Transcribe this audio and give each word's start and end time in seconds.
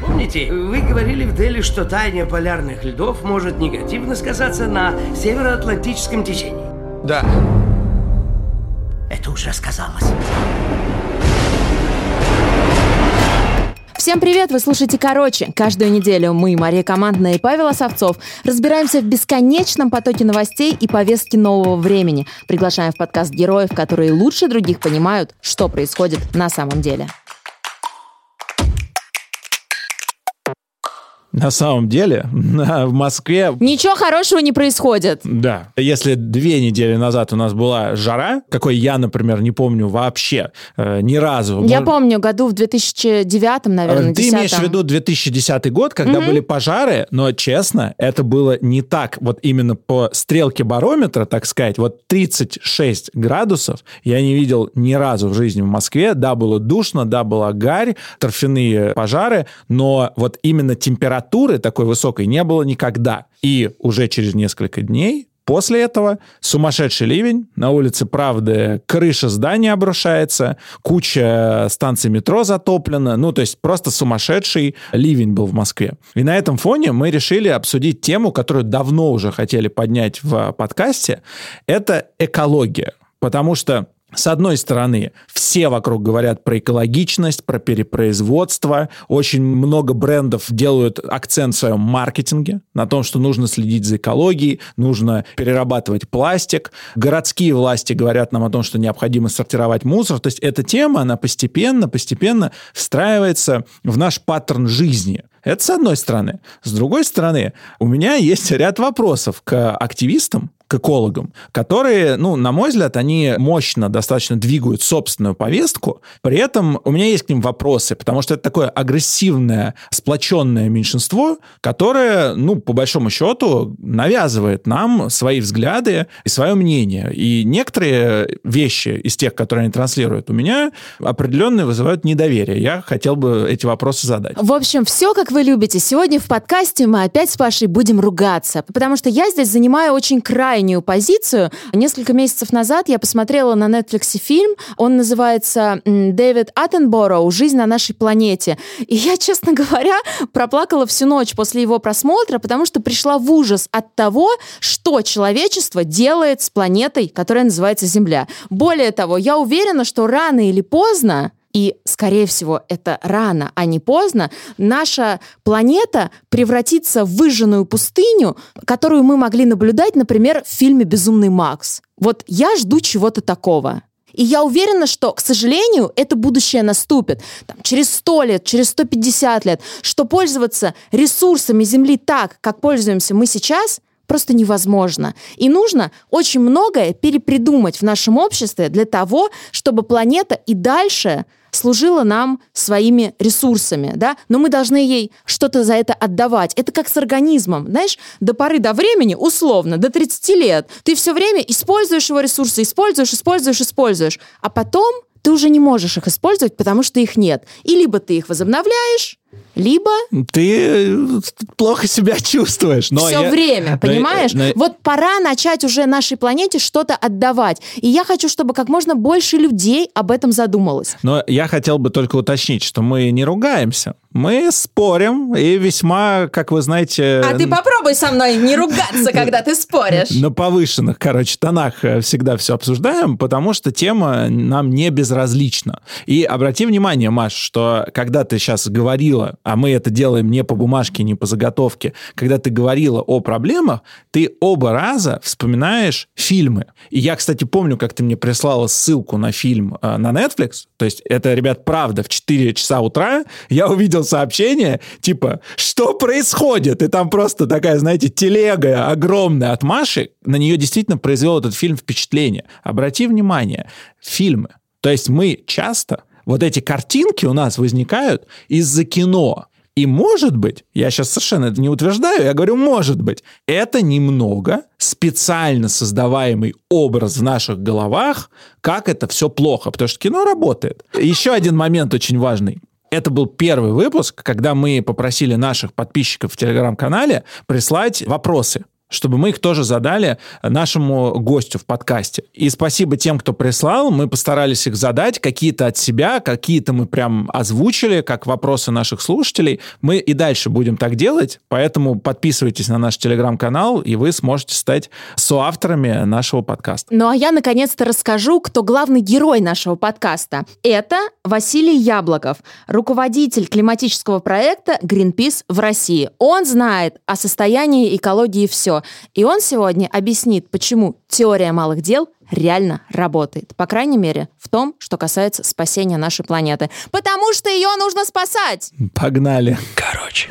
Помните, 0.00 0.50
вы 0.50 0.80
говорили 0.80 1.24
в 1.24 1.34
Дели, 1.34 1.60
что 1.60 1.84
таяние 1.84 2.24
полярных 2.24 2.84
льдов 2.84 3.22
может 3.22 3.58
негативно 3.58 4.16
сказаться 4.16 4.66
на 4.66 4.94
североатлантическом 5.14 6.24
течении? 6.24 6.64
Да. 7.04 7.22
Это 9.10 9.30
уже 9.30 9.52
сказалось. 9.52 10.04
Всем 13.94 14.18
привет! 14.18 14.50
Вы 14.50 14.60
слушаете 14.60 14.96
«Короче». 14.96 15.52
Каждую 15.54 15.92
неделю 15.92 16.32
мы, 16.32 16.56
Мария 16.56 16.82
Командная 16.82 17.34
и 17.34 17.38
Павел 17.38 17.66
Осовцов, 17.66 18.16
разбираемся 18.44 19.02
в 19.02 19.04
бесконечном 19.04 19.90
потоке 19.90 20.24
новостей 20.24 20.74
и 20.80 20.88
повестки 20.88 21.36
нового 21.36 21.76
времени. 21.76 22.26
Приглашаем 22.46 22.92
в 22.92 22.96
подкаст 22.96 23.30
героев, 23.32 23.68
которые 23.74 24.12
лучше 24.12 24.48
других 24.48 24.80
понимают, 24.80 25.34
что 25.42 25.68
происходит 25.68 26.34
на 26.34 26.48
самом 26.48 26.80
деле. 26.80 27.08
На 31.32 31.50
самом 31.50 31.88
деле, 31.88 32.26
в 32.32 32.92
Москве... 32.92 33.54
Ничего 33.60 33.94
хорошего 33.94 34.40
не 34.40 34.52
происходит. 34.52 35.20
Да. 35.24 35.68
Если 35.76 36.14
две 36.14 36.60
недели 36.60 36.96
назад 36.96 37.32
у 37.32 37.36
нас 37.36 37.52
была 37.54 37.94
жара, 37.94 38.42
какой 38.48 38.76
я, 38.76 38.98
например, 38.98 39.40
не 39.40 39.52
помню 39.52 39.88
вообще 39.88 40.50
э, 40.76 41.00
ни 41.02 41.16
разу. 41.16 41.64
Я 41.64 41.82
помню, 41.82 42.18
году 42.18 42.48
в 42.48 42.52
2009, 42.52 43.66
наверное, 43.66 44.14
Ты 44.14 44.22
10 44.22 44.34
имеешь 44.34 44.52
в 44.52 44.62
виду 44.62 44.82
2010 44.82 45.72
год, 45.72 45.94
когда 45.94 46.18
Мгм. 46.18 46.26
были 46.28 46.40
пожары, 46.40 47.06
но, 47.10 47.30
честно, 47.32 47.94
это 47.98 48.22
было 48.24 48.58
не 48.60 48.82
так. 48.82 49.18
Вот 49.20 49.38
именно 49.42 49.76
по 49.76 50.10
стрелке 50.12 50.64
барометра, 50.64 51.24
так 51.26 51.46
сказать, 51.46 51.78
вот 51.78 52.06
36 52.08 53.10
градусов 53.14 53.80
я 54.02 54.20
не 54.20 54.34
видел 54.34 54.70
ни 54.74 54.94
разу 54.94 55.28
в 55.28 55.34
жизни 55.34 55.62
в 55.62 55.66
Москве. 55.66 56.14
Да, 56.14 56.34
было 56.34 56.58
душно, 56.58 57.04
да, 57.06 57.22
была 57.24 57.52
гарь, 57.52 57.94
торфяные 58.18 58.92
пожары, 58.94 59.46
но 59.68 60.12
вот 60.16 60.38
именно 60.42 60.74
температуры 61.20 61.58
такой 61.58 61.84
высокой 61.84 62.26
не 62.26 62.44
было 62.44 62.62
никогда. 62.62 63.26
И 63.42 63.70
уже 63.78 64.08
через 64.08 64.34
несколько 64.34 64.82
дней 64.82 65.26
После 65.46 65.82
этого 65.82 66.18
сумасшедший 66.38 67.08
ливень, 67.08 67.48
на 67.56 67.70
улице 67.70 68.06
Правды 68.06 68.82
крыша 68.86 69.28
здания 69.28 69.72
обрушается, 69.72 70.58
куча 70.82 71.66
станций 71.70 72.08
метро 72.08 72.44
затоплена, 72.44 73.16
ну, 73.16 73.32
то 73.32 73.40
есть 73.40 73.60
просто 73.60 73.90
сумасшедший 73.90 74.76
ливень 74.92 75.32
был 75.32 75.46
в 75.46 75.52
Москве. 75.52 75.94
И 76.14 76.22
на 76.22 76.36
этом 76.36 76.56
фоне 76.56 76.92
мы 76.92 77.10
решили 77.10 77.48
обсудить 77.48 78.00
тему, 78.00 78.30
которую 78.30 78.62
давно 78.62 79.10
уже 79.10 79.32
хотели 79.32 79.66
поднять 79.66 80.22
в 80.22 80.52
подкасте, 80.52 81.22
это 81.66 82.06
экология. 82.20 82.92
Потому 83.18 83.56
что 83.56 83.88
с 84.14 84.26
одной 84.26 84.56
стороны, 84.56 85.12
все 85.32 85.68
вокруг 85.68 86.02
говорят 86.02 86.44
про 86.44 86.58
экологичность, 86.58 87.44
про 87.44 87.58
перепроизводство. 87.58 88.88
Очень 89.08 89.42
много 89.42 89.94
брендов 89.94 90.46
делают 90.48 90.98
акцент 90.98 91.54
в 91.54 91.58
своем 91.58 91.80
маркетинге 91.80 92.60
на 92.74 92.86
том, 92.86 93.02
что 93.02 93.18
нужно 93.18 93.46
следить 93.46 93.84
за 93.84 93.96
экологией, 93.96 94.60
нужно 94.76 95.24
перерабатывать 95.36 96.08
пластик. 96.08 96.72
Городские 96.96 97.54
власти 97.54 97.92
говорят 97.92 98.32
нам 98.32 98.44
о 98.44 98.50
том, 98.50 98.62
что 98.62 98.78
необходимо 98.78 99.28
сортировать 99.28 99.84
мусор. 99.84 100.18
То 100.18 100.26
есть 100.26 100.40
эта 100.40 100.62
тема, 100.62 101.02
она 101.02 101.16
постепенно, 101.16 101.88
постепенно 101.88 102.52
встраивается 102.72 103.64
в 103.84 103.96
наш 103.96 104.20
паттерн 104.20 104.66
жизни. 104.66 105.24
Это 105.42 105.64
с 105.64 105.70
одной 105.70 105.96
стороны. 105.96 106.40
С 106.62 106.72
другой 106.72 107.04
стороны, 107.04 107.52
у 107.78 107.86
меня 107.86 108.14
есть 108.14 108.50
ряд 108.50 108.78
вопросов 108.78 109.40
к 109.42 109.74
активистам, 109.74 110.50
к 110.70 110.76
экологам, 110.76 111.32
которые, 111.50 112.16
ну, 112.16 112.36
на 112.36 112.52
мой 112.52 112.70
взгляд, 112.70 112.96
они 112.96 113.34
мощно 113.38 113.88
достаточно 113.88 114.36
двигают 114.36 114.82
собственную 114.82 115.34
повестку. 115.34 116.00
При 116.22 116.36
этом 116.36 116.78
у 116.84 116.92
меня 116.92 117.06
есть 117.06 117.24
к 117.24 117.28
ним 117.28 117.40
вопросы, 117.40 117.96
потому 117.96 118.22
что 118.22 118.34
это 118.34 118.44
такое 118.44 118.68
агрессивное, 118.68 119.74
сплоченное 119.90 120.68
меньшинство, 120.68 121.38
которое, 121.60 122.36
ну, 122.36 122.54
по 122.54 122.72
большому 122.72 123.10
счету, 123.10 123.74
навязывает 123.78 124.68
нам 124.68 125.10
свои 125.10 125.40
взгляды 125.40 126.06
и 126.22 126.28
свое 126.28 126.54
мнение. 126.54 127.12
И 127.12 127.42
некоторые 127.42 128.38
вещи 128.44 128.90
из 128.90 129.16
тех, 129.16 129.34
которые 129.34 129.64
они 129.64 129.72
транслируют, 129.72 130.30
у 130.30 130.32
меня 130.32 130.70
определенно 131.00 131.66
вызывают 131.66 132.04
недоверие. 132.04 132.62
Я 132.62 132.80
хотел 132.80 133.16
бы 133.16 133.48
эти 133.50 133.66
вопросы 133.66 134.06
задать. 134.06 134.36
В 134.40 134.52
общем, 134.52 134.84
все 134.84 135.14
как 135.14 135.32
вы 135.32 135.42
любите. 135.42 135.80
Сегодня 135.80 136.20
в 136.20 136.28
подкасте 136.28 136.86
мы 136.86 137.02
опять 137.02 137.30
с 137.30 137.36
Пашей 137.36 137.66
будем 137.66 137.98
ругаться, 137.98 138.64
потому 138.72 138.96
что 138.96 139.08
я 139.08 139.30
здесь 139.30 139.48
занимаю 139.48 139.94
очень 139.94 140.20
крайнюю 140.60 140.82
позицию. 140.82 141.50
Несколько 141.72 142.12
месяцев 142.12 142.52
назад 142.52 142.90
я 142.90 142.98
посмотрела 142.98 143.54
на 143.54 143.66
Netflix 143.66 144.18
фильм, 144.18 144.56
он 144.76 144.98
называется 144.98 145.80
«Дэвид 145.86 146.50
Аттенбороу. 146.54 147.30
Жизнь 147.30 147.56
на 147.56 147.64
нашей 147.64 147.94
планете». 147.94 148.58
И 148.86 148.94
я, 148.94 149.16
честно 149.16 149.52
говоря, 149.54 149.96
проплакала 150.34 150.84
всю 150.84 151.06
ночь 151.06 151.34
после 151.34 151.62
его 151.62 151.78
просмотра, 151.78 152.38
потому 152.38 152.66
что 152.66 152.80
пришла 152.80 153.16
в 153.16 153.32
ужас 153.32 153.68
от 153.72 153.94
того, 153.94 154.28
что 154.58 155.00
человечество 155.00 155.82
делает 155.82 156.42
с 156.42 156.50
планетой, 156.50 157.08
которая 157.08 157.44
называется 157.44 157.86
Земля. 157.86 158.28
Более 158.50 158.90
того, 158.90 159.16
я 159.16 159.38
уверена, 159.38 159.86
что 159.86 160.06
рано 160.06 160.46
или 160.46 160.60
поздно 160.60 161.32
и, 161.52 161.76
скорее 161.84 162.26
всего, 162.26 162.62
это 162.68 162.98
рано, 163.02 163.52
а 163.54 163.64
не 163.64 163.80
поздно, 163.80 164.30
наша 164.56 165.20
планета 165.42 166.10
превратится 166.28 167.04
в 167.04 167.16
выжженную 167.16 167.64
пустыню, 167.64 168.36
которую 168.66 169.02
мы 169.02 169.16
могли 169.16 169.44
наблюдать, 169.44 169.96
например, 169.96 170.44
в 170.44 170.48
фильме 170.48 170.84
«Безумный 170.84 171.28
Макс». 171.28 171.82
Вот 171.98 172.24
я 172.26 172.56
жду 172.56 172.80
чего-то 172.80 173.20
такого. 173.20 173.82
И 174.12 174.24
я 174.24 174.42
уверена, 174.42 174.86
что, 174.86 175.12
к 175.12 175.20
сожалению, 175.20 175.92
это 175.96 176.16
будущее 176.16 176.62
наступит 176.62 177.22
там, 177.46 177.58
через 177.62 177.94
100 177.94 178.22
лет, 178.24 178.44
через 178.44 178.70
150 178.70 179.44
лет, 179.44 179.60
что 179.82 180.04
пользоваться 180.04 180.74
ресурсами 180.90 181.64
Земли 181.64 181.96
так, 181.96 182.38
как 182.40 182.60
пользуемся 182.60 183.14
мы 183.14 183.26
сейчас, 183.26 183.80
просто 184.06 184.34
невозможно. 184.34 185.14
И 185.36 185.48
нужно 185.48 185.92
очень 186.10 186.40
многое 186.40 186.92
перепридумать 186.92 187.76
в 187.76 187.82
нашем 187.82 188.18
обществе 188.18 188.68
для 188.68 188.84
того, 188.84 189.30
чтобы 189.52 189.84
планета 189.84 190.34
и 190.34 190.54
дальше 190.54 191.26
служила 191.50 192.02
нам 192.02 192.40
своими 192.52 193.14
ресурсами, 193.18 193.92
да, 193.96 194.16
но 194.28 194.38
мы 194.38 194.48
должны 194.48 194.76
ей 194.76 195.12
что-то 195.24 195.64
за 195.64 195.74
это 195.74 195.92
отдавать. 195.92 196.52
Это 196.54 196.72
как 196.72 196.88
с 196.88 196.96
организмом, 196.96 197.66
знаешь, 197.68 197.98
до 198.20 198.34
поры 198.34 198.58
до 198.58 198.72
времени, 198.72 199.14
условно, 199.14 199.78
до 199.78 199.90
30 199.90 200.28
лет, 200.36 200.68
ты 200.82 200.94
все 200.94 201.12
время 201.12 201.40
используешь 201.40 202.08
его 202.08 202.20
ресурсы, 202.20 202.62
используешь, 202.62 203.12
используешь, 203.12 203.60
используешь, 203.60 204.18
а 204.40 204.50
потом 204.50 204.92
ты 205.22 205.32
уже 205.32 205.50
не 205.50 205.60
можешь 205.60 205.96
их 205.96 206.08
использовать, 206.08 206.56
потому 206.56 206.82
что 206.82 207.00
их 207.00 207.16
нет. 207.16 207.44
И 207.62 207.76
либо 207.76 207.98
ты 208.00 208.16
их 208.16 208.28
возобновляешь, 208.28 209.18
либо 209.54 209.90
Ты 210.32 210.58
э, 210.86 211.20
плохо 211.56 211.86
себя 211.86 212.16
чувствуешь. 212.18 212.90
Но 212.90 213.06
все 213.06 213.22
я- 213.22 213.30
время, 213.30 213.72
но- 213.72 213.78
понимаешь? 213.78 214.32
но- 214.32 214.52
Вот 214.54 214.78
пора 214.82 215.18
начать 215.20 215.64
уже 215.64 215.86
нашей 215.86 216.16
планете 216.16 216.58
что-то 216.58 216.94
отдавать. 216.96 217.60
И 217.76 217.88
я 217.88 218.04
хочу, 218.04 218.28
чтобы 218.28 218.54
как 218.54 218.68
можно 218.68 218.94
больше 218.94 219.36
людей 219.36 219.90
об 219.94 220.10
этом 220.10 220.32
задумалось. 220.32 220.96
Но 221.02 221.22
я 221.26 221.46
хотел 221.46 221.78
бы 221.78 221.90
только 221.90 222.16
уточнить, 222.16 222.62
что 222.62 222.82
мы 222.82 223.10
не 223.10 223.24
ругаемся. 223.24 223.94
Мы 224.12 224.50
спорим 224.50 225.34
и 225.36 225.56
весьма, 225.58 226.26
как 226.32 226.50
вы 226.50 226.62
знаете... 226.62 227.22
А 227.24 227.36
ты 227.36 227.46
попробуй 227.46 227.94
со 227.94 228.10
мной 228.10 228.36
не 228.36 228.56
ругаться, 228.56 229.12
когда 229.12 229.42
ты 229.42 229.54
споришь. 229.54 230.10
На 230.10 230.30
повышенных, 230.32 230.98
короче, 230.98 231.36
тонах 231.38 231.84
э, 231.84 232.00
всегда 232.00 232.36
все 232.36 232.54
обсуждаем, 232.54 233.16
потому 233.18 233.52
что 233.52 233.70
тема 233.70 234.28
нам 234.28 234.70
не 234.70 234.90
безразлична. 234.90 235.80
И 236.06 236.24
обрати 236.24 236.66
внимание, 236.66 237.10
Маш, 237.10 237.34
что 237.34 237.86
когда 237.94 238.24
ты 238.24 238.38
сейчас 238.38 238.66
говорила, 239.20 239.38
а 239.42 239.56
мы 239.56 239.70
это 239.70 239.90
делаем 239.90 240.30
не 240.30 240.44
по 240.44 240.54
бумажке, 240.54 241.02
не 241.02 241.14
по 241.14 241.26
заготовке, 241.26 241.92
когда 242.14 242.38
ты 242.38 242.50
говорила 242.50 243.00
о 243.00 243.20
проблемах, 243.20 243.80
ты 244.10 244.30
оба 244.40 244.72
раза 244.72 245.20
вспоминаешь 245.22 246.08
фильмы. 246.14 246.66
И 246.90 246.98
я, 246.98 247.16
кстати, 247.16 247.44
помню, 247.44 247.76
как 247.76 247.92
ты 247.92 248.02
мне 248.02 248.16
прислала 248.16 248.66
ссылку 248.66 249.16
на 249.16 249.32
фильм 249.32 249.76
э, 249.80 249.96
на 249.96 250.10
Netflix. 250.10 250.64
То 250.76 250.84
есть 250.84 251.02
это, 251.04 251.34
ребят, 251.34 251.64
правда, 251.64 252.02
в 252.02 252.08
4 252.08 252.54
часа 252.54 252.80
утра 252.80 253.24
я 253.48 253.68
увидел 253.68 254.04
сообщение, 254.04 254.80
типа, 255.00 255.40
что 255.56 255.94
происходит? 255.94 256.82
И 256.82 256.88
там 256.88 257.10
просто 257.10 257.46
такая, 257.46 257.78
знаете, 257.78 258.08
телега 258.08 258.88
огромная 258.88 259.52
от 259.52 259.62
Маши. 259.62 260.10
На 260.24 260.36
нее 260.36 260.56
действительно 260.56 260.98
произвел 260.98 261.38
этот 261.38 261.54
фильм 261.54 261.76
впечатление. 261.76 262.44
Обрати 262.62 263.06
внимание, 263.06 263.68
фильмы. 264.00 264.48
То 264.80 264.90
есть 264.90 265.08
мы 265.08 265.42
часто, 265.46 266.04
вот 266.26 266.42
эти 266.42 266.60
картинки 266.60 267.26
у 267.26 267.32
нас 267.32 267.58
возникают 267.58 268.26
из-за 268.48 268.84
кино. 268.84 269.46
И 269.76 269.86
может 269.86 270.36
быть, 270.36 270.64
я 270.74 270.90
сейчас 270.90 271.10
совершенно 271.10 271.46
это 271.46 271.60
не 271.60 271.68
утверждаю, 271.68 272.24
я 272.24 272.34
говорю, 272.34 272.56
может 272.56 273.00
быть, 273.00 273.22
это 273.46 273.82
немного 273.82 274.62
специально 274.78 275.68
создаваемый 275.68 276.54
образ 276.68 277.16
в 277.16 277.22
наших 277.22 277.62
головах, 277.62 278.30
как 278.60 278.88
это 278.88 279.06
все 279.06 279.28
плохо, 279.30 279.70
потому 279.70 279.88
что 279.88 279.98
кино 279.98 280.24
работает. 280.24 280.84
Еще 280.98 281.32
один 281.32 281.56
момент 281.56 281.94
очень 281.94 282.18
важный. 282.18 282.58
Это 282.90 283.10
был 283.10 283.26
первый 283.26 283.72
выпуск, 283.72 284.20
когда 284.22 284.54
мы 284.56 284.82
попросили 284.84 285.36
наших 285.36 285.72
подписчиков 285.72 286.32
в 286.32 286.36
телеграм-канале 286.36 287.22
прислать 287.46 288.04
вопросы 288.06 288.64
чтобы 288.90 289.16
мы 289.16 289.30
их 289.30 289.38
тоже 289.38 289.64
задали 289.64 290.18
нашему 290.42 291.18
гостю 291.18 291.58
в 291.58 291.64
подкасте. 291.64 292.24
И 292.34 292.50
спасибо 292.50 292.96
тем, 292.96 293.18
кто 293.18 293.32
прислал. 293.32 293.90
Мы 293.90 294.08
постарались 294.08 294.66
их 294.66 294.76
задать, 294.76 295.18
какие-то 295.20 295.68
от 295.68 295.78
себя, 295.78 296.20
какие-то 296.20 296.72
мы 296.72 296.86
прям 296.86 297.30
озвучили, 297.32 298.02
как 298.02 298.26
вопросы 298.26 298.70
наших 298.70 299.00
слушателей. 299.00 299.60
Мы 299.80 299.98
и 299.98 300.12
дальше 300.12 300.50
будем 300.50 300.76
так 300.76 300.96
делать, 300.96 301.40
поэтому 301.48 301.98
подписывайтесь 301.98 302.68
на 302.68 302.78
наш 302.78 302.98
телеграм-канал, 302.98 303.80
и 303.80 303.94
вы 303.96 304.12
сможете 304.12 304.54
стать 304.54 304.90
соавторами 305.16 306.04
нашего 306.04 306.42
подкаста. 306.42 306.92
Ну 306.92 307.08
а 307.08 307.14
я 307.14 307.32
наконец-то 307.32 307.84
расскажу, 307.84 308.40
кто 308.40 308.62
главный 308.62 309.00
герой 309.00 309.40
нашего 309.40 309.76
подкаста. 309.76 310.44
Это 310.62 310.96
Василий 311.24 311.76
Яблоков, 311.76 312.38
руководитель 312.66 313.46
климатического 313.46 314.18
проекта 314.18 314.78
Greenpeace 314.82 315.44
в 315.48 315.60
России. 315.60 316.10
Он 316.18 316.44
знает 316.44 316.96
о 317.06 317.14
состоянии 317.14 317.96
экологии 317.96 318.48
все. 318.48 318.79
И 319.14 319.24
он 319.24 319.40
сегодня 319.40 319.88
объяснит, 319.92 320.50
почему 320.50 320.96
теория 321.08 321.52
малых 321.52 321.82
дел 321.82 322.08
реально 322.30 322.82
работает. 322.90 323.54
По 323.56 323.66
крайней 323.66 323.98
мере, 323.98 324.28
в 324.38 324.48
том, 324.48 324.74
что 324.78 324.96
касается 324.96 325.42
спасения 325.44 325.96
нашей 325.96 326.24
планеты. 326.24 326.70
Потому 326.90 327.32
что 327.32 327.50
ее 327.50 327.68
нужно 327.78 328.04
спасать! 328.04 328.72
Погнали. 328.94 329.58
Короче. 329.74 330.28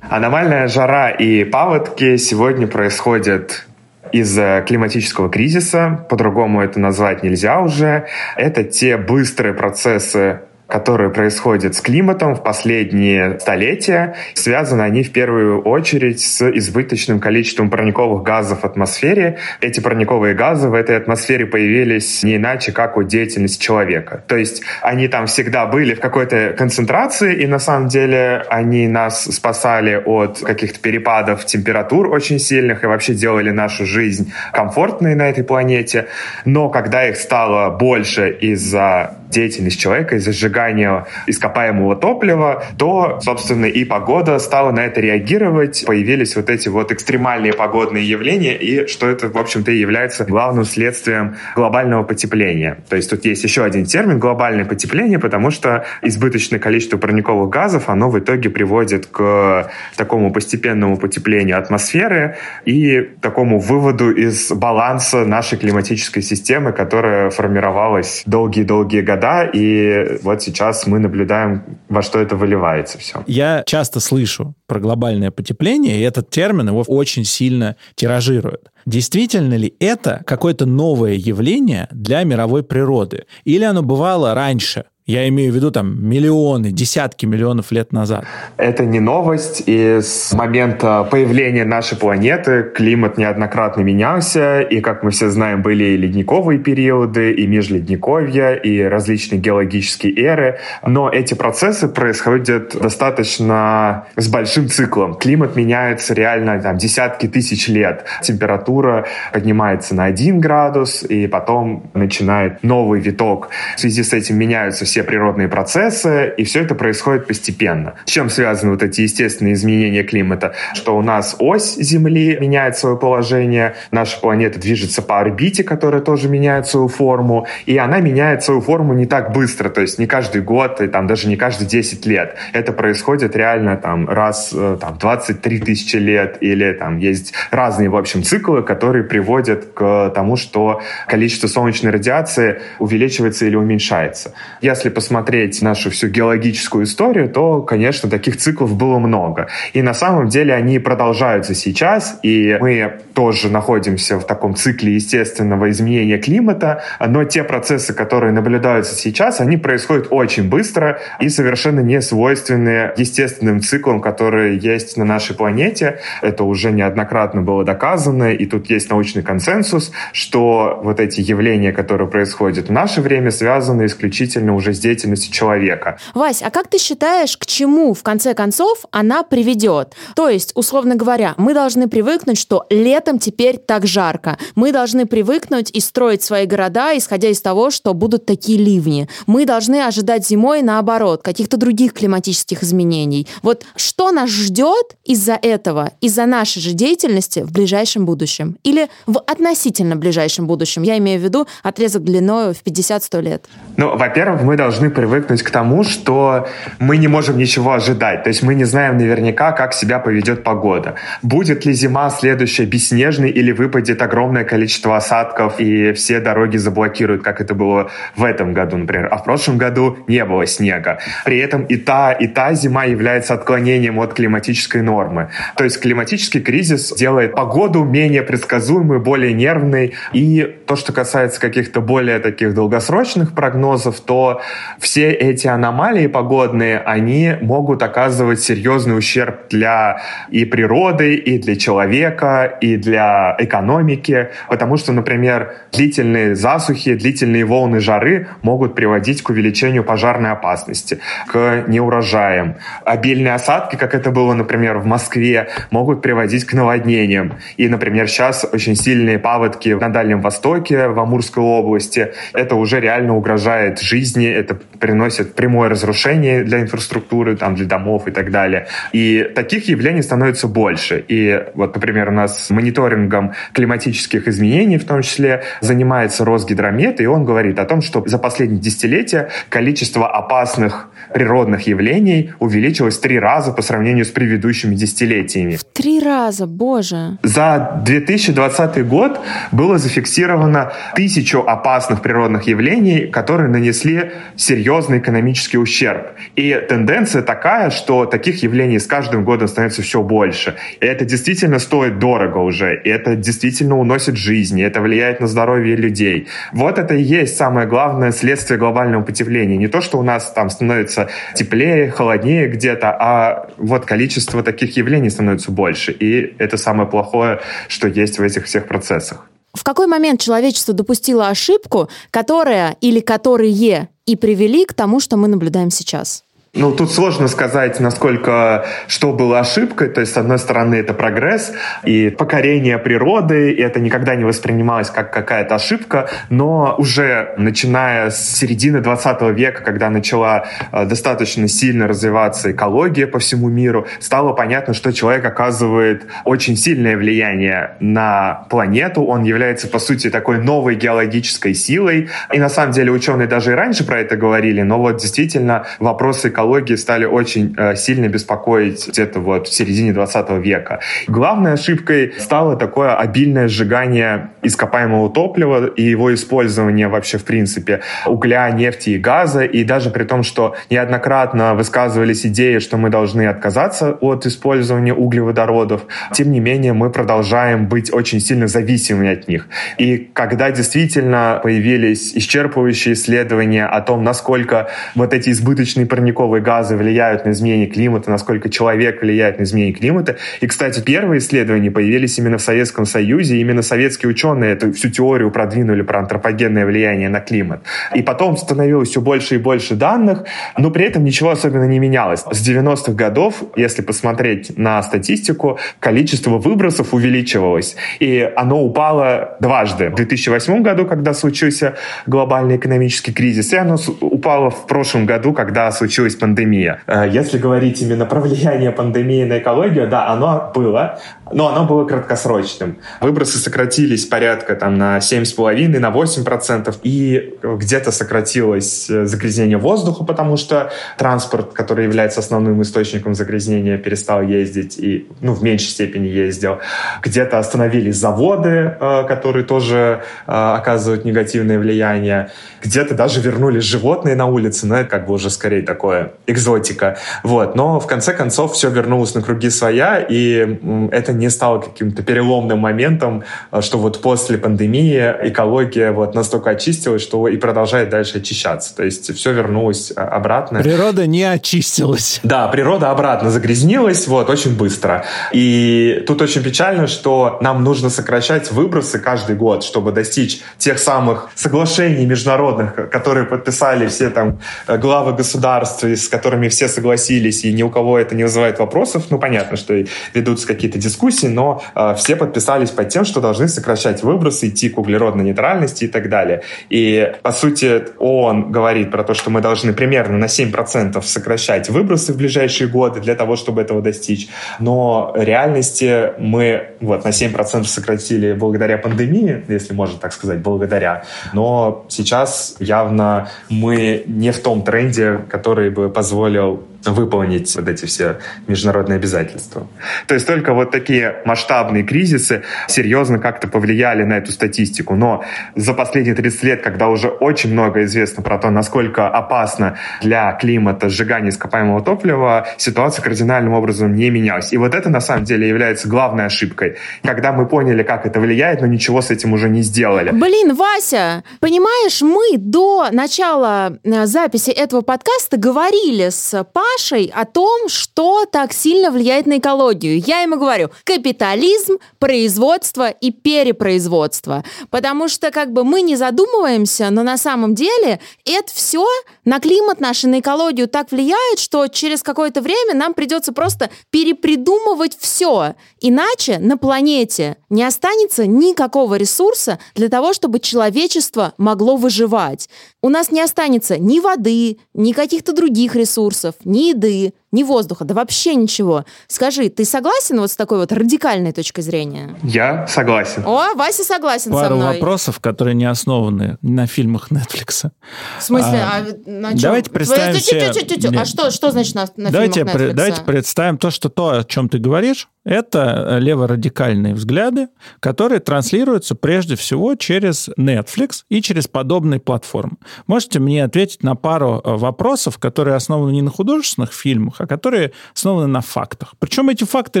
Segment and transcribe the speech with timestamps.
[0.00, 3.66] Аномальная жара и паводки сегодня происходят
[4.12, 8.06] из-за климатического кризиса, по-другому это назвать нельзя уже.
[8.36, 14.16] Это те быстрые процессы которые происходят с климатом в последние столетия.
[14.34, 19.38] Связаны они в первую очередь с избыточным количеством парниковых газов в атмосфере.
[19.60, 24.24] Эти парниковые газы в этой атмосфере появились не иначе, как от деятельности человека.
[24.26, 29.24] То есть они там всегда были в какой-то концентрации, и на самом деле они нас
[29.24, 35.44] спасали от каких-то перепадов температур очень сильных и вообще делали нашу жизнь комфортной на этой
[35.44, 36.06] планете.
[36.44, 43.84] Но когда их стало больше из-за деятельность человека, из-за сжигания ископаемого топлива, то, собственно, и
[43.84, 49.28] погода стала на это реагировать, появились вот эти вот экстремальные погодные явления, и что это,
[49.28, 52.78] в общем-то, и является главным следствием глобального потепления.
[52.88, 57.88] То есть тут есть еще один термин глобальное потепление, потому что избыточное количество парниковых газов,
[57.88, 65.58] оно в итоге приводит к такому постепенному потеплению атмосферы и такому выводу из баланса нашей
[65.58, 72.36] климатической системы, которая формировалась долгие-долгие годы года, и вот сейчас мы наблюдаем, во что это
[72.36, 73.24] выливается все.
[73.26, 78.70] Я часто слышу про глобальное потепление, и этот термин его очень сильно тиражируют.
[78.86, 83.24] Действительно ли это какое-то новое явление для мировой природы?
[83.44, 84.84] Или оно бывало раньше?
[85.06, 88.24] Я имею в виду там миллионы, десятки миллионов лет назад.
[88.56, 89.62] Это не новость.
[89.66, 94.62] И с момента появления нашей планеты климат неоднократно менялся.
[94.62, 100.58] И, как мы все знаем, были и ледниковые периоды, и межледниковья, и различные геологические эры.
[100.84, 105.14] Но эти процессы происходят достаточно с большим циклом.
[105.14, 108.06] Климат меняется реально там, десятки тысяч лет.
[108.22, 113.50] Температура поднимается на 1 градус, и потом начинает новый виток.
[113.76, 117.96] В связи с этим меняются все все природные процессы, и все это происходит постепенно.
[118.06, 120.54] С чем связаны вот эти естественные изменения климата?
[120.72, 126.30] Что у нас ось Земли меняет свое положение, наша планета движется по орбите, которая тоже
[126.30, 130.40] меняет свою форму, и она меняет свою форму не так быстро, то есть не каждый
[130.40, 132.36] год, и там даже не каждые 10 лет.
[132.54, 137.96] Это происходит реально там раз э, там, 23 тысячи лет, или там есть разные, в
[137.96, 144.32] общем, циклы, которые приводят к тому, что количество солнечной радиации увеличивается или уменьшается.
[144.62, 149.48] Если если посмотреть нашу всю геологическую историю, то, конечно, таких циклов было много.
[149.72, 155.70] И на самом деле они продолжаются сейчас, и мы тоже находимся в таком цикле естественного
[155.70, 162.00] изменения климата, но те процессы, которые наблюдаются сейчас, они происходят очень быстро и совершенно не
[162.00, 165.98] свойственны естественным циклам, которые есть на нашей планете.
[166.22, 172.08] Это уже неоднократно было доказано, и тут есть научный консенсус, что вот эти явления, которые
[172.08, 175.98] происходят в наше время, связаны исключительно уже с деятельностью человека.
[176.14, 179.94] Вась, а как ты считаешь, к чему в конце концов она приведет?
[180.14, 184.38] То есть, условно говоря, мы должны привыкнуть, что летом теперь так жарко.
[184.54, 189.08] Мы должны привыкнуть и строить свои города, исходя из того, что будут такие ливни.
[189.26, 193.26] Мы должны ожидать зимой, наоборот, каких-то других климатических изменений.
[193.42, 198.58] Вот что нас ждет из-за этого, из-за нашей же деятельности в ближайшем будущем?
[198.62, 200.82] Или в относительно ближайшем будущем?
[200.82, 203.44] Я имею в виду отрезок длиной в 50-100 лет.
[203.76, 208.24] Ну, во-первых, мы должны привыкнуть к тому, что мы не можем ничего ожидать.
[208.24, 210.94] То есть мы не знаем наверняка, как себя поведет погода.
[211.22, 217.40] Будет ли зима следующая бесснежной или выпадет огромное количество осадков и все дороги заблокируют, как
[217.40, 219.08] это было в этом году, например.
[219.10, 220.98] А в прошлом году не было снега.
[221.24, 225.30] При этом и та, и та зима является отклонением от климатической нормы.
[225.56, 229.94] То есть климатический кризис делает погоду менее предсказуемой, более нервной.
[230.12, 234.40] И то, что касается каких-то более таких долгосрочных прогнозов, то
[234.78, 240.00] все эти аномалии погодные, они могут оказывать серьезный ущерб для
[240.30, 247.80] и природы, и для человека, и для экономики, потому что, например, длительные засухи, длительные волны
[247.80, 252.56] жары могут приводить к увеличению пожарной опасности, к неурожаям.
[252.84, 257.34] Обильные осадки, как это было, например, в Москве, могут приводить к наводнениям.
[257.56, 262.12] И, например, сейчас очень сильные паводки на Дальнем Востоке, в Амурской области.
[262.32, 268.10] Это уже реально угрожает жизни, это приносит прямое разрушение для инфраструктуры, там, для домов и
[268.10, 268.68] так далее.
[268.92, 271.04] И таких явлений становится больше.
[271.08, 277.24] И вот, например, у нас мониторингом климатических изменений в том числе занимается Росгидромет, и он
[277.24, 283.52] говорит о том, что за последние десятилетия количество опасных природных явлений увеличилось в три раза
[283.52, 285.56] по сравнению с предыдущими десятилетиями.
[285.56, 287.18] В три раза, боже.
[287.22, 289.20] За 2020 год
[289.52, 296.08] было зафиксировано тысячу опасных природных явлений, которые нанесли серьезный экономический ущерб.
[296.34, 300.56] И тенденция такая, что таких явлений с каждым годом становится все больше.
[300.80, 305.76] И это действительно стоит дорого уже, и это действительно уносит жизни, это влияет на здоровье
[305.76, 306.28] людей.
[306.52, 309.56] Вот это и есть самое главное следствие глобального потепления.
[309.56, 315.10] Не то, что у нас там становится теплее, холоднее где-то, а вот количество таких явлений
[315.10, 315.92] становится больше.
[315.92, 319.28] И это самое плохое, что есть в этих всех процессах.
[319.56, 325.28] В какой момент человечество допустило ошибку, которая или которые и привели к тому, что мы
[325.28, 326.25] наблюдаем сейчас?
[326.58, 329.88] Ну, тут сложно сказать, насколько что было ошибкой.
[329.88, 331.52] То есть, с одной стороны, это прогресс
[331.84, 338.38] и покорение природы, и это никогда не воспринималось как какая-то ошибка, но уже начиная с
[338.38, 344.72] середины 20 века, когда начала э, достаточно сильно развиваться экология по всему миру, стало понятно,
[344.72, 349.04] что человек оказывает очень сильное влияние на планету.
[349.04, 352.08] Он является, по сути, такой новой геологической силой.
[352.32, 356.30] И на самом деле ученые даже и раньше про это говорили, но вот действительно вопросы
[356.30, 360.80] экологии технологии стали очень э, сильно беспокоить где-то вот в середине 20 века.
[361.08, 368.50] Главной ошибкой стало такое обильное сжигание ископаемого топлива и его использование вообще в принципе угля,
[368.50, 369.42] нефти и газа.
[369.42, 375.82] И даже при том, что неоднократно высказывались идеи, что мы должны отказаться от использования углеводородов,
[376.12, 379.48] тем не менее мы продолжаем быть очень сильно зависимыми от них.
[379.78, 386.76] И когда действительно появились исчерпывающие исследования о том, насколько вот эти избыточные парниковые парниковые газы
[386.76, 390.16] влияют на изменение климата, насколько человек влияет на изменение климата.
[390.40, 395.30] И, кстати, первые исследования появились именно в Советском Союзе, именно советские ученые эту всю теорию
[395.30, 397.60] продвинули про антропогенное влияние на климат.
[397.94, 400.24] И потом становилось все больше и больше данных,
[400.58, 402.24] но при этом ничего особенно не менялось.
[402.32, 409.90] С 90-х годов, если посмотреть на статистику, количество выбросов увеличивалось, и оно упало дважды.
[409.90, 411.74] В 2008 году, когда случился
[412.06, 416.80] глобальный экономический кризис, и оно упало в прошлом году, когда случилась пандемия.
[416.86, 420.98] Э, если говорить именно про влияние пандемии на экологию, да, оно было,
[421.32, 422.78] но оно было краткосрочным.
[423.00, 430.36] Выбросы сократились порядка там, на 7,5, на 8%, и где-то сократилось э, загрязнение воздуха, потому
[430.36, 436.58] что транспорт, который является основным источником загрязнения, перестал ездить и ну, в меньшей степени ездил.
[437.02, 442.30] Где-то остановились заводы, э, которые тоже оказывают негативное влияние.
[442.62, 446.98] Где-то даже вернулись животные на улице, но это как бы уже скорее такое экзотика.
[447.22, 447.54] Вот.
[447.56, 450.58] Но в конце концов все вернулось на круги своя, и
[450.92, 457.02] это не стало каким-то переломным моментом, э, что вот после пандемии экология вот настолько очистилась,
[457.02, 458.74] что и продолжает дальше очищаться.
[458.74, 460.62] То есть все вернулось э, обратно.
[460.62, 462.20] Природа не очистилась.
[462.22, 465.04] Да, природа обратно загрязнилась вот очень быстро.
[465.32, 471.28] И тут очень печально, что нам нужно сокращать выбросы каждый год, чтобы достичь тех самых
[471.34, 477.62] соглашений международных, которые подписали все там э, главы государств, с которыми все согласились, и ни
[477.62, 479.04] у кого это не вызывает вопросов.
[479.10, 479.74] Ну, понятно, что
[480.14, 484.78] ведутся какие-то дискуссии, но э, все подписались под тем, что должны сокращать выбросы, идти к
[484.78, 486.42] углеродной нейтральности и так далее.
[486.70, 492.12] И, по сути, ООН говорит про то, что мы должны примерно на 7% сокращать выбросы
[492.12, 494.28] в ближайшие годы для того, чтобы этого достичь.
[494.58, 501.04] Но реальности мы вот на 7% сократили благодаря пандемии, если можно так сказать, благодаря.
[501.32, 508.18] Но сейчас явно мы не в том тренде, который бы позволил выполнить вот эти все
[508.46, 509.66] международные обязательства.
[510.06, 514.94] То есть только вот такие масштабные кризисы серьезно как-то повлияли на эту статистику.
[514.94, 515.24] Но
[515.54, 520.88] за последние 30 лет, когда уже очень много известно про то, насколько опасно для климата
[520.88, 524.52] сжигание ископаемого топлива, ситуация кардинальным образом не менялась.
[524.52, 526.76] И вот это на самом деле является главной ошибкой.
[527.02, 530.10] Когда мы поняли, как это влияет, но ничего с этим уже не сделали.
[530.10, 536.44] Блин, Вася, понимаешь, мы до начала э, записи этого подкаста говорили с
[536.76, 539.98] Пашей о том, что так сильно влияет на экологию.
[540.06, 544.44] Я ему говорю, капитализм, производство и перепроизводство.
[544.68, 548.86] Потому что как бы мы не задумываемся, но на самом деле это все
[549.24, 553.70] на климат наш и на экологию так влияет, что через какое-то время нам придется просто
[553.90, 555.54] перепридумывать все.
[555.80, 562.50] Иначе на планете не останется никакого ресурса для того, чтобы человечество могло выживать.
[562.82, 567.94] У нас не останется ни воды, ни каких-то других ресурсов, ни еды, ни воздуха, да
[567.94, 568.84] вообще ничего.
[569.06, 572.16] Скажи, ты согласен вот с такой вот радикальной точкой зрения?
[572.22, 573.22] Я согласен.
[573.26, 574.74] О, Вася согласен Пару со мной.
[574.74, 577.70] вопросов, которые не основаны на фильмах Netflix.
[578.18, 579.40] В смысле, А, а, на чём?
[579.40, 580.98] давайте представим себе-.
[580.98, 582.72] А что, что значит на, на давайте, фильмах Netflix?
[582.72, 587.48] давайте представим то, что то, о чем ты говоришь, это э, леворадикальные взгляды,
[587.80, 592.56] которые транслируются прежде всего через Netflix и через подобные платформы.
[592.86, 597.72] Можете мне ответить на пару э, вопросов, которые основаны не на художественных фильмах, а которые
[597.94, 598.94] основаны на фактах.
[598.98, 599.80] Причем эти факты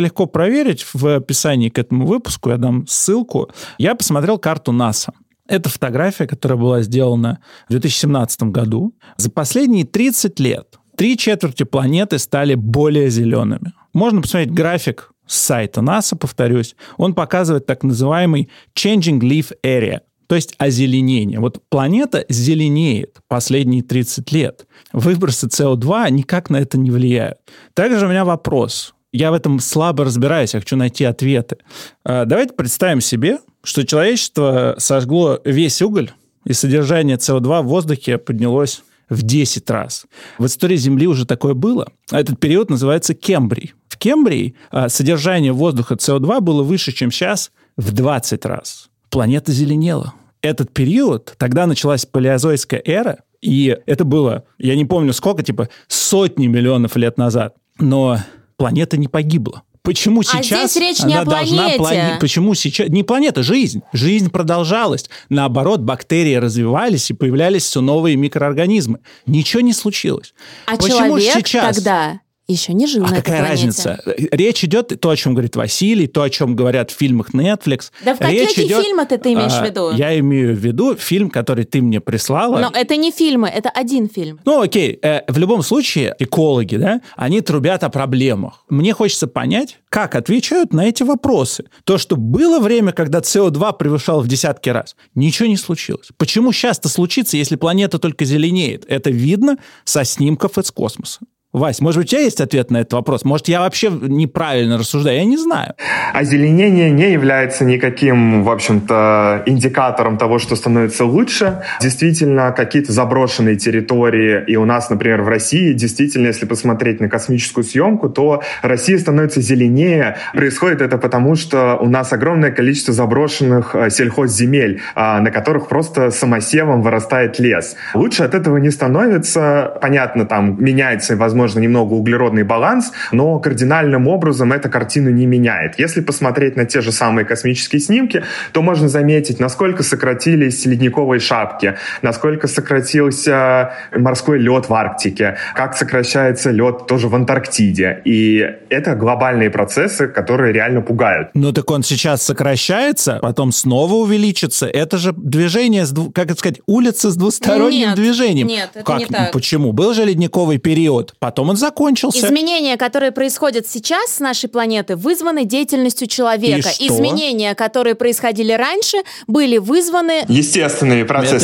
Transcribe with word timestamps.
легко 0.00 0.26
проверить 0.26 0.86
в 0.92 1.16
описании 1.16 1.68
к 1.68 1.78
этому 1.78 2.06
выпуску. 2.06 2.50
Я 2.50 2.56
дам 2.56 2.86
ссылку. 2.86 3.50
Я 3.78 3.94
посмотрел 3.94 4.38
карту 4.38 4.72
НАСА. 4.72 5.12
Это 5.48 5.68
фотография, 5.68 6.26
которая 6.26 6.58
была 6.58 6.82
сделана 6.82 7.38
в 7.68 7.70
2017 7.70 8.42
году. 8.44 8.94
За 9.16 9.30
последние 9.30 9.84
30 9.84 10.40
лет 10.40 10.78
три 10.96 11.16
четверти 11.16 11.62
планеты 11.62 12.18
стали 12.18 12.54
более 12.54 13.10
зелеными. 13.10 13.72
Можно 13.92 14.22
посмотреть 14.22 14.52
график 14.52 15.12
с 15.26 15.36
сайта 15.36 15.82
НАСА, 15.82 16.16
повторюсь. 16.16 16.74
Он 16.96 17.14
показывает 17.14 17.66
так 17.66 17.82
называемый 17.82 18.50
changing 18.74 19.20
leaf 19.20 19.52
area, 19.64 20.00
то 20.26 20.34
есть 20.34 20.54
озеленение. 20.58 21.40
Вот 21.40 21.62
планета 21.68 22.24
зеленеет 22.28 23.18
последние 23.28 23.82
30 23.82 24.32
лет. 24.32 24.66
Выбросы 24.92 25.46
СО2 25.46 26.10
никак 26.10 26.50
на 26.50 26.58
это 26.58 26.78
не 26.78 26.90
влияют. 26.90 27.38
Также 27.74 28.06
у 28.06 28.08
меня 28.08 28.24
вопрос. 28.24 28.94
Я 29.12 29.30
в 29.30 29.34
этом 29.34 29.60
слабо 29.60 30.04
разбираюсь, 30.04 30.54
я 30.54 30.60
хочу 30.60 30.76
найти 30.76 31.04
ответы. 31.04 31.58
А, 32.04 32.24
Давайте 32.24 32.54
представим 32.54 33.00
себе, 33.00 33.38
что 33.62 33.86
человечество 33.86 34.74
сожгло 34.78 35.40
весь 35.44 35.80
уголь, 35.80 36.10
и 36.44 36.52
содержание 36.52 37.16
СО2 37.16 37.62
в 37.62 37.66
воздухе 37.66 38.18
поднялось 38.18 38.82
в 39.08 39.22
10 39.22 39.68
раз. 39.70 40.06
В 40.38 40.46
истории 40.46 40.76
Земли 40.76 41.06
уже 41.06 41.26
такое 41.26 41.54
было. 41.54 41.92
Этот 42.10 42.38
период 42.38 42.70
называется 42.70 43.14
Кембрий. 43.14 43.74
В 43.88 43.98
Кембрии 43.98 44.54
а, 44.70 44.88
содержание 44.88 45.52
воздуха 45.52 45.94
СО2 45.94 46.40
было 46.40 46.62
выше, 46.62 46.92
чем 46.92 47.10
сейчас, 47.10 47.50
в 47.76 47.92
20 47.92 48.44
раз. 48.46 48.90
Планета 49.16 49.50
зеленела. 49.50 50.12
Этот 50.42 50.74
период, 50.74 51.36
тогда 51.38 51.66
началась 51.66 52.04
палеозойская 52.04 52.82
эра, 52.84 53.20
и 53.40 53.74
это 53.86 54.04
было, 54.04 54.44
я 54.58 54.76
не 54.76 54.84
помню 54.84 55.14
сколько, 55.14 55.42
типа 55.42 55.70
сотни 55.88 56.48
миллионов 56.48 56.96
лет 56.96 57.16
назад. 57.16 57.54
Но 57.78 58.18
планета 58.58 58.98
не 58.98 59.08
погибла. 59.08 59.62
Почему 59.80 60.20
А 60.20 60.24
сейчас 60.24 60.72
здесь 60.72 60.82
речь 60.82 61.02
не 61.02 61.14
она 61.14 61.22
о 61.22 61.24
должна 61.24 61.76
плани- 61.76 62.20
Почему 62.20 62.52
сейчас... 62.52 62.90
Не 62.90 63.04
планета, 63.04 63.42
жизнь. 63.42 63.80
Жизнь 63.94 64.28
продолжалась. 64.28 65.08
Наоборот, 65.30 65.80
бактерии 65.80 66.34
развивались 66.34 67.08
и 67.08 67.14
появлялись 67.14 67.62
все 67.62 67.80
новые 67.80 68.16
микроорганизмы. 68.16 68.98
Ничего 69.24 69.62
не 69.62 69.72
случилось. 69.72 70.34
А 70.66 70.76
Почему 70.76 70.98
человек 70.98 71.32
сейчас? 71.46 71.76
тогда 71.76 72.20
еще 72.48 72.72
не 72.74 72.86
жил 72.86 73.04
А 73.04 73.08
на 73.08 73.14
этой 73.14 73.22
какая 73.24 73.40
планете. 73.40 73.66
разница? 73.66 74.00
Речь 74.30 74.62
идет 74.64 75.00
то, 75.00 75.10
о 75.10 75.16
чем 75.16 75.34
говорит 75.34 75.56
Василий, 75.56 76.06
то, 76.06 76.22
о 76.22 76.30
чем 76.30 76.54
говорят 76.54 76.90
в 76.90 76.94
фильмах 76.96 77.34
Netflix. 77.34 77.90
Да 78.04 78.14
в 78.14 78.20
Речь 78.20 78.50
эти 78.52 78.66
идет- 78.66 78.84
фильмы-то 78.84 79.18
ты 79.18 79.32
имеешь 79.32 79.52
А, 79.52 79.62
в 79.62 79.66
виду? 79.68 79.90
Я 79.92 80.18
имею 80.20 80.54
в 80.54 80.58
виду 80.58 80.94
фильм, 80.96 81.30
который 81.30 81.64
ты 81.64 81.82
мне 81.82 82.00
прислала. 82.00 82.58
Но 82.60 82.70
это 82.72 82.96
не 82.96 83.10
фильмы, 83.10 83.48
это 83.48 83.68
один 83.70 84.08
фильм. 84.08 84.40
Ну, 84.44 84.60
окей, 84.62 84.98
э, 85.02 85.22
в 85.30 85.38
любом 85.38 85.62
случае, 85.62 86.14
экологи, 86.18 86.76
да, 86.76 87.00
они 87.16 87.40
трубят 87.40 87.82
о 87.84 87.88
проблемах. 87.88 88.64
Мне 88.68 88.92
хочется 88.94 89.26
понять, 89.26 89.78
как 89.88 90.14
отвечают 90.14 90.72
на 90.72 90.86
эти 90.86 91.02
вопросы. 91.02 91.64
То, 91.84 91.98
что 91.98 92.16
было 92.16 92.60
время, 92.60 92.92
когда 92.92 93.20
СО2 93.20 93.76
превышал 93.76 94.20
в 94.20 94.28
десятки 94.28 94.68
раз, 94.68 94.94
ничего 95.14 95.48
не 95.48 95.56
случилось. 95.56 96.08
Почему 96.16 96.52
сейчас-то 96.52 96.88
случится, 96.88 97.36
если 97.36 97.56
планета 97.56 97.98
только 97.98 98.24
зеленеет? 98.24 98.84
Это 98.88 99.10
видно 99.10 99.56
со 99.84 100.04
снимков 100.04 100.58
из 100.58 100.70
космоса. 100.70 101.20
Вась, 101.56 101.80
может 101.80 102.02
быть, 102.02 102.08
у 102.08 102.10
тебя 102.10 102.20
есть 102.20 102.42
ответ 102.42 102.70
на 102.70 102.82
этот 102.82 102.92
вопрос? 102.92 103.24
Может, 103.24 103.48
я 103.48 103.60
вообще 103.60 103.88
неправильно 103.90 104.76
рассуждаю? 104.76 105.16
Я 105.16 105.24
не 105.24 105.38
знаю. 105.38 105.72
Озеленение 106.12 106.90
не 106.90 107.10
является 107.10 107.64
никаким, 107.64 108.44
в 108.44 108.50
общем-то, 108.50 109.42
индикатором 109.46 110.18
того, 110.18 110.38
что 110.38 110.54
становится 110.54 111.06
лучше. 111.06 111.62
Действительно, 111.80 112.52
какие-то 112.52 112.92
заброшенные 112.92 113.56
территории, 113.56 114.44
и 114.46 114.56
у 114.56 114.66
нас, 114.66 114.90
например, 114.90 115.22
в 115.22 115.28
России, 115.28 115.72
действительно, 115.72 116.26
если 116.26 116.44
посмотреть 116.44 117.00
на 117.00 117.08
космическую 117.08 117.64
съемку, 117.64 118.10
то 118.10 118.42
Россия 118.60 118.98
становится 118.98 119.40
зеленее. 119.40 120.18
Происходит 120.34 120.82
это 120.82 120.98
потому, 120.98 121.36
что 121.36 121.78
у 121.80 121.88
нас 121.88 122.12
огромное 122.12 122.50
количество 122.50 122.92
заброшенных 122.92 123.74
э, 123.74 123.88
сельхозземель, 123.88 124.82
а, 124.94 125.20
на 125.20 125.30
которых 125.30 125.68
просто 125.68 126.10
самосевом 126.10 126.82
вырастает 126.82 127.38
лес. 127.38 127.76
Лучше 127.94 128.24
от 128.24 128.34
этого 128.34 128.58
не 128.58 128.68
становится. 128.68 129.78
Понятно, 129.80 130.26
там 130.26 130.62
меняется, 130.62 131.16
возможно, 131.16 131.45
немного 131.54 131.94
углеродный 131.94 132.42
баланс, 132.42 132.92
но 133.12 133.38
кардинальным 133.38 134.08
образом 134.08 134.52
эта 134.52 134.68
картину 134.68 135.10
не 135.10 135.26
меняет. 135.26 135.78
Если 135.78 136.00
посмотреть 136.00 136.56
на 136.56 136.64
те 136.64 136.80
же 136.80 136.92
самые 136.92 137.24
космические 137.24 137.80
снимки, 137.80 138.24
то 138.52 138.62
можно 138.62 138.88
заметить, 138.88 139.40
насколько 139.40 139.82
сократились 139.82 140.64
ледниковые 140.66 141.20
шапки, 141.20 141.76
насколько 142.02 142.48
сократился 142.48 143.72
морской 143.94 144.38
лед 144.38 144.68
в 144.68 144.74
Арктике, 144.74 145.36
как 145.54 145.76
сокращается 145.76 146.50
лед 146.50 146.86
тоже 146.86 147.08
в 147.08 147.14
Антарктиде. 147.14 148.00
И 148.04 148.46
это 148.70 148.94
глобальные 148.94 149.50
процессы, 149.50 150.08
которые 150.08 150.52
реально 150.52 150.80
пугают. 150.80 151.28
Ну 151.34 151.52
так 151.52 151.70
он 151.70 151.82
сейчас 151.82 152.22
сокращается, 152.22 153.18
потом 153.20 153.52
снова 153.52 153.94
увеличится. 153.94 154.66
Это 154.66 154.96
же 154.96 155.12
движение, 155.12 155.84
с 155.84 155.94
как 156.14 156.26
это 156.26 156.34
сказать, 156.36 156.60
улица 156.66 157.10
с 157.10 157.16
двусторонним 157.16 157.88
Нет, 157.88 157.96
движением. 157.96 158.46
нет, 158.46 158.70
это 158.74 158.84
как? 158.84 158.98
не 159.00 159.06
так. 159.06 159.32
Почему? 159.32 159.72
Был 159.72 159.92
же 159.92 160.04
ледниковый 160.04 160.58
период, 160.58 161.14
потом 161.18 161.35
он 161.42 161.56
закончился. 161.56 162.26
Изменения, 162.26 162.76
которые 162.76 163.12
происходят 163.12 163.66
сейчас 163.66 164.12
с 164.12 164.20
нашей 164.20 164.48
планеты, 164.48 164.96
вызваны 164.96 165.44
деятельностью 165.44 166.06
человека. 166.06 166.68
И 166.68 166.86
что? 166.86 166.86
Изменения, 166.86 167.54
которые 167.54 167.94
происходили 167.94 168.52
раньше, 168.52 168.98
были 169.26 169.58
вызваны... 169.58 170.24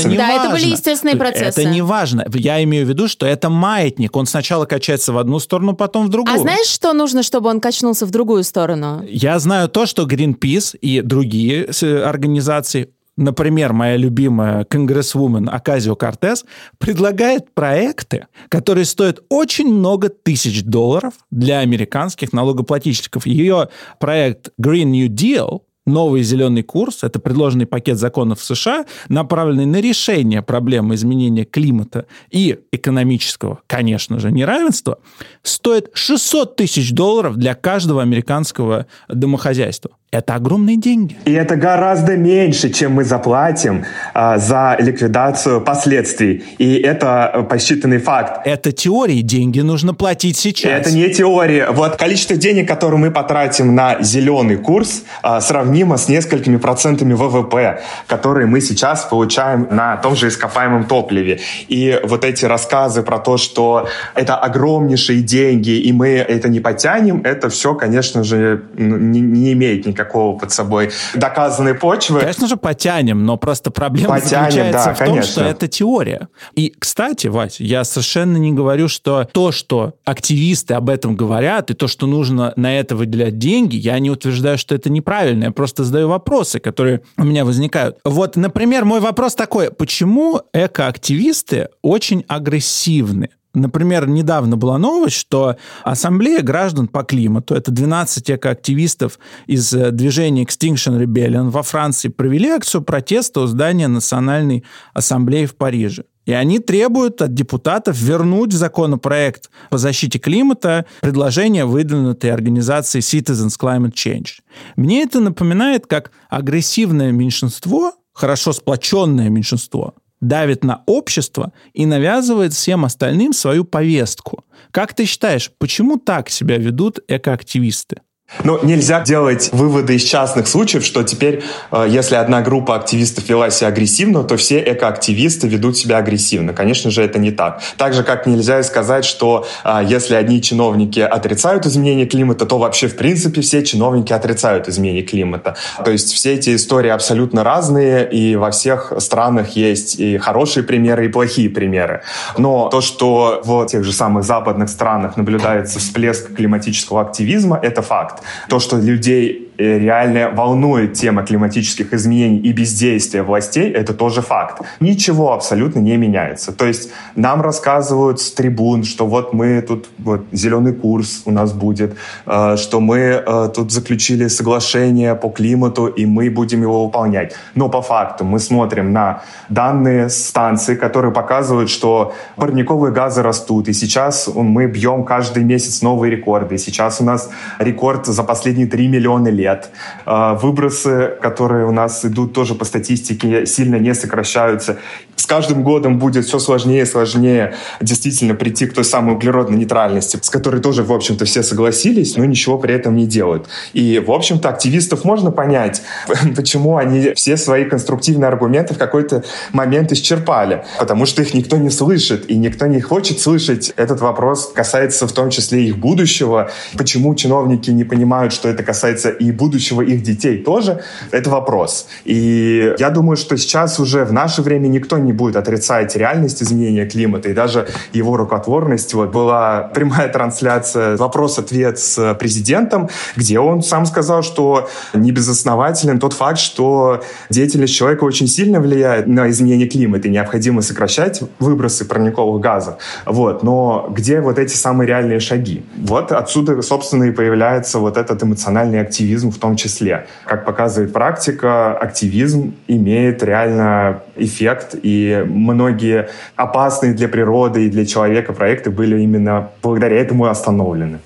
Это 0.01 0.09
не 0.09 0.17
Да, 0.17 0.29
это 0.31 0.39
важно. 0.45 0.57
были 0.57 0.71
естественные 0.71 1.17
процессы. 1.17 1.61
Это 1.61 1.65
не 1.65 1.83
важно. 1.83 2.27
Я 2.35 2.63
имею 2.65 2.87
в 2.87 2.89
виду, 2.89 3.09
что 3.09 3.27
это 3.27 3.51
маятник. 3.51 4.17
Он 4.17 4.27
сначала 4.27 4.65
качается 4.65 5.13
в 5.13 5.19
одну 5.19 5.39
сторону, 5.39 5.75
потом 5.75 6.07
в 6.07 6.09
другую. 6.09 6.35
А 6.35 6.39
знаешь, 6.39 6.67
что 6.67 6.93
нужно, 6.93 7.23
чтобы 7.23 7.51
он 7.51 7.61
качнулся 7.61 8.07
в 8.07 8.11
другую 8.11 8.45
сторону? 8.45 9.05
Я 9.09 9.39
знаю 9.39 9.69
то, 9.69 9.87
что 9.87 10.05
Greenpeace 10.05 10.77
и 10.79 11.01
другие 11.01 11.69
э, 11.83 12.03
организации 12.03 12.91
Например, 13.17 13.73
моя 13.73 13.97
любимая 13.97 14.65
конгрессвумен 14.65 15.49
Аказио 15.49 15.97
Кортес 15.97 16.45
предлагает 16.79 17.53
проекты, 17.55 18.27
которые 18.49 18.87
стоят 18.87 19.23
очень 19.29 19.73
много 19.73 20.09
тысяч 20.09 20.65
долларов 20.65 21.15
для 21.31 21.59
американских 21.59 22.33
налогоплательщиков. 22.33 23.27
Ее 23.27 23.69
проект 23.99 24.51
Green 24.59 24.85
New 24.85 25.09
Deal 25.09 25.63
Новый 25.85 26.23
зеленый 26.23 26.63
курс– 26.63 26.99
это 27.03 27.19
предложенный 27.19 27.67
пакет 27.67 27.99
законов 27.99 28.39
в 28.39 28.45
США, 28.45 28.87
направленный 29.09 29.67
на 29.67 29.81
решение 29.81 30.41
проблемы 30.41 30.95
изменения 30.95 31.45
климата 31.45 32.07
и 32.31 32.61
экономического, 32.71 33.63
конечно 33.67 34.21
же, 34.21 34.31
неравенства, 34.31 35.01
стоит 35.43 35.91
600 35.93 36.55
тысяч 36.55 36.93
долларов 36.93 37.37
для 37.37 37.57
каждого 37.57 38.01
американского 38.01 38.87
домохозяйства. 39.09 39.97
Это 40.13 40.35
огромные 40.35 40.77
деньги. 40.77 41.17
И 41.25 41.33
это 41.33 41.57
гораздо 41.57 42.19
меньше, 42.19 42.69
чем 42.69 42.93
мы 42.93 43.05
заплатим 43.05 43.87
а, 44.13 44.37
за 44.37 44.77
ликвидацию 44.79 45.63
последствий. 45.63 46.45
И 46.59 46.75
это 46.75 47.47
посчитанный 47.49 47.97
факт. 47.97 48.47
Это 48.47 48.73
теории, 48.73 49.23
деньги 49.23 49.61
нужно 49.61 49.95
платить 49.95 50.37
сейчас. 50.37 50.71
Это 50.71 50.93
не 50.93 51.09
теория. 51.09 51.71
Вот 51.71 51.97
количество 51.97 52.37
денег, 52.37 52.69
которые 52.69 53.01
мы 53.01 53.11
потратим 53.11 53.75
на 53.75 54.03
зеленый 54.03 54.57
курс, 54.57 55.03
а, 55.23 55.41
сравнимо 55.41 55.97
с 55.97 56.09
несколькими 56.09 56.59
процентами 56.59 57.15
ВВП, 57.15 57.81
которые 58.07 58.47
мы 58.47 58.61
сейчас 58.61 59.07
получаем 59.07 59.67
на 59.71 59.97
том 59.97 60.15
же 60.15 60.29
ископаемом 60.29 60.85
топливе. 60.85 61.41
И 61.69 61.99
вот 62.05 62.27
эти 62.27 62.45
рассказы 62.45 63.03
про 63.03 63.19
то, 63.19 63.39
что 63.39 63.89
это 64.15 64.37
огромнейшие 64.37 65.23
деньги, 65.23 65.71
и 65.71 65.91
мы 65.91 66.09
это 66.09 66.51
не 66.51 66.61
потянем, 66.61 67.23
это 67.25 67.49
все, 67.49 67.75
конечно 67.75 68.23
же, 68.25 68.65
не, 68.77 69.21
не 69.21 69.55
имеет 69.55 69.87
никакого 69.87 70.02
никакого 70.03 70.39
под 70.39 70.53
собой 70.53 70.91
доказанной 71.15 71.75
почвы. 71.75 72.21
Конечно 72.21 72.47
же, 72.47 72.57
потянем, 72.57 73.25
но 73.25 73.37
просто 73.37 73.71
проблема 73.71 74.15
потянем, 74.15 74.51
заключается 74.51 74.85
да, 74.87 74.95
в 74.95 74.99
том, 74.99 75.07
конечно. 75.09 75.33
что 75.33 75.45
это 75.45 75.69
теория. 75.69 76.29
И, 76.55 76.75
кстати, 76.79 77.29
Вась, 77.29 77.61
я 77.61 77.85
совершенно 77.85 78.37
не 78.37 78.53
говорю, 78.53 78.89
что 78.89 79.29
то, 79.33 79.53
что 79.53 79.95
активисты 80.05 80.75
об 80.75 80.89
этом 80.89 81.17
говорят, 81.17 81.71
и 81.71 81.75
то, 81.75 81.89
что 81.89 82.07
нужно 82.07 82.53
на 82.57 82.79
это 82.79 82.97
выделять 82.97 83.39
деньги, 83.39 83.77
я 83.77 83.99
не 83.99 84.11
утверждаю, 84.11 84.59
что 84.59 84.75
это 84.75 84.91
неправильно. 84.91 85.45
Я 85.45 85.51
просто 85.51 85.85
задаю 85.85 86.09
вопросы, 86.09 86.59
которые 86.59 87.03
у 87.17 87.25
меня 87.25 87.45
возникают. 87.45 87.99
Вот, 88.05 88.37
например, 88.37 88.85
мой 88.85 89.01
вопрос 89.01 89.35
такой. 89.35 89.71
Почему 89.71 90.41
экоактивисты 90.53 91.69
очень 91.83 92.25
агрессивны? 92.29 93.31
Например, 93.55 94.09
недавно 94.09 94.57
была 94.57 94.79
новость, 94.79 95.17
что 95.17 95.57
Ассамблея 95.85 96.43
граждан 96.43 96.89
по 96.89 97.03
климату, 97.03 97.55
это 97.55 97.71
12 97.71 98.31
экоактивистов 98.31 99.19
из 99.47 99.73
э, 99.75 99.91
движения 99.91 100.45
Extinction 100.45 100.99
Rebellion 100.99 101.51
во 101.51 101.63
Франции, 101.63 102.09
провели 102.09 102.49
акцию 102.49 102.83
протеста 102.83 103.41
у 103.41 103.47
здания 103.47 103.89
Национальной 103.89 104.65
Ассамблеи 104.95 105.45
в 105.45 105.55
Париже. 105.55 106.05
И 106.25 106.33
они 106.33 106.61
требуют 106.61 107.21
от 107.21 107.35
депутатов 107.35 107.99
вернуть 107.99 108.55
в 108.55 108.57
законопроект 108.57 109.51
по 109.71 109.79
защите 109.79 110.19
климата 110.19 110.87
предложение, 111.01 111.65
выдвинутое 111.65 112.33
организацией 112.33 113.03
Citizens 113.03 113.59
Climate 113.61 113.93
Change. 113.93 114.41
Мне 114.77 115.03
это 115.03 115.21
напоминает, 115.21 115.87
как 115.87 116.13
агрессивное 116.31 117.11
меньшинство, 117.11 117.93
хорошо 118.13 118.53
сплоченное 118.53 119.31
меньшинство, 119.31 119.95
давит 120.23 120.65
на 120.65 120.83
общество 120.87 121.53
и 121.75 121.85
навязывает 121.85 122.55
всем 122.55 122.87
остальным 122.87 123.35
свою 123.35 123.65
повестку. 123.65 124.45
Как 124.71 124.95
ты 124.95 125.05
считаешь, 125.05 125.51
почему 125.59 125.99
так 125.99 126.31
себя 126.31 126.57
ведут 126.57 127.01
экоактивисты? 127.09 128.01
Но 128.45 128.59
нельзя 128.63 129.01
делать 129.01 129.51
выводы 129.53 129.97
из 129.97 130.05
частных 130.05 130.49
случаев, 130.49 130.85
что 130.85 131.03
теперь, 131.03 131.43
э, 131.71 131.87
если 131.89 132.17
одна 132.17 132.41
группа 132.41 132.75
активистов 132.75 133.29
вела 133.29 133.51
себя 133.51 133.69
агрессивно, 133.69 134.25
то 134.25 134.37
все 134.37 134.61
экоактивисты 134.61 135.49
ведут 135.49 135.77
себя 135.77 135.99
агрессивно. 135.99 136.53
Конечно 136.53 136.91
же, 136.91 137.03
это 137.03 137.19
не 137.19 137.31
так. 137.31 137.61
Так 137.77 137.95
же, 137.95 138.03
как 138.03 138.27
нельзя 138.27 138.63
сказать, 138.63 139.05
что 139.05 139.47
э, 139.65 139.83
если 139.87 140.15
одни 140.15 140.43
чиновники 140.43 141.01
отрицают 141.01 141.67
изменение 141.67 142.07
климата, 142.07 142.47
то 142.47 142.59
вообще, 142.59 142.89
в 142.89 142.97
принципе, 142.97 143.41
все 143.41 143.63
чиновники 143.63 144.13
отрицают 144.13 144.69
изменение 144.69 145.03
климата. 145.03 145.57
То 145.85 145.91
есть 145.91 146.13
все 146.13 146.35
эти 146.35 146.55
истории 146.55 146.91
абсолютно 146.91 147.45
разные, 147.45 148.09
и 148.11 148.37
во 148.37 148.51
всех 148.51 148.93
странах 148.99 149.51
есть 149.51 150.01
и 150.01 150.19
хорошие 150.19 150.63
примеры, 150.65 151.07
и 151.07 151.09
плохие 151.09 151.49
примеры. 151.49 152.03
Но 152.39 152.69
то, 152.69 152.81
что 152.81 153.41
в 153.45 153.67
тех 153.67 153.85
же 153.85 153.93
самых 153.93 154.25
западных 154.25 154.69
странах 154.69 155.17
наблюдается 155.17 155.79
всплеск 155.79 156.35
климатического 156.35 157.01
активизма, 157.03 157.59
это 157.63 157.83
факт. 157.83 158.22
То, 158.49 158.59
что 158.61 158.77
людей 158.79 159.52
реально 159.59 160.31
волнует 160.31 160.95
тема 160.95 161.23
климатических 161.23 161.93
изменений 161.93 162.39
и 162.39 162.53
бездействия 162.53 163.23
властей, 163.23 163.71
это 163.71 163.93
тоже 163.93 164.23
факт. 164.23 164.63
Ничего 164.81 165.33
абсолютно 165.33 165.81
не 165.81 165.97
меняется. 165.97 166.53
То 166.53 166.67
есть 166.67 166.91
нам 167.15 167.43
рассказывают 167.43 168.21
с 168.21 168.33
трибун, 168.33 168.85
что 168.85 169.07
вот 169.07 169.33
мы 169.33 169.63
тут, 169.63 169.89
вот 169.99 170.23
зеленый 170.33 170.73
курс 170.73 171.23
у 171.27 171.31
нас 171.31 171.53
будет, 171.53 171.97
э, 172.27 172.57
что 172.57 172.81
мы 172.81 172.99
э, 172.99 173.49
тут 173.55 173.73
заключили 173.73 174.29
соглашение 174.29 175.15
по 175.15 175.29
климату, 175.29 175.87
и 175.87 176.07
мы 176.07 176.31
будем 176.31 176.63
его 176.63 176.87
выполнять. 176.87 177.35
Но 177.55 177.69
по 177.69 177.83
факту 177.83 178.25
мы 178.25 178.39
смотрим 178.39 178.93
на 178.93 179.23
данные 179.49 180.09
станции, 180.09 180.75
которые 180.75 181.13
показывают, 181.13 181.71
что 181.71 182.15
парниковые 182.37 182.93
газы 182.93 183.23
растут, 183.23 183.69
и 183.69 183.73
сейчас 183.73 184.29
мы 184.35 184.67
бьем 184.67 185.05
каждый 185.05 185.45
месяц 185.45 185.83
новые 185.83 186.11
рекорды. 186.11 186.55
И 186.55 186.59
сейчас 186.59 187.01
у 187.01 187.05
нас 187.05 187.31
рекорд 187.59 188.07
за 188.07 188.23
последние 188.23 188.67
3 188.67 188.89
миллиона 188.89 189.29
лет 189.29 189.42
лет. 189.43 189.71
А, 190.07 190.35
выбросы, 190.35 191.15
которые 191.21 191.67
у 191.67 191.73
нас 191.73 192.05
идут 192.05 192.33
тоже 192.33 192.55
по 192.55 192.65
статистике, 192.65 193.47
сильно 193.47 193.77
не 193.77 193.95
сокращаются. 193.95 194.79
С 195.17 195.27
каждым 195.27 195.63
годом 195.63 195.99
будет 195.99 196.25
все 196.25 196.39
сложнее 196.39 196.83
и 196.83 196.87
сложнее 196.87 197.55
действительно 197.81 198.35
прийти 198.35 198.67
к 198.67 198.75
той 198.75 198.85
самой 198.85 199.15
углеродной 199.15 199.59
нейтральности, 199.59 200.19
с 200.21 200.31
которой 200.31 200.61
тоже, 200.61 200.83
в 200.83 200.93
общем-то, 200.93 201.25
все 201.25 201.43
согласились, 201.43 202.17
но 202.17 202.25
ничего 202.25 202.59
при 202.59 202.75
этом 202.75 202.97
не 202.97 203.07
делают. 203.07 203.47
И, 203.73 204.03
в 204.05 204.11
общем-то, 204.11 204.49
активистов 204.49 205.05
можно 205.05 205.31
понять, 205.31 205.83
почему 206.37 206.77
они 206.77 207.13
все 207.15 207.37
свои 207.37 207.65
конструктивные 207.65 208.29
аргументы 208.29 208.75
в 208.75 208.79
какой-то 208.79 209.23
момент 209.53 209.93
исчерпали. 209.93 210.65
Потому 210.79 211.07
что 211.07 211.23
их 211.23 211.35
никто 211.35 211.57
не 211.57 211.71
слышит, 211.71 212.31
и 212.31 212.37
никто 212.37 212.67
не 212.67 212.81
хочет 212.81 213.21
слышать. 213.21 213.73
Этот 213.77 214.01
вопрос 214.01 214.53
касается 214.55 215.07
в 215.07 215.13
том 215.13 215.31
числе 215.31 215.65
их 215.65 215.79
будущего. 215.79 216.51
Почему 216.77 217.15
чиновники 217.15 217.71
не 217.71 217.85
понимают, 217.85 218.33
что 218.33 218.49
это 218.49 218.63
касается 218.63 219.11
и 219.11 219.32
будущего 219.37 219.83
их 219.83 220.03
детей 220.03 220.43
тоже, 220.43 220.83
это 221.11 221.31
вопрос. 221.31 221.89
И 222.05 222.75
я 222.79 222.91
думаю, 222.91 223.17
что 223.17 223.37
сейчас 223.37 223.81
уже 223.81 224.05
в 224.05 224.13
наше 224.13 224.43
время 224.43 224.69
никто 224.69 224.99
не 224.99 225.13
будет 225.13 225.37
отрицать 225.37 225.97
реальность 225.97 226.43
изменения 226.43 226.87
климата 226.87 227.29
и 227.29 227.35
даже 227.35 227.69
его 227.93 228.17
рукотворность. 228.17 228.95
Вот 228.95 229.13
была 229.13 229.71
прямая 229.75 230.09
трансляция 230.09 230.97
вопрос-ответ 230.97 231.79
с 231.79 232.15
президентом, 232.15 232.89
где 233.17 233.39
он 233.39 233.63
сам 233.63 233.87
сказал, 233.87 234.23
что 234.23 234.69
не 234.95 235.13
безоснователен 235.13 235.99
тот 235.99 236.13
факт, 236.13 236.39
что 236.39 237.03
деятельность 237.31 237.75
человека 237.75 238.05
очень 238.05 238.27
сильно 238.27 238.61
влияет 238.61 239.07
на 239.07 239.29
изменение 239.31 239.69
климата 239.69 240.09
и 240.09 240.11
необходимо 240.11 240.63
сокращать 240.63 241.23
выбросы 241.39 241.85
парниковых 241.85 242.41
газов. 242.41 242.77
Вот. 243.07 243.43
Но 243.43 243.89
где 243.91 244.21
вот 244.21 244.39
эти 244.39 244.55
самые 244.55 244.89
реальные 244.89 245.21
шаги? 245.21 245.63
Вот 245.77 246.13
отсюда, 246.13 246.61
собственно, 246.63 247.05
и 247.05 247.11
появляется 247.11 247.79
вот 247.79 247.97
этот 247.97 248.23
эмоциональный 248.23 248.81
активизм 248.81 249.22
в 249.31 249.39
том 249.39 249.57
числе. 249.57 250.07
Как 250.25 250.45
показывает 250.45 250.93
практика, 250.93 251.77
активизм 251.77 252.55
имеет 252.69 253.23
реально 253.23 254.03
эффект, 254.17 254.75
и 254.83 255.25
многие 255.27 256.09
опасные 256.37 256.95
для 256.95 257.09
природы 257.09 257.67
и 257.67 257.71
для 257.71 257.87
человека 257.87 258.33
проекты 258.33 258.71
были 258.71 259.01
именно 259.01 259.51
благодаря 259.63 259.97
этому 259.97 260.27
остановлены. 260.27 260.99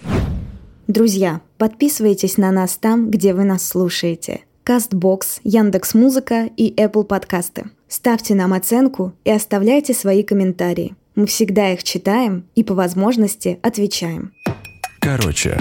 Друзья, 0.86 1.40
подписывайтесь 1.58 2.38
на 2.38 2.52
нас 2.52 2.76
там, 2.76 3.10
где 3.10 3.34
вы 3.34 3.44
нас 3.44 3.66
слушаете. 3.66 4.40
Castbox, 4.64 5.40
Яндекс.Музыка 5.44 6.48
и 6.56 6.74
Apple 6.74 7.04
подкасты. 7.04 7.66
Ставьте 7.88 8.34
нам 8.34 8.52
оценку 8.52 9.12
и 9.24 9.30
оставляйте 9.30 9.94
свои 9.94 10.24
комментарии. 10.24 10.94
Мы 11.14 11.26
всегда 11.26 11.72
их 11.72 11.84
читаем 11.84 12.44
и 12.54 12.64
по 12.64 12.74
возможности 12.74 13.58
отвечаем. 13.62 14.32
Короче. 15.00 15.56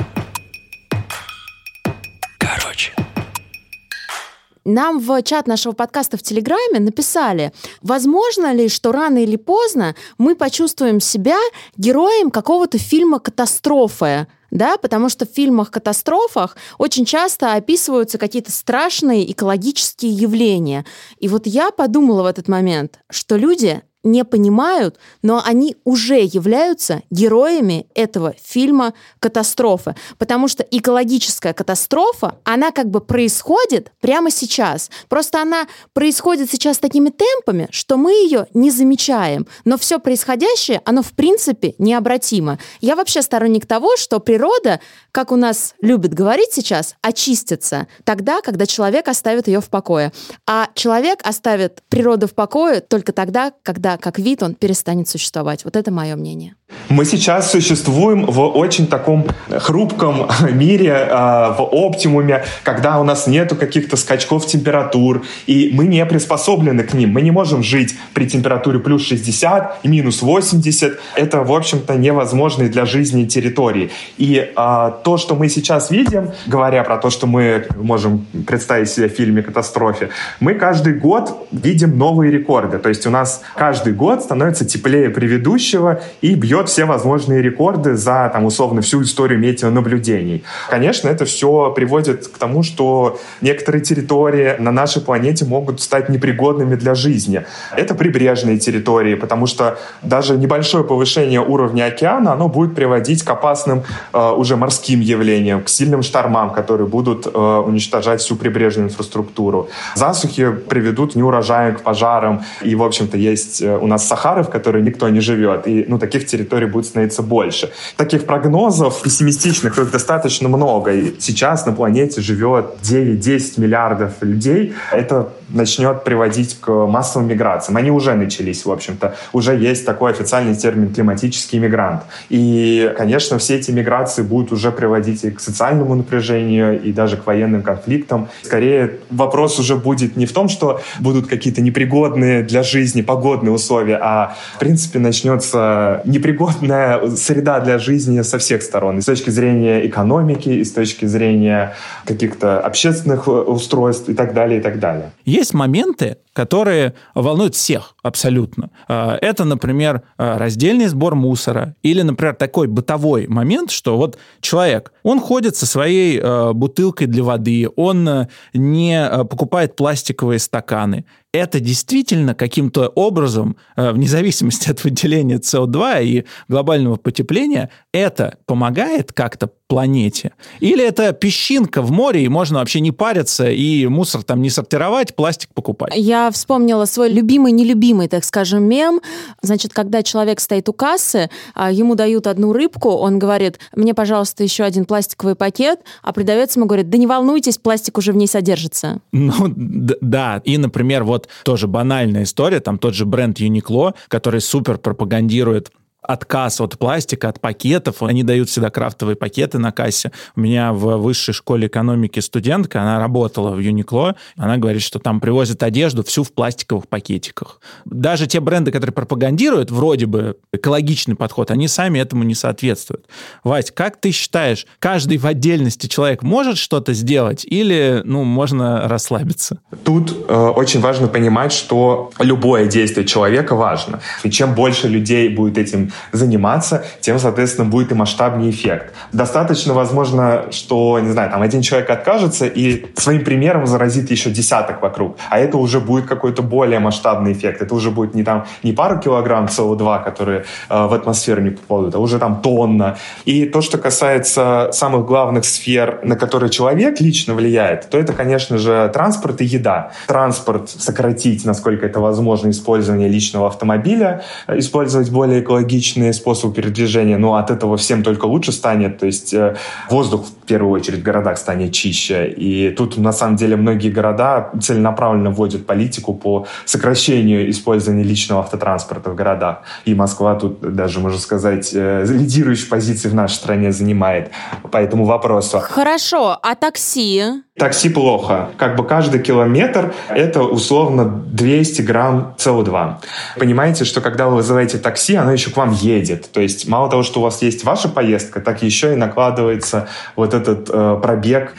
Нам 4.65 4.99
в 4.99 5.21
чат 5.21 5.45
нашего 5.45 5.73
подкаста 5.73 6.17
в 6.17 6.23
Телеграме 6.23 6.79
написали, 6.79 7.53
возможно 7.83 8.51
ли, 8.51 8.67
что 8.67 8.91
рано 8.91 9.19
или 9.19 9.35
поздно 9.35 9.95
мы 10.17 10.35
почувствуем 10.35 10.99
себя 10.99 11.37
героем 11.77 12.31
какого-то 12.31 12.79
фильма 12.79 13.19
«Катастрофы», 13.19 14.25
да, 14.49 14.77
потому 14.77 15.09
что 15.09 15.27
в 15.27 15.29
фильмах-катастрофах 15.29 16.57
очень 16.79 17.05
часто 17.05 17.53
описываются 17.53 18.17
какие-то 18.17 18.51
страшные 18.51 19.31
экологические 19.31 20.11
явления. 20.13 20.83
И 21.19 21.27
вот 21.27 21.45
я 21.45 21.69
подумала 21.69 22.23
в 22.23 22.27
этот 22.27 22.47
момент, 22.47 22.99
что 23.11 23.35
люди 23.35 23.83
не 24.05 24.23
понимают, 24.23 24.97
но 25.21 25.41
они 25.43 25.75
уже 25.83 26.19
являются 26.21 27.01
героями 27.09 27.87
этого 27.95 28.35
фильма 28.41 28.93
«Катастрофы». 29.19 29.95
Потому 30.17 30.47
что 30.47 30.63
экологическая 30.63 31.53
катастрофа, 31.53 32.37
она 32.43 32.71
как 32.71 32.89
бы 32.89 33.01
происходит 33.01 33.91
прямо 33.99 34.31
сейчас. 34.31 34.89
Просто 35.09 35.41
она 35.41 35.67
происходит 35.93 36.49
сейчас 36.49 36.77
такими 36.77 37.09
темпами, 37.09 37.67
что 37.71 37.97
мы 37.97 38.11
ее 38.11 38.45
не 38.53 38.71
замечаем. 38.71 39.47
Но 39.65 39.77
все 39.77 39.99
происходящее, 39.99 40.81
оно 40.85 41.01
в 41.01 41.11
принципе 41.13 41.73
необратимо. 41.79 42.59
Я 42.81 42.95
вообще 42.95 43.21
сторонник 43.21 43.65
того, 43.65 43.97
что 43.97 44.19
природа, 44.19 44.79
как 45.11 45.31
у 45.31 45.35
нас 45.35 45.73
любят 45.81 46.13
говорить 46.13 46.53
сейчас, 46.53 46.95
очистится 47.01 47.87
тогда, 48.03 48.41
когда 48.41 48.67
человек 48.67 49.07
оставит 49.07 49.47
ее 49.47 49.61
в 49.61 49.69
покое. 49.69 50.13
А 50.47 50.69
человек 50.75 51.19
оставит 51.23 51.81
природу 51.89 52.27
в 52.27 52.35
покое 52.35 52.81
только 52.81 53.11
тогда, 53.11 53.51
когда 53.63 53.94
как 53.97 54.19
вид 54.19 54.43
он 54.43 54.55
перестанет 54.55 55.07
существовать. 55.07 55.63
Вот 55.65 55.75
это 55.75 55.91
мое 55.91 56.15
мнение. 56.15 56.55
Мы 56.89 57.05
сейчас 57.05 57.51
существуем 57.51 58.25
в 58.25 58.39
очень 58.41 58.87
таком 58.87 59.25
хрупком 59.49 60.27
мире, 60.51 61.07
а, 61.09 61.53
в 61.53 61.61
оптимуме, 61.71 62.43
когда 62.63 62.99
у 62.99 63.03
нас 63.03 63.27
нету 63.27 63.55
каких-то 63.55 63.97
скачков 63.97 64.45
температур, 64.45 65.23
и 65.47 65.71
мы 65.73 65.87
не 65.87 66.05
приспособлены 66.05 66.83
к 66.83 66.93
ним. 66.93 67.11
Мы 67.11 67.21
не 67.21 67.31
можем 67.31 67.63
жить 67.63 67.95
при 68.13 68.27
температуре 68.27 68.79
плюс 68.79 69.03
60 69.03 69.79
и 69.83 69.87
минус 69.87 70.21
80. 70.21 70.99
Это, 71.15 71.43
в 71.43 71.53
общем-то, 71.53 71.95
невозможные 71.95 72.69
для 72.69 72.85
жизни 72.85 73.25
территории. 73.25 73.91
И 74.17 74.51
а, 74.55 74.91
то, 74.91 75.17
что 75.17 75.35
мы 75.35 75.49
сейчас 75.49 75.91
видим, 75.91 76.31
говоря 76.45 76.83
про 76.83 76.97
то, 76.97 77.09
что 77.09 77.25
мы 77.27 77.65
можем 77.77 78.25
представить 78.47 78.89
себе 78.89 79.09
в 79.09 79.13
фильме 79.13 79.41
«Катастрофе», 79.41 80.09
мы 80.39 80.53
каждый 80.53 80.93
год 80.93 81.47
видим 81.51 81.97
новые 81.97 82.31
рекорды. 82.31 82.77
То 82.77 82.89
есть 82.89 83.07
у 83.07 83.09
нас 83.09 83.41
каждый 83.55 83.84
год 83.93 84.23
становится 84.23 84.65
теплее 84.65 85.09
предыдущего 85.09 86.01
и 86.21 86.35
бьет 86.35 86.69
все 86.69 86.85
возможные 86.85 87.41
рекорды 87.41 87.95
за, 87.95 88.29
там, 88.33 88.45
условно, 88.45 88.81
всю 88.81 89.03
историю 89.03 89.39
метеонаблюдений. 89.39 90.43
Конечно, 90.69 91.09
это 91.09 91.25
все 91.25 91.71
приводит 91.75 92.27
к 92.27 92.37
тому, 92.37 92.63
что 92.63 93.19
некоторые 93.41 93.81
территории 93.83 94.55
на 94.59 94.71
нашей 94.71 95.01
планете 95.01 95.45
могут 95.45 95.81
стать 95.81 96.09
непригодными 96.09 96.75
для 96.75 96.95
жизни. 96.95 97.45
Это 97.75 97.95
прибрежные 97.95 98.57
территории, 98.57 99.15
потому 99.15 99.47
что 99.47 99.77
даже 100.01 100.37
небольшое 100.37 100.83
повышение 100.83 101.41
уровня 101.41 101.85
океана, 101.85 102.33
оно 102.33 102.49
будет 102.49 102.75
приводить 102.75 103.23
к 103.23 103.29
опасным 103.29 103.83
э, 104.13 104.31
уже 104.31 104.55
морским 104.55 104.99
явлениям, 104.99 105.63
к 105.63 105.69
сильным 105.69 106.03
штормам, 106.03 106.51
которые 106.51 106.87
будут 106.87 107.27
э, 107.27 107.29
уничтожать 107.29 108.21
всю 108.21 108.35
прибрежную 108.35 108.89
инфраструктуру. 108.89 109.69
Засухи 109.95 110.51
приведут 110.51 111.13
к 111.13 111.15
неурожаям, 111.15 111.75
к 111.75 111.81
пожарам. 111.81 112.43
И, 112.61 112.75
в 112.75 112.83
общем-то, 112.83 113.17
есть 113.17 113.61
у 113.67 113.87
нас 113.87 114.07
Сахары, 114.07 114.43
в 114.43 114.49
которой 114.49 114.83
никто 114.83 115.09
не 115.09 115.19
живет. 115.19 115.67
И 115.67 115.85
ну, 115.87 115.99
таких 115.99 116.25
территорий 116.25 116.67
будет 116.67 116.85
становиться 116.85 117.21
больше. 117.21 117.71
Таких 117.97 118.25
прогнозов 118.25 119.01
пессимистичных 119.01 119.77
их 119.77 119.91
достаточно 119.91 120.49
много. 120.49 120.91
И 120.91 121.15
сейчас 121.19 121.65
на 121.65 121.71
планете 121.71 122.21
живет 122.21 122.65
9-10 122.83 123.61
миллиардов 123.61 124.13
людей. 124.21 124.73
Это 124.91 125.29
начнет 125.49 126.03
приводить 126.03 126.57
к 126.59 126.69
массовым 126.69 127.27
миграциям. 127.27 127.77
Они 127.77 127.91
уже 127.91 128.13
начались, 128.13 128.65
в 128.65 128.71
общем-то. 128.71 129.15
Уже 129.33 129.55
есть 129.55 129.85
такой 129.85 130.11
официальный 130.11 130.55
термин 130.55 130.93
«климатический 130.93 131.59
мигрант». 131.59 132.01
И, 132.29 132.93
конечно, 132.97 133.37
все 133.37 133.57
эти 133.57 133.71
миграции 133.71 134.21
будут 134.21 134.51
уже 134.51 134.71
приводить 134.71 135.23
и 135.23 135.31
к 135.31 135.39
социальному 135.39 135.95
напряжению, 135.95 136.81
и 136.81 136.91
даже 136.91 137.17
к 137.17 137.25
военным 137.25 137.61
конфликтам. 137.61 138.29
Скорее, 138.43 138.99
вопрос 139.09 139.59
уже 139.59 139.75
будет 139.75 140.15
не 140.15 140.25
в 140.25 140.33
том, 140.33 140.49
что 140.49 140.81
будут 140.99 141.27
какие-то 141.27 141.61
непригодные 141.61 142.43
для 142.43 142.63
жизни 142.63 143.01
погодные 143.01 143.51
условия, 143.51 143.99
а, 144.01 144.35
в 144.55 144.59
принципе, 144.59 144.99
начнется 144.99 146.01
непригодная 146.05 147.15
среда 147.15 147.59
для 147.59 147.79
жизни 147.79 148.21
со 148.21 148.37
всех 148.37 148.61
сторон. 148.61 148.99
И 148.99 149.01
с 149.01 149.05
точки 149.05 149.29
зрения 149.29 149.85
экономики, 149.85 150.49
и 150.49 150.63
с 150.63 150.71
точки 150.71 151.05
зрения 151.05 151.75
каких-то 152.05 152.59
общественных 152.59 153.27
устройств 153.27 154.09
и 154.09 154.13
так 154.13 154.33
далее, 154.33 154.59
и 154.59 154.61
так 154.61 154.79
далее. 154.79 155.11
Есть 155.35 155.53
моменты, 155.53 156.19
которые 156.31 156.93
волнуют 157.13 157.55
всех 157.55 157.94
абсолютно. 158.05 158.69
А, 158.87 159.17
это, 159.19 159.45
например, 159.45 160.03
а, 160.17 160.37
раздельный 160.37 160.85
сбор 160.85 161.15
мусора 161.15 161.75
или, 161.81 162.03
например, 162.03 162.35
такой 162.35 162.67
бытовой 162.67 163.25
момент, 163.27 163.71
что 163.71 163.97
вот 163.97 164.19
человек, 164.41 164.93
он 165.01 165.19
ходит 165.19 165.55
со 165.55 165.65
своей 165.65 166.19
а, 166.21 166.53
бутылкой 166.53 167.07
для 167.07 167.23
воды, 167.23 167.67
он 167.75 168.27
не 168.53 169.09
покупает 169.27 169.75
пластиковые 169.75 170.39
стаканы 170.39 171.05
это 171.33 171.59
действительно 171.59 172.33
каким-то 172.33 172.87
образом, 172.87 173.57
вне 173.75 174.07
зависимости 174.07 174.71
от 174.71 174.81
выделения 174.85 175.35
СО2 175.35 176.05
и 176.05 176.25
глобального 176.47 176.95
потепления, 176.95 177.69
это 177.91 178.37
помогает 178.45 179.11
как-то 179.11 179.49
планете? 179.67 180.31
Или 180.59 180.85
это 180.85 181.11
песчинка 181.11 181.81
в 181.81 181.91
море, 181.91 182.23
и 182.23 182.27
можно 182.27 182.59
вообще 182.59 182.79
не 182.79 182.91
париться, 182.91 183.49
и 183.49 183.87
мусор 183.87 184.23
там 184.23 184.41
не 184.41 184.49
сортировать, 184.49 185.15
пластик 185.15 185.49
покупать? 185.53 185.93
Я 185.95 186.29
вспомнила 186.31 186.85
свой 186.85 187.11
любимый-нелюбимый, 187.11 187.94
так 188.07 188.23
скажем, 188.23 188.63
мем. 188.63 189.01
Значит, 189.41 189.73
когда 189.73 190.03
человек 190.03 190.39
стоит 190.39 190.69
у 190.69 190.73
кассы, 190.73 191.29
а, 191.53 191.71
ему 191.71 191.95
дают 191.95 192.27
одну 192.27 192.53
рыбку, 192.53 192.89
он 192.89 193.19
говорит, 193.19 193.59
мне, 193.75 193.93
пожалуйста, 193.93 194.43
еще 194.43 194.63
один 194.63 194.85
пластиковый 194.85 195.35
пакет, 195.35 195.79
а 196.03 196.13
продавец 196.13 196.55
ему 196.55 196.65
говорит, 196.65 196.89
да 196.89 196.97
не 196.97 197.07
волнуйтесь, 197.07 197.57
пластик 197.57 197.97
уже 197.97 198.11
в 198.11 198.15
ней 198.15 198.27
содержится. 198.27 198.99
Ну, 199.11 199.33
да. 199.55 200.41
И, 200.43 200.57
например, 200.57 201.03
вот 201.03 201.27
тоже 201.43 201.67
банальная 201.67 202.23
история, 202.23 202.59
там 202.59 202.77
тот 202.77 202.93
же 202.93 203.05
бренд 203.05 203.39
Uniqlo, 203.39 203.93
который 204.07 204.41
супер 204.41 204.77
пропагандирует 204.77 205.71
отказ 206.07 206.61
от 206.61 206.77
пластика, 206.77 207.29
от 207.29 207.41
пакетов. 207.41 208.01
Они 208.03 208.23
дают 208.23 208.49
всегда 208.49 208.69
крафтовые 208.69 209.15
пакеты 209.15 209.57
на 209.57 209.71
кассе. 209.71 210.11
У 210.35 210.41
меня 210.41 210.73
в 210.73 210.97
высшей 210.97 211.33
школе 211.33 211.67
экономики 211.67 212.19
студентка, 212.19 212.81
она 212.81 212.99
работала 212.99 213.51
в 213.51 213.59
Юникло, 213.59 214.15
она 214.37 214.57
говорит, 214.57 214.81
что 214.81 214.99
там 214.99 215.19
привозят 215.19 215.63
одежду 215.63 216.03
всю 216.03 216.23
в 216.23 216.31
пластиковых 216.31 216.87
пакетиках. 216.87 217.59
Даже 217.85 218.27
те 218.27 218.39
бренды, 218.39 218.71
которые 218.71 218.93
пропагандируют 218.93 219.71
вроде 219.71 220.05
бы 220.05 220.37
экологичный 220.53 221.15
подход, 221.15 221.51
они 221.51 221.67
сами 221.67 221.99
этому 221.99 222.23
не 222.23 222.35
соответствуют. 222.35 223.05
Вась, 223.43 223.71
как 223.71 223.97
ты 223.99 224.11
считаешь, 224.11 224.65
каждый 224.79 225.17
в 225.17 225.25
отдельности 225.25 225.87
человек 225.87 226.23
может 226.23 226.57
что-то 226.57 226.93
сделать 226.93 227.45
или, 227.45 228.01
ну, 228.03 228.23
можно 228.23 228.87
расслабиться? 228.87 229.59
Тут 229.83 230.15
э, 230.27 230.33
очень 230.33 230.81
важно 230.81 231.07
понимать, 231.07 231.51
что 231.51 232.11
любое 232.19 232.67
действие 232.67 233.05
человека 233.05 233.55
важно. 233.55 234.01
И 234.23 234.29
чем 234.29 234.55
больше 234.55 234.87
людей 234.87 235.29
будет 235.29 235.57
этим 235.57 235.91
заниматься, 236.11 236.83
тем, 237.01 237.19
соответственно, 237.19 237.69
будет 237.69 237.91
и 237.91 237.95
масштабнее 237.95 238.51
эффект. 238.51 238.93
Достаточно, 239.11 239.73
возможно, 239.73 240.45
что, 240.51 240.99
не 240.99 241.11
знаю, 241.11 241.29
там 241.31 241.41
один 241.41 241.61
человек 241.61 241.89
откажется 241.89 242.45
и 242.45 242.85
своим 242.95 243.23
примером 243.23 243.67
заразит 243.67 244.11
еще 244.11 244.29
десяток 244.29 244.81
вокруг, 244.81 245.17
а 245.29 245.39
это 245.39 245.57
уже 245.57 245.79
будет 245.79 246.05
какой-то 246.05 246.41
более 246.41 246.79
масштабный 246.79 247.33
эффект. 247.33 247.61
Это 247.61 247.75
уже 247.75 247.91
будет 247.91 248.15
не 248.15 248.23
там 248.23 248.45
не 248.63 248.73
пару 248.73 248.99
килограмм 248.99 249.45
СО2, 249.45 250.03
которые 250.03 250.45
э, 250.69 250.87
в 250.87 250.93
атмосферу 250.93 251.41
не 251.41 251.51
попадут, 251.51 251.95
а 251.95 251.99
уже 251.99 252.19
там 252.19 252.41
тонна. 252.41 252.97
И 253.25 253.45
то, 253.45 253.61
что 253.61 253.77
касается 253.77 254.69
самых 254.71 255.05
главных 255.05 255.45
сфер, 255.45 255.99
на 256.03 256.15
которые 256.15 256.49
человек 256.49 256.99
лично 257.01 257.33
влияет, 257.33 257.89
то 257.89 257.97
это, 257.97 258.13
конечно 258.13 258.57
же, 258.57 258.89
транспорт 258.93 259.41
и 259.41 259.45
еда. 259.45 259.91
Транспорт 260.07 260.69
сократить, 260.69 261.45
насколько 261.45 261.85
это 261.85 261.99
возможно, 261.99 262.49
использование 262.49 263.07
личного 263.07 263.47
автомобиля, 263.47 264.23
э, 264.47 264.59
использовать 264.59 265.09
более 265.09 265.41
экологично 265.41 265.84
личные 265.85 266.13
способы 266.13 266.53
передвижения, 266.53 267.17
но 267.17 267.35
от 267.35 267.51
этого 267.51 267.77
всем 267.77 268.03
только 268.03 268.25
лучше 268.25 268.51
станет. 268.51 268.97
То 268.97 269.05
есть 269.05 269.33
э, 269.33 269.55
воздух 269.89 270.25
в 270.25 270.47
первую 270.47 270.71
очередь 270.71 270.99
в 270.99 271.03
городах 271.03 271.37
станет 271.37 271.73
чище. 271.73 272.27
И 272.27 272.71
тут 272.71 272.97
на 272.97 273.11
самом 273.11 273.35
деле 273.35 273.55
многие 273.55 273.89
города 273.89 274.51
целенаправленно 274.61 275.29
вводят 275.29 275.65
политику 275.65 276.13
по 276.13 276.47
сокращению 276.65 277.49
использования 277.49 278.03
личного 278.03 278.41
автотранспорта 278.41 279.11
в 279.11 279.15
городах. 279.15 279.61
И 279.85 279.93
Москва 279.93 280.35
тут 280.35 280.75
даже, 280.75 280.99
можно 280.99 281.19
сказать, 281.19 281.71
э, 281.73 282.05
лидирующие 282.07 282.69
позиции 282.69 283.09
в 283.09 283.13
нашей 283.13 283.35
стране 283.35 283.71
занимает 283.71 284.31
по 284.71 284.77
этому 284.77 285.05
вопросу. 285.05 285.59
Хорошо, 285.59 286.39
а 286.41 286.55
такси? 286.55 287.44
Такси 287.57 287.87
плохо. 287.87 288.49
Как 288.57 288.75
бы 288.75 288.85
каждый 288.85 289.21
километр— 289.21 289.93
это 290.09 290.43
условно 290.43 291.05
200 291.05 291.83
грамм 291.83 292.35
СО2. 292.37 292.95
Понимаете, 293.39 293.85
что 293.85 294.01
когда 294.01 294.27
вы 294.27 294.35
вызываете 294.35 294.77
такси, 294.77 295.15
оно 295.15 295.31
еще 295.31 295.51
к 295.51 295.55
вам 295.55 295.71
едет. 295.71 296.29
То 296.33 296.41
есть 296.41 296.67
мало 296.67 296.89
того, 296.89 297.03
что 297.03 297.21
у 297.21 297.23
вас 297.23 297.41
есть 297.41 297.63
ваша 297.63 297.87
поездка, 297.87 298.41
так 298.41 298.61
еще 298.61 298.91
и 298.91 298.97
накладывается 298.97 299.87
вот 300.17 300.33
этот 300.33 300.69
э, 300.69 300.99
пробег. 301.01 301.53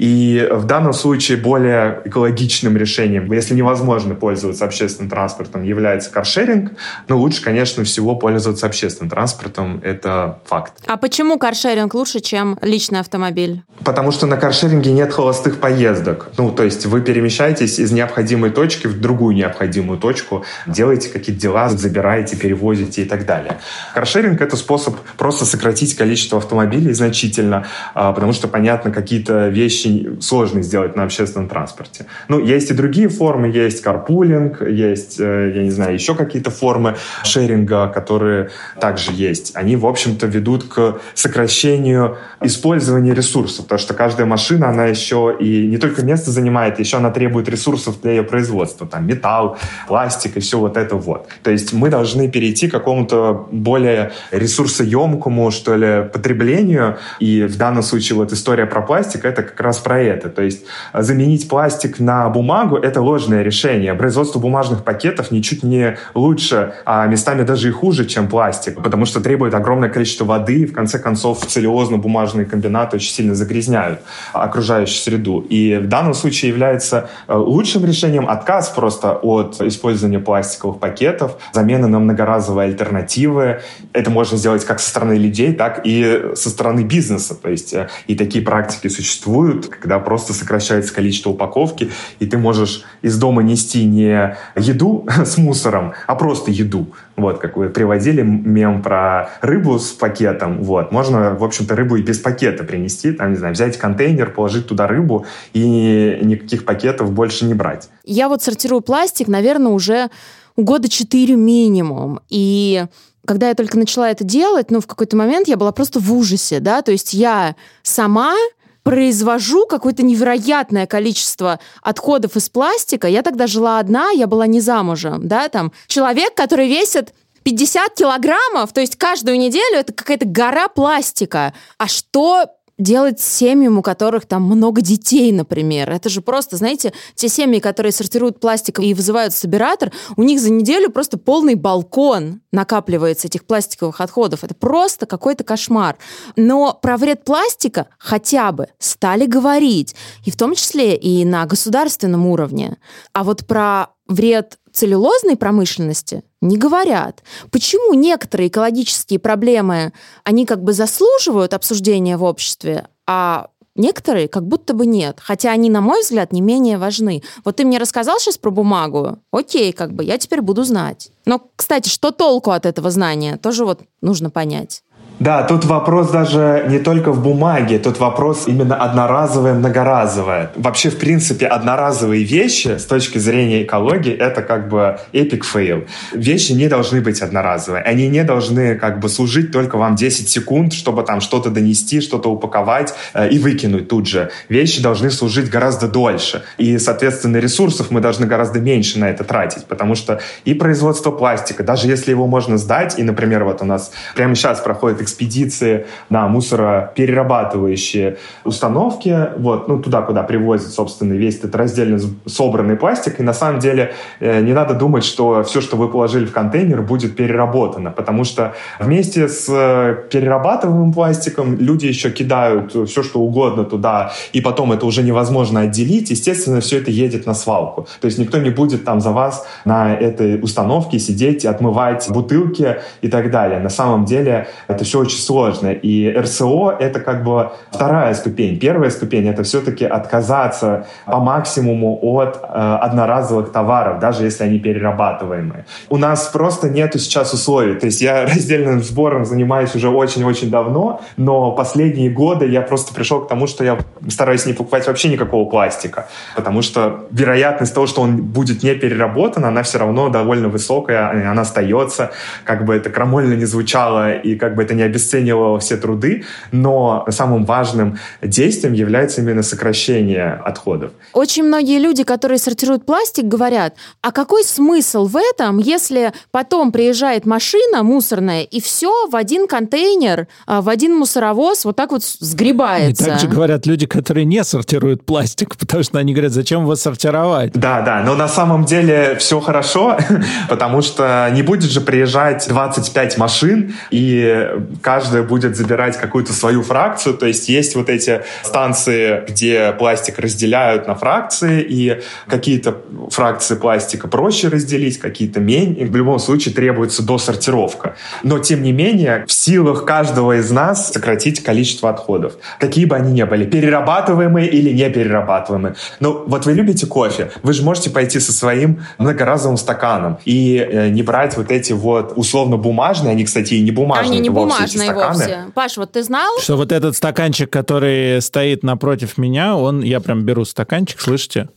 И 0.00 0.48
в 0.50 0.64
данном 0.64 0.94
случае 0.94 1.36
более 1.36 2.00
экологичным 2.06 2.74
решением, 2.74 3.30
если 3.30 3.54
невозможно 3.54 4.14
пользоваться 4.14 4.64
общественным 4.64 5.10
транспортом, 5.10 5.62
является 5.62 6.10
каршеринг. 6.10 6.72
Но 7.08 7.18
лучше, 7.18 7.42
конечно, 7.42 7.84
всего 7.84 8.16
пользоваться 8.16 8.64
общественным 8.64 9.10
транспортом. 9.10 9.78
Это 9.84 10.38
факт. 10.46 10.72
А 10.86 10.96
почему 10.96 11.38
каршеринг 11.38 11.92
лучше, 11.92 12.20
чем 12.20 12.58
личный 12.62 13.00
автомобиль? 13.00 13.62
Потому 13.84 14.10
что 14.10 14.26
на 14.26 14.38
каршеринге 14.38 14.90
нет 14.92 15.12
холостых 15.12 15.60
поездок. 15.60 16.30
Ну, 16.38 16.50
то 16.50 16.64
есть 16.64 16.86
вы 16.86 17.02
перемещаетесь 17.02 17.78
из 17.78 17.92
необходимой 17.92 18.48
точки 18.48 18.86
в 18.86 18.98
другую 18.98 19.36
необходимую 19.36 19.98
точку, 19.98 20.46
делаете 20.66 21.10
какие-то 21.10 21.42
дела, 21.42 21.68
забираете, 21.68 22.36
перевозите 22.36 23.02
и 23.02 23.04
так 23.04 23.26
далее. 23.26 23.58
Каршеринг— 23.92 24.40
это 24.42 24.56
способ 24.56 24.96
просто 25.18 25.44
сократить 25.44 25.94
количество 25.94 26.38
автомобилей 26.38 26.94
значительно, 26.94 27.66
а, 27.92 28.14
потому 28.14 28.32
что, 28.32 28.48
понятно, 28.48 28.90
какие-то 28.92 29.48
вещи 29.48 29.89
сложно 30.20 30.62
сделать 30.62 30.96
на 30.96 31.04
общественном 31.04 31.48
транспорте. 31.48 32.06
Ну, 32.28 32.38
есть 32.38 32.70
и 32.70 32.74
другие 32.74 33.08
формы, 33.08 33.48
есть 33.48 33.82
карпулинг, 33.82 34.62
есть, 34.62 35.20
э, 35.20 35.52
я 35.54 35.62
не 35.62 35.70
знаю, 35.70 35.94
еще 35.94 36.14
какие-то 36.14 36.50
формы 36.50 36.96
шеринга, 37.24 37.88
которые 37.88 38.50
также 38.80 39.12
есть. 39.12 39.52
Они, 39.54 39.76
в 39.76 39.86
общем-то, 39.86 40.26
ведут 40.26 40.64
к 40.64 41.00
сокращению 41.14 42.16
использования 42.40 43.14
ресурсов, 43.14 43.64
потому 43.64 43.78
что 43.78 43.94
каждая 43.94 44.26
машина, 44.26 44.68
она 44.68 44.86
еще 44.86 45.36
и 45.38 45.66
не 45.66 45.78
только 45.78 46.02
место 46.02 46.30
занимает, 46.30 46.78
еще 46.78 46.96
она 46.96 47.10
требует 47.10 47.48
ресурсов 47.48 48.00
для 48.00 48.12
ее 48.12 48.22
производства, 48.22 48.86
там 48.86 49.06
металл, 49.06 49.58
пластик 49.88 50.36
и 50.36 50.40
все 50.40 50.58
вот 50.58 50.76
это 50.76 50.96
вот. 50.96 51.28
То 51.42 51.50
есть 51.50 51.72
мы 51.72 51.90
должны 51.90 52.28
перейти 52.30 52.68
к 52.68 52.72
какому-то 52.72 53.48
более 53.50 54.12
ресурсоемкому, 54.30 55.50
что 55.50 55.76
ли, 55.76 56.08
потреблению, 56.08 56.98
и 57.18 57.42
в 57.42 57.56
данном 57.56 57.82
случае 57.82 58.16
вот 58.16 58.32
история 58.32 58.66
про 58.66 58.82
пластик, 58.82 59.24
это 59.24 59.42
как 59.42 59.60
раз 59.60 59.78
про 59.80 60.00
это. 60.00 60.28
То 60.28 60.42
есть 60.42 60.64
заменить 60.94 61.48
пластик 61.48 61.98
на 62.00 62.28
бумагу— 62.28 62.76
это 62.82 63.00
ложное 63.00 63.42
решение. 63.42 63.94
Производство 63.94 64.38
бумажных 64.38 64.84
пакетов 64.84 65.30
ничуть 65.30 65.62
не 65.62 65.96
лучше, 66.14 66.74
а 66.84 67.06
местами 67.06 67.42
даже 67.42 67.68
и 67.68 67.72
хуже, 67.72 68.06
чем 68.06 68.28
пластик, 68.28 68.82
потому 68.82 69.06
что 69.06 69.20
требует 69.20 69.54
огромное 69.54 69.88
количество 69.88 70.24
воды, 70.24 70.60
и 70.60 70.66
в 70.66 70.72
конце 70.72 70.98
концов 70.98 71.44
целлюлозно-бумажные 71.44 72.44
комбинаты 72.44 72.96
очень 72.96 73.12
сильно 73.12 73.34
загрязняют 73.34 74.00
окружающую 74.32 74.96
среду. 74.96 75.40
И 75.40 75.76
в 75.76 75.88
данном 75.88 76.14
случае 76.14 76.50
является 76.50 77.08
э, 77.28 77.34
лучшим 77.34 77.84
решением 77.84 78.28
отказ 78.28 78.68
просто 78.70 79.12
от 79.14 79.60
использования 79.60 80.18
пластиковых 80.18 80.78
пакетов, 80.78 81.36
замена 81.52 81.88
на 81.88 81.98
многоразовые 81.98 82.68
альтернативы. 82.68 83.60
Это 83.92 84.10
можно 84.10 84.36
сделать 84.36 84.64
как 84.64 84.80
со 84.80 84.90
стороны 84.90 85.14
людей, 85.14 85.52
так 85.52 85.82
и 85.84 86.32
со 86.34 86.50
стороны 86.50 86.82
бизнеса. 86.82 87.34
То 87.34 87.50
есть 87.50 87.72
э, 87.74 87.88
и 88.06 88.14
такие 88.14 88.44
практики 88.44 88.88
существуют, 88.88 89.69
когда 89.78 89.98
просто 89.98 90.32
сокращается 90.32 90.94
количество 90.94 91.30
упаковки, 91.30 91.90
и 92.18 92.26
ты 92.26 92.38
можешь 92.38 92.84
из 93.02 93.18
дома 93.18 93.42
нести 93.42 93.84
не 93.84 94.36
еду 94.56 95.06
с 95.24 95.38
мусором, 95.38 95.94
а 96.06 96.14
просто 96.14 96.50
еду. 96.50 96.88
Вот, 97.16 97.38
как 97.38 97.56
вы 97.56 97.68
приводили 97.68 98.22
мем 98.22 98.82
про 98.82 99.30
рыбу 99.42 99.78
с 99.78 99.90
пакетом. 99.90 100.62
Вот, 100.62 100.90
можно, 100.90 101.34
в 101.34 101.44
общем-то, 101.44 101.76
рыбу 101.76 101.96
и 101.96 102.02
без 102.02 102.18
пакета 102.18 102.64
принести, 102.64 103.12
там, 103.12 103.30
не 103.30 103.36
знаю, 103.36 103.54
взять 103.54 103.76
контейнер, 103.76 104.30
положить 104.30 104.66
туда 104.66 104.86
рыбу 104.86 105.26
и 105.52 106.18
никаких 106.22 106.64
пакетов 106.64 107.12
больше 107.12 107.44
не 107.44 107.54
брать. 107.54 107.90
Я 108.04 108.28
вот 108.28 108.42
сортирую 108.42 108.80
пластик, 108.80 109.28
наверное, 109.28 109.72
уже 109.72 110.08
года 110.56 110.88
четыре 110.88 111.36
минимум. 111.36 112.20
И 112.28 112.86
когда 113.26 113.48
я 113.48 113.54
только 113.54 113.78
начала 113.78 114.10
это 114.10 114.24
делать, 114.24 114.70
ну, 114.70 114.80
в 114.80 114.86
какой-то 114.86 115.16
момент 115.16 115.48
я 115.48 115.56
была 115.56 115.72
просто 115.72 116.00
в 116.00 116.12
ужасе, 116.12 116.60
да, 116.60 116.82
то 116.82 116.92
есть 116.92 117.12
я 117.12 117.54
сама 117.82 118.34
произвожу 118.82 119.66
какое-то 119.66 120.02
невероятное 120.02 120.86
количество 120.86 121.60
отходов 121.82 122.36
из 122.36 122.48
пластика. 122.48 123.08
Я 123.08 123.22
тогда 123.22 123.46
жила 123.46 123.78
одна, 123.78 124.10
я 124.10 124.26
была 124.26 124.46
не 124.46 124.60
замужем, 124.60 125.26
да, 125.28 125.48
там 125.48 125.72
человек, 125.86 126.34
который 126.34 126.68
весит 126.68 127.12
50 127.42 127.94
килограммов, 127.94 128.72
то 128.72 128.80
есть 128.80 128.96
каждую 128.96 129.38
неделю 129.38 129.78
это 129.78 129.92
какая-то 129.92 130.26
гора 130.26 130.68
пластика. 130.68 131.54
А 131.78 131.88
что 131.88 132.46
делать 132.80 133.20
семьям, 133.20 133.78
у 133.78 133.82
которых 133.82 134.26
там 134.26 134.42
много 134.42 134.80
детей, 134.80 135.30
например. 135.32 135.90
Это 135.90 136.08
же 136.08 136.22
просто, 136.22 136.56
знаете, 136.56 136.92
те 137.14 137.28
семьи, 137.28 137.60
которые 137.60 137.92
сортируют 137.92 138.40
пластик 138.40 138.80
и 138.80 138.94
вызывают 138.94 139.34
собиратор, 139.34 139.92
у 140.16 140.22
них 140.22 140.40
за 140.40 140.50
неделю 140.50 140.90
просто 140.90 141.18
полный 141.18 141.54
балкон 141.54 142.40
накапливается 142.52 143.28
этих 143.28 143.44
пластиковых 143.44 144.00
отходов. 144.00 144.44
Это 144.44 144.54
просто 144.54 145.06
какой-то 145.06 145.44
кошмар. 145.44 145.96
Но 146.36 146.78
про 146.80 146.96
вред 146.96 147.24
пластика 147.24 147.88
хотя 147.98 148.52
бы 148.52 148.68
стали 148.78 149.26
говорить, 149.26 149.94
и 150.24 150.30
в 150.30 150.36
том 150.36 150.54
числе 150.54 150.96
и 150.96 151.24
на 151.24 151.46
государственном 151.46 152.26
уровне. 152.26 152.78
А 153.12 153.24
вот 153.24 153.46
про 153.46 153.88
вред 154.08 154.58
целлюлозной 154.72 155.36
промышленности 155.36 156.22
не 156.40 156.56
говорят. 156.56 157.22
Почему 157.50 157.94
некоторые 157.94 158.48
экологические 158.48 159.18
проблемы, 159.18 159.92
они 160.24 160.46
как 160.46 160.62
бы 160.62 160.72
заслуживают 160.72 161.54
обсуждения 161.54 162.16
в 162.16 162.24
обществе, 162.24 162.88
а 163.06 163.48
некоторые 163.74 164.28
как 164.28 164.46
будто 164.46 164.74
бы 164.74 164.86
нет. 164.86 165.18
Хотя 165.20 165.52
они, 165.52 165.70
на 165.70 165.80
мой 165.80 166.02
взгляд, 166.02 166.32
не 166.32 166.40
менее 166.40 166.78
важны. 166.78 167.22
Вот 167.44 167.56
ты 167.56 167.64
мне 167.64 167.78
рассказал 167.78 168.18
сейчас 168.18 168.38
про 168.38 168.50
бумагу. 168.50 169.18
Окей, 169.32 169.72
как 169.72 169.92
бы 169.92 170.04
я 170.04 170.18
теперь 170.18 170.40
буду 170.40 170.64
знать. 170.64 171.10
Но, 171.24 171.50
кстати, 171.56 171.88
что 171.88 172.10
толку 172.10 172.50
от 172.50 172.66
этого 172.66 172.90
знания? 172.90 173.36
Тоже 173.36 173.64
вот 173.64 173.80
нужно 174.00 174.30
понять. 174.30 174.82
Да, 175.20 175.42
тут 175.42 175.66
вопрос 175.66 176.10
даже 176.10 176.64
не 176.70 176.78
только 176.78 177.12
в 177.12 177.22
бумаге, 177.22 177.78
тут 177.78 177.98
вопрос 177.98 178.44
именно 178.46 178.74
одноразовое, 178.74 179.52
многоразовое. 179.52 180.50
Вообще, 180.56 180.88
в 180.88 180.96
принципе, 180.96 181.46
одноразовые 181.46 182.24
вещи 182.24 182.78
с 182.78 182.86
точки 182.86 183.18
зрения 183.18 183.62
экологии 183.62 184.14
это 184.14 184.40
как 184.40 184.70
бы 184.70 184.98
epic 185.12 185.44
fail. 185.44 185.84
Вещи 186.14 186.52
не 186.52 186.68
должны 186.68 187.02
быть 187.02 187.20
одноразовые. 187.20 187.82
Они 187.82 188.08
не 188.08 188.24
должны 188.24 188.76
как 188.76 188.98
бы 188.98 189.10
служить 189.10 189.52
только 189.52 189.76
вам 189.76 189.94
10 189.94 190.26
секунд, 190.26 190.72
чтобы 190.72 191.02
там 191.02 191.20
что-то 191.20 191.50
донести, 191.50 192.00
что-то 192.00 192.30
упаковать 192.30 192.94
э, 193.12 193.28
и 193.28 193.38
выкинуть 193.38 193.88
тут 193.88 194.06
же. 194.06 194.30
Вещи 194.48 194.82
должны 194.82 195.10
служить 195.10 195.50
гораздо 195.50 195.86
дольше. 195.86 196.44
И, 196.56 196.78
соответственно, 196.78 197.36
ресурсов 197.36 197.90
мы 197.90 198.00
должны 198.00 198.24
гораздо 198.24 198.58
меньше 198.58 198.98
на 198.98 199.10
это 199.10 199.24
тратить, 199.24 199.66
потому 199.66 199.96
что 199.96 200.22
и 200.46 200.54
производство 200.54 201.10
пластика, 201.10 201.62
даже 201.62 201.88
если 201.88 202.10
его 202.10 202.26
можно 202.26 202.56
сдать, 202.56 202.98
и, 202.98 203.02
например, 203.02 203.44
вот 203.44 203.60
у 203.60 203.66
нас 203.66 203.92
прямо 204.14 204.34
сейчас 204.34 204.60
проходит 204.60 205.09
экспедиции 205.10 205.86
на 206.08 206.28
мусороперерабатывающие 206.28 208.16
установки, 208.44 209.28
вот, 209.36 209.68
ну, 209.68 209.80
туда, 209.80 210.02
куда 210.02 210.22
привозят, 210.22 210.72
собственно, 210.72 211.14
весь 211.14 211.38
этот 211.38 211.54
раздельно 211.54 211.98
собранный 212.26 212.76
пластик, 212.76 213.20
и 213.20 213.22
на 213.22 213.32
самом 213.32 213.60
деле 213.60 213.92
э, 214.20 214.40
не 214.40 214.52
надо 214.52 214.74
думать, 214.74 215.04
что 215.04 215.42
все, 215.42 215.60
что 215.60 215.76
вы 215.76 215.88
положили 215.88 216.26
в 216.26 216.32
контейнер, 216.32 216.82
будет 216.82 217.16
переработано, 217.16 217.90
потому 217.90 218.24
что 218.24 218.54
вместе 218.78 219.28
с 219.28 219.46
э, 219.48 219.96
перерабатываемым 220.10 220.92
пластиком 220.92 221.58
люди 221.58 221.86
еще 221.86 222.10
кидают 222.10 222.72
все, 222.88 223.02
что 223.02 223.20
угодно 223.20 223.64
туда, 223.64 224.12
и 224.32 224.40
потом 224.40 224.72
это 224.72 224.86
уже 224.86 225.02
невозможно 225.02 225.60
отделить, 225.60 226.10
естественно, 226.10 226.60
все 226.60 226.78
это 226.78 226.90
едет 226.90 227.26
на 227.26 227.34
свалку. 227.34 227.86
То 228.00 228.06
есть 228.06 228.18
никто 228.18 228.38
не 228.38 228.50
будет 228.50 228.84
там 228.84 229.00
за 229.00 229.10
вас 229.10 229.46
на 229.64 229.94
этой 229.94 230.40
установке 230.42 230.98
сидеть 230.98 231.44
отмывать 231.44 232.08
бутылки 232.08 232.76
и 233.02 233.08
так 233.08 233.30
далее. 233.30 233.58
На 233.60 233.70
самом 233.70 234.04
деле 234.04 234.48
это 234.68 234.84
все 234.84 234.99
очень 235.00 235.18
сложно. 235.18 235.68
И 235.68 236.12
РСО— 236.12 236.76
это 236.78 237.00
как 237.00 237.24
бы 237.24 237.50
вторая 237.70 238.14
ступень. 238.14 238.58
Первая 238.58 238.90
ступень— 238.90 239.28
это 239.28 239.42
все-таки 239.42 239.84
отказаться 239.84 240.86
по 241.06 241.18
максимуму 241.18 241.98
от 242.02 242.36
э, 242.42 242.78
одноразовых 242.82 243.52
товаров, 243.52 243.98
даже 244.00 244.24
если 244.24 244.44
они 244.44 244.58
перерабатываемые. 244.58 245.64
У 245.88 245.96
нас 245.96 246.28
просто 246.28 246.68
нету 246.68 246.98
сейчас 246.98 247.32
условий. 247.32 247.74
То 247.74 247.86
есть 247.86 248.00
я 248.00 248.22
раздельным 248.26 248.82
сбором 248.82 249.24
занимаюсь 249.24 249.74
уже 249.74 249.88
очень-очень 249.88 250.50
давно, 250.50 251.00
но 251.16 251.52
последние 251.52 252.10
годы 252.10 252.46
я 252.46 252.62
просто 252.62 252.94
пришел 252.94 253.20
к 253.20 253.28
тому, 253.28 253.46
что 253.46 253.64
я 253.64 253.78
стараюсь 254.08 254.46
не 254.46 254.52
покупать 254.52 254.86
вообще 254.86 255.08
никакого 255.08 255.48
пластика, 255.48 256.08
потому 256.36 256.62
что 256.62 257.06
вероятность 257.10 257.74
того, 257.74 257.86
что 257.86 258.02
он 258.02 258.16
будет 258.16 258.62
не 258.62 258.74
переработан, 258.74 259.44
она 259.44 259.62
все 259.62 259.78
равно 259.78 260.08
довольно 260.08 260.48
высокая, 260.48 261.30
она 261.30 261.42
остается, 261.42 262.10
как 262.44 262.64
бы 262.64 262.74
это 262.74 262.90
крамольно 262.90 263.34
не 263.34 263.46
звучало, 263.46 264.12
и 264.12 264.36
как 264.36 264.54
бы 264.54 264.62
это 264.62 264.74
не 264.74 264.82
обесценивало 264.90 265.58
все 265.58 265.76
труды, 265.76 266.24
но 266.52 267.04
самым 267.08 267.44
важным 267.44 267.98
действием 268.22 268.74
является 268.74 269.20
именно 269.20 269.42
сокращение 269.42 270.32
отходов. 270.44 270.92
Очень 271.12 271.44
многие 271.44 271.78
люди, 271.78 272.04
которые 272.04 272.38
сортируют 272.38 272.84
пластик, 272.84 273.24
говорят, 273.24 273.74
а 274.02 274.12
какой 274.12 274.44
смысл 274.44 275.06
в 275.06 275.16
этом, 275.16 275.58
если 275.58 276.12
потом 276.30 276.72
приезжает 276.72 277.26
машина 277.26 277.82
мусорная 277.82 278.42
и 278.42 278.60
все 278.60 279.08
в 279.08 279.16
один 279.16 279.46
контейнер, 279.46 280.26
а, 280.46 280.60
в 280.60 280.68
один 280.68 280.96
мусоровоз 280.96 281.64
вот 281.64 281.76
так 281.76 281.92
вот 281.92 282.02
сгребается. 282.04 283.04
И 283.04 283.06
также 283.06 283.28
говорят 283.28 283.66
люди, 283.66 283.86
которые 283.86 284.24
не 284.24 284.42
сортируют 284.44 285.04
пластик, 285.04 285.56
потому 285.58 285.82
что 285.82 285.98
они 285.98 286.12
говорят, 286.12 286.32
зачем 286.32 286.62
его 286.62 286.76
сортировать? 286.76 287.52
Да, 287.52 287.82
да, 287.82 288.02
но 288.04 288.14
на 288.14 288.28
самом 288.28 288.64
деле 288.64 289.16
все 289.18 289.40
хорошо, 289.40 289.98
потому 290.48 290.82
что 290.82 291.28
не 291.32 291.42
будет 291.42 291.70
же 291.70 291.80
приезжать 291.80 292.46
25 292.48 293.18
машин 293.18 293.74
и 293.90 294.48
каждая 294.82 295.22
будет 295.22 295.56
забирать 295.56 295.96
какую-то 295.96 296.32
свою 296.32 296.62
фракцию, 296.62 297.14
то 297.14 297.26
есть 297.26 297.48
есть 297.48 297.74
вот 297.76 297.88
эти 297.88 298.22
станции, 298.42 299.24
где 299.28 299.72
пластик 299.72 300.18
разделяют 300.18 300.86
на 300.86 300.94
фракции, 300.94 301.60
и 301.62 302.00
какие-то 302.26 302.76
фракции 303.10 303.54
пластика 303.54 304.08
проще 304.08 304.48
разделить, 304.48 304.98
какие-то 304.98 305.40
менее. 305.40 305.86
В 305.86 305.96
любом 305.96 306.18
случае 306.18 306.54
требуется 306.54 307.02
досортировка. 307.02 307.96
Но, 308.22 308.38
тем 308.38 308.62
не 308.62 308.72
менее, 308.72 309.24
в 309.26 309.32
силах 309.32 309.84
каждого 309.84 310.38
из 310.38 310.50
нас 310.50 310.92
сократить 310.92 311.42
количество 311.42 311.90
отходов. 311.90 312.34
Какие 312.58 312.84
бы 312.84 312.96
они 312.96 313.12
ни 313.12 313.22
были, 313.22 313.44
перерабатываемые 313.44 314.48
или 314.48 314.70
не 314.72 314.88
перерабатываемые. 314.90 315.74
Ну, 316.00 316.24
вот 316.26 316.46
вы 316.46 316.52
любите 316.52 316.86
кофе, 316.86 317.30
вы 317.42 317.52
же 317.52 317.62
можете 317.64 317.90
пойти 317.90 318.20
со 318.20 318.32
своим 318.32 318.82
многоразовым 318.98 319.56
стаканом 319.56 320.18
и 320.24 320.56
э, 320.56 320.88
не 320.88 321.02
брать 321.02 321.36
вот 321.36 321.50
эти 321.50 321.72
вот 321.72 322.12
условно 322.16 322.56
бумажные, 322.56 323.12
они, 323.12 323.24
кстати, 323.24 323.54
и 323.54 323.60
не 323.60 323.70
бумажные. 323.70 324.12
Они 324.12 324.20
не 324.20 324.30
бумажные 324.30 324.59
вовсе. 324.92 325.46
Паш, 325.54 325.76
вот 325.76 325.92
ты 325.92 326.02
знал? 326.02 326.38
Что 326.40 326.56
вот 326.56 326.72
этот 326.72 326.96
стаканчик, 326.96 327.50
который 327.50 328.20
стоит 328.22 328.62
напротив 328.62 329.18
меня, 329.18 329.56
он, 329.56 329.82
я 329.82 330.00
прям 330.00 330.24
беру 330.24 330.44
стаканчик, 330.44 331.00
слышите? 331.00 331.48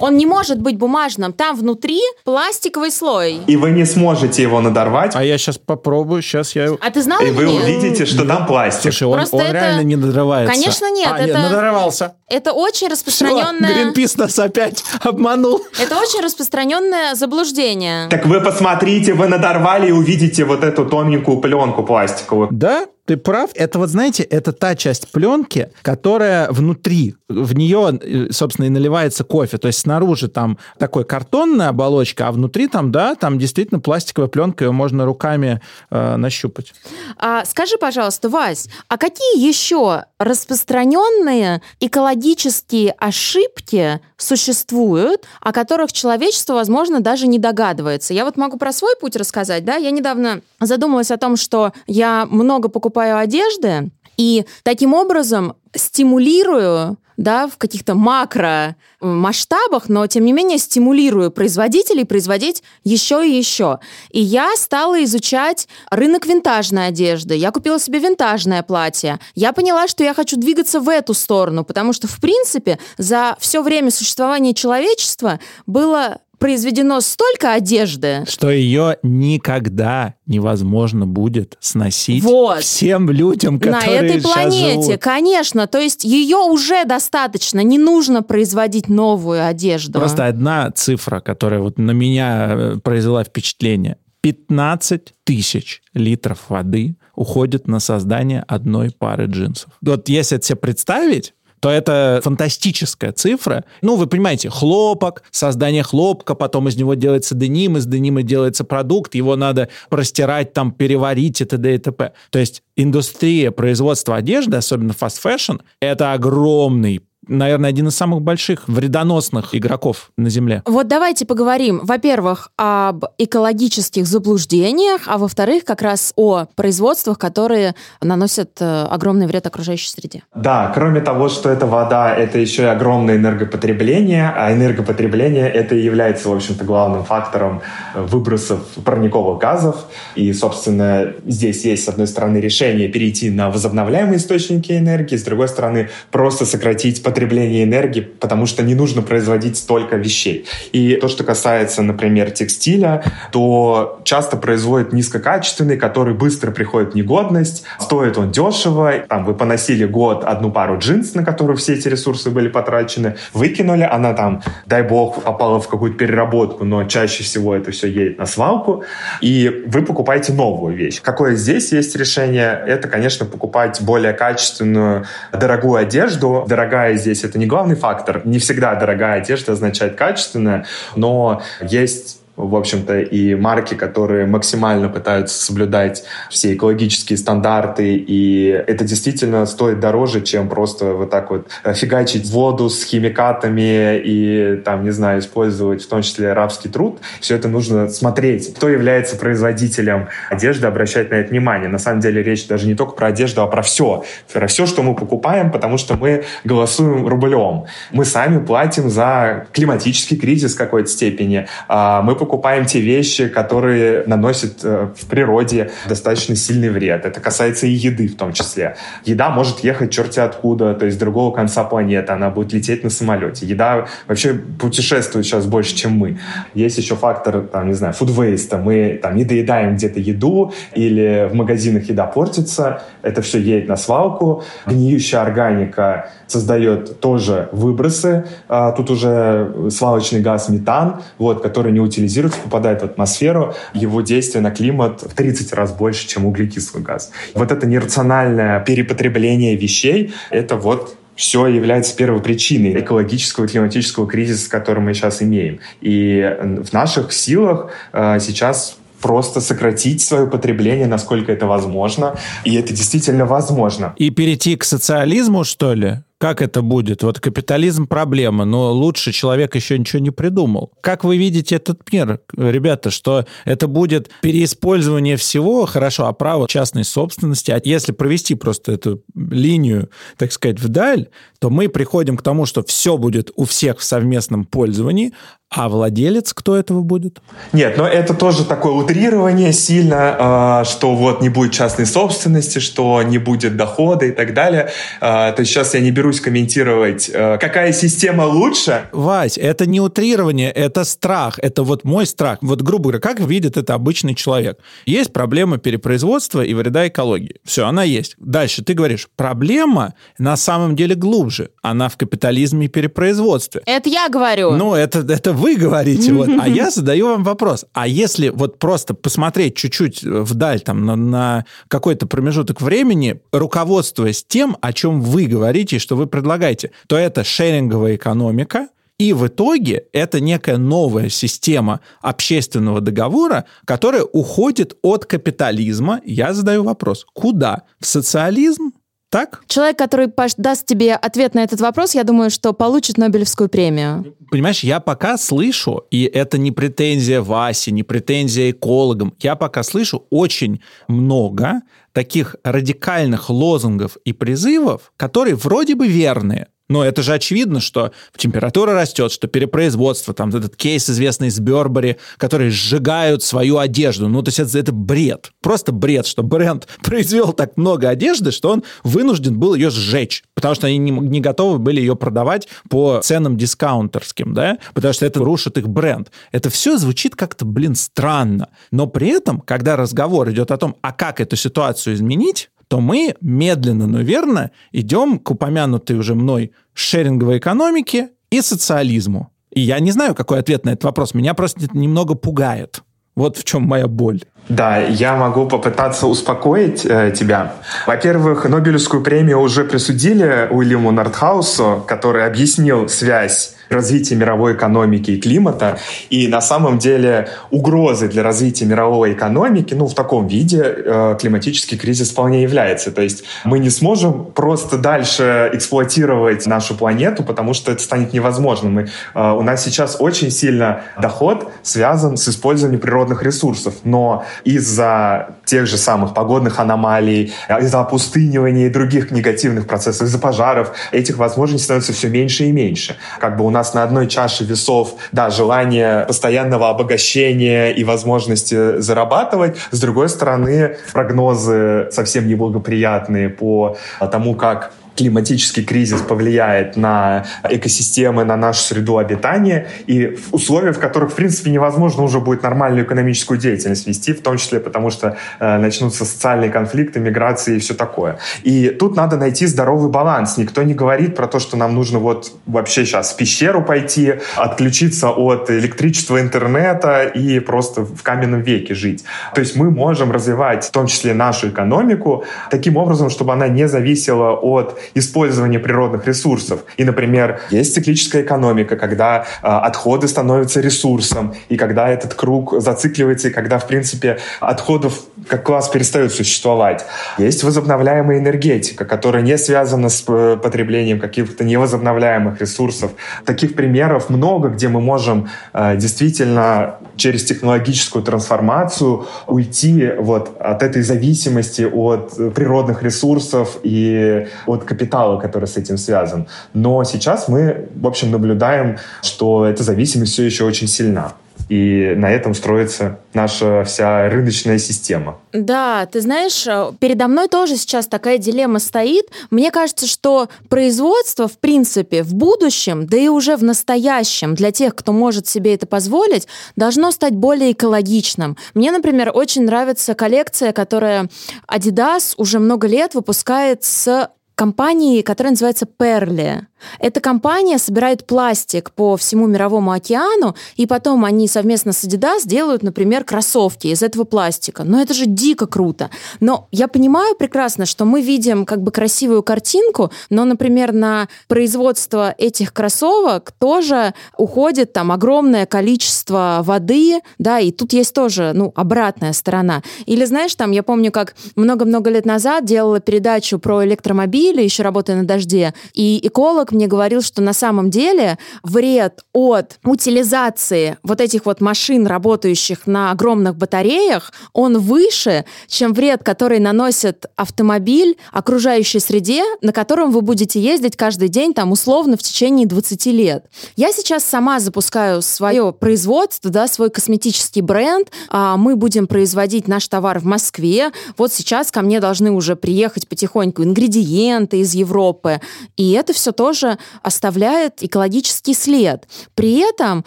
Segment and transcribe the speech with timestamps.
[0.00, 1.32] Он не может быть бумажным.
[1.32, 3.40] Там внутри пластиковый слой.
[3.46, 5.12] И вы не сможете его надорвать.
[5.14, 6.76] А я сейчас попробую, сейчас я...
[6.80, 7.62] А ты знал И вы нет?
[7.64, 8.82] увидите, что там пластик.
[8.92, 10.52] Слушай, он, Просто он это- реально не надрывается.
[10.52, 12.16] Конечно, нет, А, это- надорвался.
[12.28, 13.72] Это очень Все, распространенное...
[13.74, 15.62] Гринпис нас опять обманул.
[15.80, 18.08] Это очень распространенное заблуждение.
[18.08, 22.48] Так вы посмотрите, вы надорвали и увидите вот эту тоненькую пленку пластиковую.
[22.50, 23.50] Да, ты прав.
[23.54, 27.14] Это вот, знаете, это та часть пленки, которая внутри.
[27.28, 29.58] В нее, э, собственно, и наливается кофе.
[29.58, 34.64] То есть снаружи там такой картонная оболочка, а внутри там, да, там действительно пластиковая пленка,
[34.64, 35.60] ее можно руками
[35.90, 36.74] э, нащупать.
[37.16, 47.00] А, скажи, пожалуйста, Вась, а какие еще распространенные экологические ошибки существуют, о которых человечество, возможно,
[47.00, 48.14] даже не догадывается?
[48.14, 49.76] Я вот могу про свой путь рассказать, да?
[49.76, 57.48] Я недавно задумалась о том, что я много покупаю одежды, и таким образом стимулирую да,
[57.48, 63.78] в каких-то макро э, масштабах, но тем не менее стимулирую производителей производить еще и еще.
[64.10, 67.34] И я стала изучать рынок винтажной одежды.
[67.34, 69.18] Я купила себе винтажное платье.
[69.34, 73.62] Я поняла, что я хочу двигаться в эту сторону, потому что, в принципе, за все
[73.62, 82.62] время существования человечества было произведено столько одежды, Что ее никогда невозможно будет сносить Вот.
[82.62, 85.02] всем людям, на которые этой щас планете, живут.
[85.02, 85.66] конечно.
[85.66, 89.98] То есть ее уже достаточно, не нужно производить новую одежду.
[89.98, 93.96] Просто одна цифра, которая вот на меня э, произвела впечатление.
[94.22, 99.70] 15 тысяч литров воды уходит на создание одной пары джинсов.
[99.80, 103.64] Вот если это себе представить, то это фантастическая цифра.
[103.82, 109.14] Ну, вы понимаете, хлопок, создание хлопка, потом из него делается деним, из денима делается продукт,
[109.14, 111.74] его надо простирать, там, переварить и т.д.
[111.74, 112.12] и т.п.
[112.30, 118.68] То есть индустрия производства одежды, особенно fast fashion, это огромный наверное, один из самых больших
[118.68, 120.62] вредоносных игроков на Земле.
[120.66, 128.50] Вот давайте поговорим, во-первых, об экологических заблуждениях, а во-вторых, как раз о производствах, которые наносят
[128.60, 130.22] э, огромный вред окружающей среде.
[130.34, 135.82] Да, кроме того, что это вода, это еще и огромное энергопотребление, а энергопотребление это и
[135.82, 137.62] является, в общем-то, главным фактором
[137.94, 139.86] выбросов парниковых газов.
[140.14, 145.48] И, собственно, здесь есть, с одной стороны, решение перейти на возобновляемые источники энергии, с другой
[145.48, 150.46] стороны, просто сократить потребление энергии, потому что не нужно производить столько вещей.
[150.72, 153.02] И то, что касается, например, текстиля,
[153.32, 159.84] то часто производят низкокачественный, который быстро приходит в негодность, стоит он дешево, там вы поносили
[159.84, 164.82] год одну пару джинс, на которую все эти ресурсы были потрачены, выкинули, она там, дай
[164.82, 168.84] бог, попала в какую-то переработку, но чаще всего это все едет на свалку,
[169.20, 171.00] и вы покупаете новую вещь.
[171.00, 172.62] Какое здесь есть решение?
[172.66, 176.44] Это, конечно, покупать более качественную, дорогую одежду.
[176.48, 178.22] Дорогая здесь это не главный фактор.
[178.24, 185.42] Не всегда дорогая одежда означает качественная, но есть в общем-то, и марки, которые максимально пытаются
[185.42, 192.28] соблюдать все экологические стандарты, и это действительно стоит дороже, чем просто вот так вот фигачить
[192.30, 196.98] воду с химикатами и, там, не знаю, использовать в том числе рабский труд.
[197.20, 198.54] Все это нужно смотреть.
[198.54, 201.68] Кто является производителем одежды, обращать на это внимание.
[201.68, 204.04] На самом деле речь даже не только про одежду, а про все.
[204.32, 207.64] Про все, что мы покупаем, потому что мы голосуем рублем.
[207.92, 211.46] Мы сами платим за климатический кризис в какой-то степени.
[211.68, 212.25] А Мы покупаем
[212.66, 217.04] те вещи, которые наносят э, в природе достаточно сильный вред.
[217.04, 218.76] Это касается и еды в том числе.
[219.04, 222.12] Еда может ехать черти откуда, то есть с другого конца планеты.
[222.12, 223.46] Она будет лететь на самолете.
[223.46, 226.18] Еда вообще путешествует сейчас больше, чем мы.
[226.54, 228.58] Есть еще фактор, там, не знаю, фудвейста.
[228.58, 232.82] Мы там не доедаем где-то еду или в магазинах еда портится.
[233.02, 234.44] Это все едет на свалку.
[234.66, 238.24] Гниющая органика создает тоже выбросы.
[238.48, 243.54] А, Тут уже свалочный газ метан, вот, который не утилизируется, попадает в атмосферу.
[243.74, 247.12] Его действие на климат в 30 раз больше, чем углекислый газ.
[247.34, 254.50] Вот это нерациональное перепотребление вещей, это вот все является первой причиной экологического и климатического кризиса,
[254.50, 255.60] который мы сейчас имеем.
[255.80, 262.16] И в наших силах э, сейчас просто сократить свое потребление, насколько это возможно.
[262.44, 263.94] И это действительно возможно.
[263.96, 265.98] И перейти к социализму, что ли?
[266.18, 267.02] Как это будет?
[267.02, 270.72] Вот капитализм проблема, но лучше человек еще ничего не придумал.
[270.80, 276.84] Как вы видите этот мир, ребята, что это будет переиспользование всего, хорошо, а право частной
[276.84, 282.46] собственности, а если провести просто эту линию, так сказать, вдаль, то мы приходим к тому,
[282.46, 285.12] что все будет у всех в совместном пользовании,
[285.56, 287.20] а владелец кто этого будет?
[287.52, 293.02] Нет, но это тоже такое утрирование сильно, а, что вот не будет частной собственности, что
[293.02, 294.70] не будет дохода и так далее.
[295.00, 298.82] А, то есть сейчас я не берусь комментировать, а, какая система лучше.
[298.92, 301.38] Вась, это не утрирование, это страх.
[301.38, 302.38] Это вот мой страх.
[302.42, 304.58] Вот, грубо говоря, как видит это обычный человек?
[304.84, 307.36] Есть проблема перепроизводства и вреда экологии.
[307.44, 308.14] Все, она есть.
[308.18, 311.50] Дальше ты говоришь, проблема на самом деле глубже.
[311.62, 313.62] Она в капитализме и перепроизводстве.
[313.64, 314.52] Это я говорю.
[314.52, 317.64] Ну, это, это вы говорите, вот, а я задаю вам вопрос.
[317.72, 324.56] А если вот просто посмотреть чуть-чуть вдаль, там, на, на какой-то промежуток времени, руководствуясь тем,
[324.60, 328.68] о чем вы говорите, что вы предлагаете, то это шеринговая экономика,
[328.98, 336.00] и в итоге это некая новая система общественного договора, которая уходит от капитализма.
[336.04, 337.64] Я задаю вопрос, куда?
[337.78, 338.72] В социализм?
[339.08, 339.42] Так?
[339.46, 344.16] Человек, который даст тебе ответ на этот вопрос, я думаю, что получит Нобелевскую премию.
[344.30, 350.06] Понимаешь, я пока слышу, и это не претензия Васе, не претензия экологам, я пока слышу
[350.10, 357.60] очень много таких радикальных лозунгов и призывов, которые вроде бы верные, но это же очевидно,
[357.60, 364.08] что температура растет, что перепроизводство, там этот кейс известный с Бербери, которые сжигают свою одежду.
[364.08, 365.32] Ну, то есть это, это бред.
[365.40, 370.54] Просто бред, что бренд произвел так много одежды, что он вынужден был ее сжечь, потому
[370.54, 375.20] что они не, не готовы были ее продавать по ценам дискаунтерским, да, потому что это
[375.20, 376.10] рушит их бренд.
[376.32, 378.48] Это все звучит как-то, блин, странно.
[378.70, 383.14] Но при этом, когда разговор идет о том, а как эту ситуацию изменить, то мы
[383.20, 389.30] медленно, но верно идем к упомянутой уже мной шеринговой экономике и социализму.
[389.52, 391.14] И я не знаю, какой ответ на этот вопрос.
[391.14, 392.82] Меня просто немного пугает.
[393.14, 394.22] Вот в чем моя боль.
[394.48, 397.54] Да, я могу попытаться успокоить э, тебя.
[397.86, 405.78] Во-первых, Нобелевскую премию уже присудили Уильяму Нортхаусу, который объяснил связь развития мировой экономики и климата.
[406.10, 411.76] И на самом деле угрозы для развития мировой экономики, ну, в таком виде э, климатический
[411.76, 412.90] кризис вполне является.
[412.90, 418.74] То есть мы не сможем просто дальше эксплуатировать нашу планету, потому что это станет невозможным.
[418.74, 425.36] Мы, э, у нас сейчас очень сильно доход связан с использованием природных ресурсов, но из-за
[425.44, 431.64] тех же самых погодных аномалий, из-за опустынивания и других негативных процессов, из-за пожаров, этих возможностей
[431.64, 432.96] становится все меньше и меньше.
[433.20, 439.56] Как бы у нас на одной чаше весов, да, желание постоянного обогащения и возможности зарабатывать,
[439.70, 443.76] с другой стороны, прогнозы совсем неблагоприятные по
[444.12, 450.80] тому, как климатический кризис повлияет на экосистемы, на нашу среду обитания, и в условиях, в
[450.80, 455.16] которых, в принципе, невозможно уже будет нормальную экономическую деятельность вести, в том числе потому, что
[455.38, 458.18] э, начнутся социальные конфликты, миграции и все такое.
[458.42, 460.38] И тут надо найти здоровый баланс.
[460.38, 465.10] Никто не говорит про то, что нам нужно вот вообще сейчас в пещеру пойти, отключиться
[465.10, 469.04] от электричества, интернета и просто в каменном веке жить.
[469.34, 473.68] То есть мы можем развивать в том числе нашу экономику таким образом, чтобы она не
[473.68, 476.64] зависела от использования природных ресурсов.
[476.76, 483.28] И, например, есть циклическая экономика, когда э, отходы становятся ресурсом, и когда этот круг зацикливается,
[483.28, 486.84] и когда, в принципе, отходов как класс перестает существовать.
[487.18, 492.92] Есть возобновляемая энергетика, которая не связана с э, потреблением каких-то невозобновляемых ресурсов.
[493.24, 500.82] Таких примеров много, где мы можем э, действительно через технологическую трансформацию уйти вот от этой
[500.82, 506.26] зависимости от природных ресурсов и от капитала, который с этим связан.
[506.54, 511.14] Но сейчас мы, в общем, наблюдаем, что эта зависимость все еще очень сильна.
[511.48, 515.18] И на этом строится наша вся рыночная система.
[515.32, 519.06] Да, ты знаешь, э, передо мной тоже сейчас такая дилемма стоит.
[519.30, 524.74] Мне кажется, что производство, в принципе, в будущем, да и уже в настоящем, для тех,
[524.74, 528.36] кто может себе это позволить, должно стать более экологичным.
[528.54, 531.08] Мне, например, очень нравится коллекция, которая
[531.48, 536.46] Adidas уже много лет выпускает с компании, которая называется Перли.
[536.78, 542.62] Эта компания собирает пластик по всему мировому океану, и потом они совместно с Adidas делают,
[542.62, 544.64] например, кроссовки из этого пластика.
[544.64, 545.90] Но это же дико круто.
[546.20, 552.14] Но я понимаю прекрасно, что мы видим как бы красивую картинку, но, например, на производство
[552.16, 559.12] этих кроссовок тоже уходит там огромное количество воды, да, и тут есть тоже, ну, обратная
[559.12, 559.62] сторона.
[559.86, 564.96] Или, знаешь, там, я помню, как много-много лет назад делала передачу про электромобили, еще работая
[564.96, 571.26] на дожде, и эколог мне говорил, что на самом деле вред от утилизации вот этих
[571.26, 579.22] вот машин, работающих на огромных батареях, он выше, чем вред, который наносит автомобиль окружающей среде,
[579.42, 583.24] на котором вы будете ездить каждый день, там, условно, в течение 20 лет.
[583.56, 587.90] Я сейчас сама запускаю свое производство, да, свой косметический бренд.
[588.08, 590.70] А мы будем производить наш товар в Москве.
[590.96, 593.76] Вот сейчас ко мне должны уже приехать потихоньку ингредиенты
[594.24, 595.20] из Европы.
[595.56, 598.88] И это все тоже оставляет экологический след.
[599.14, 599.84] При этом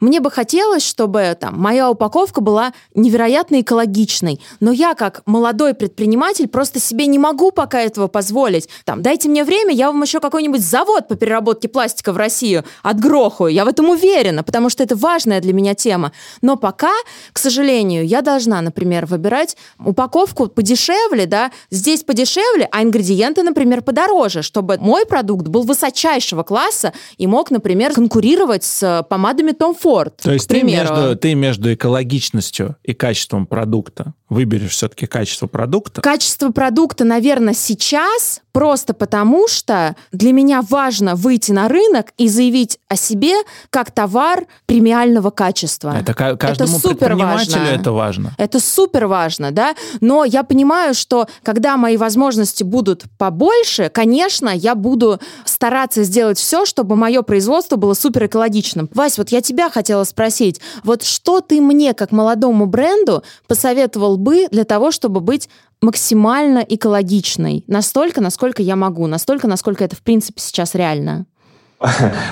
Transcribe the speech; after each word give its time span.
мне 0.00 0.20
бы 0.20 0.30
хотелось, 0.30 0.86
чтобы 0.86 1.36
там, 1.38 1.60
моя 1.60 1.90
упаковка 1.90 2.40
была 2.40 2.72
невероятно 2.94 3.60
экологичной. 3.60 4.40
Но 4.60 4.72
я, 4.72 4.94
как 4.94 5.22
молодой 5.26 5.74
предприниматель, 5.74 6.48
просто 6.48 6.80
себе 6.80 7.06
не 7.06 7.18
могу 7.18 7.50
пока 7.50 7.80
этого 7.80 8.08
позволить. 8.08 8.68
Там, 8.84 9.02
дайте 9.02 9.28
мне 9.28 9.44
время, 9.44 9.72
я 9.74 9.90
вам 9.90 10.02
еще 10.02 10.20
какой-нибудь 10.20 10.64
завод 10.64 11.08
по 11.08 11.16
переработке 11.16 11.68
пластика 11.68 12.12
в 12.12 12.16
Россию 12.16 12.64
отгрохаю. 12.82 13.52
Я 13.52 13.64
в 13.64 13.68
этом 13.68 13.88
уверена, 13.90 14.42
потому 14.42 14.70
что 14.70 14.82
это 14.82 14.96
важная 14.96 15.40
для 15.40 15.52
меня 15.52 15.74
тема. 15.74 16.12
Но 16.42 16.56
пока, 16.56 16.92
к 17.32 17.38
сожалению, 17.38 18.06
я 18.06 18.22
должна, 18.22 18.60
например, 18.60 19.06
выбирать 19.06 19.56
упаковку 19.78 20.48
подешевле, 20.48 21.26
да, 21.26 21.50
здесь 21.70 22.02
подешевле, 22.02 22.68
а 22.70 22.82
ингредиенты, 22.82 23.42
например, 23.42 23.82
подороже, 23.82 24.03
чтобы 24.42 24.78
мой 24.78 25.06
продукт 25.06 25.48
был 25.48 25.62
высочайшего 25.62 26.42
класса 26.42 26.92
и 27.16 27.26
мог, 27.26 27.50
например, 27.50 27.92
конкурировать 27.92 28.64
с 28.64 29.06
помадами 29.08 29.52
Tom 29.52 29.76
Ford. 29.80 30.12
То 30.22 30.32
есть 30.32 30.48
ты 30.48 30.62
между, 30.62 31.16
ты 31.16 31.34
между 31.34 31.72
экологичностью 31.72 32.76
и 32.82 32.94
качеством 32.94 33.46
продукта 33.46 34.14
выберешь 34.28 34.72
все-таки 34.72 35.06
качество 35.06 35.46
продукта? 35.46 36.00
Качество 36.00 36.50
продукта, 36.50 37.04
наверное, 37.04 37.54
сейчас 37.54 38.40
просто 38.54 38.94
потому, 38.94 39.48
что 39.48 39.96
для 40.12 40.32
меня 40.32 40.62
важно 40.62 41.16
выйти 41.16 41.50
на 41.50 41.68
рынок 41.68 42.12
и 42.16 42.28
заявить 42.28 42.78
о 42.88 42.94
себе 42.94 43.34
как 43.70 43.90
товар 43.90 44.46
премиального 44.66 45.30
качества. 45.30 45.96
Это 45.98 46.14
каждому 46.14 46.70
это 46.70 46.80
супер 46.80 47.08
предпринимателю 47.08 47.60
важно. 47.60 47.74
это 47.74 47.92
важно. 47.92 48.34
Это 48.38 48.60
супер 48.60 49.06
важно, 49.06 49.50
да. 49.50 49.74
Но 50.00 50.24
я 50.24 50.44
понимаю, 50.44 50.94
что 50.94 51.26
когда 51.42 51.76
мои 51.76 51.96
возможности 51.96 52.62
будут 52.62 53.04
побольше, 53.18 53.88
конечно, 53.88 54.48
я 54.48 54.76
буду 54.76 55.18
стараться 55.44 56.04
сделать 56.04 56.38
все, 56.38 56.64
чтобы 56.64 56.94
мое 56.94 57.22
производство 57.22 57.74
было 57.74 57.94
супер 57.94 58.26
экологичным. 58.26 58.88
Вась, 58.94 59.18
вот 59.18 59.30
я 59.30 59.40
тебя 59.40 59.68
хотела 59.68 60.04
спросить, 60.04 60.60
вот 60.84 61.02
что 61.02 61.40
ты 61.40 61.60
мне, 61.60 61.92
как 61.92 62.12
молодому 62.12 62.66
бренду, 62.66 63.24
посоветовал 63.48 64.16
бы 64.24 64.48
для 64.50 64.64
того, 64.64 64.90
чтобы 64.90 65.20
быть 65.20 65.48
максимально 65.80 66.58
экологичной? 66.58 67.62
Настолько, 67.68 68.20
насколько 68.20 68.62
я 68.62 68.74
могу, 68.74 69.06
настолько, 69.06 69.46
насколько 69.46 69.84
это, 69.84 69.94
в 69.94 70.02
принципе, 70.02 70.40
сейчас 70.40 70.74
реально. 70.74 71.26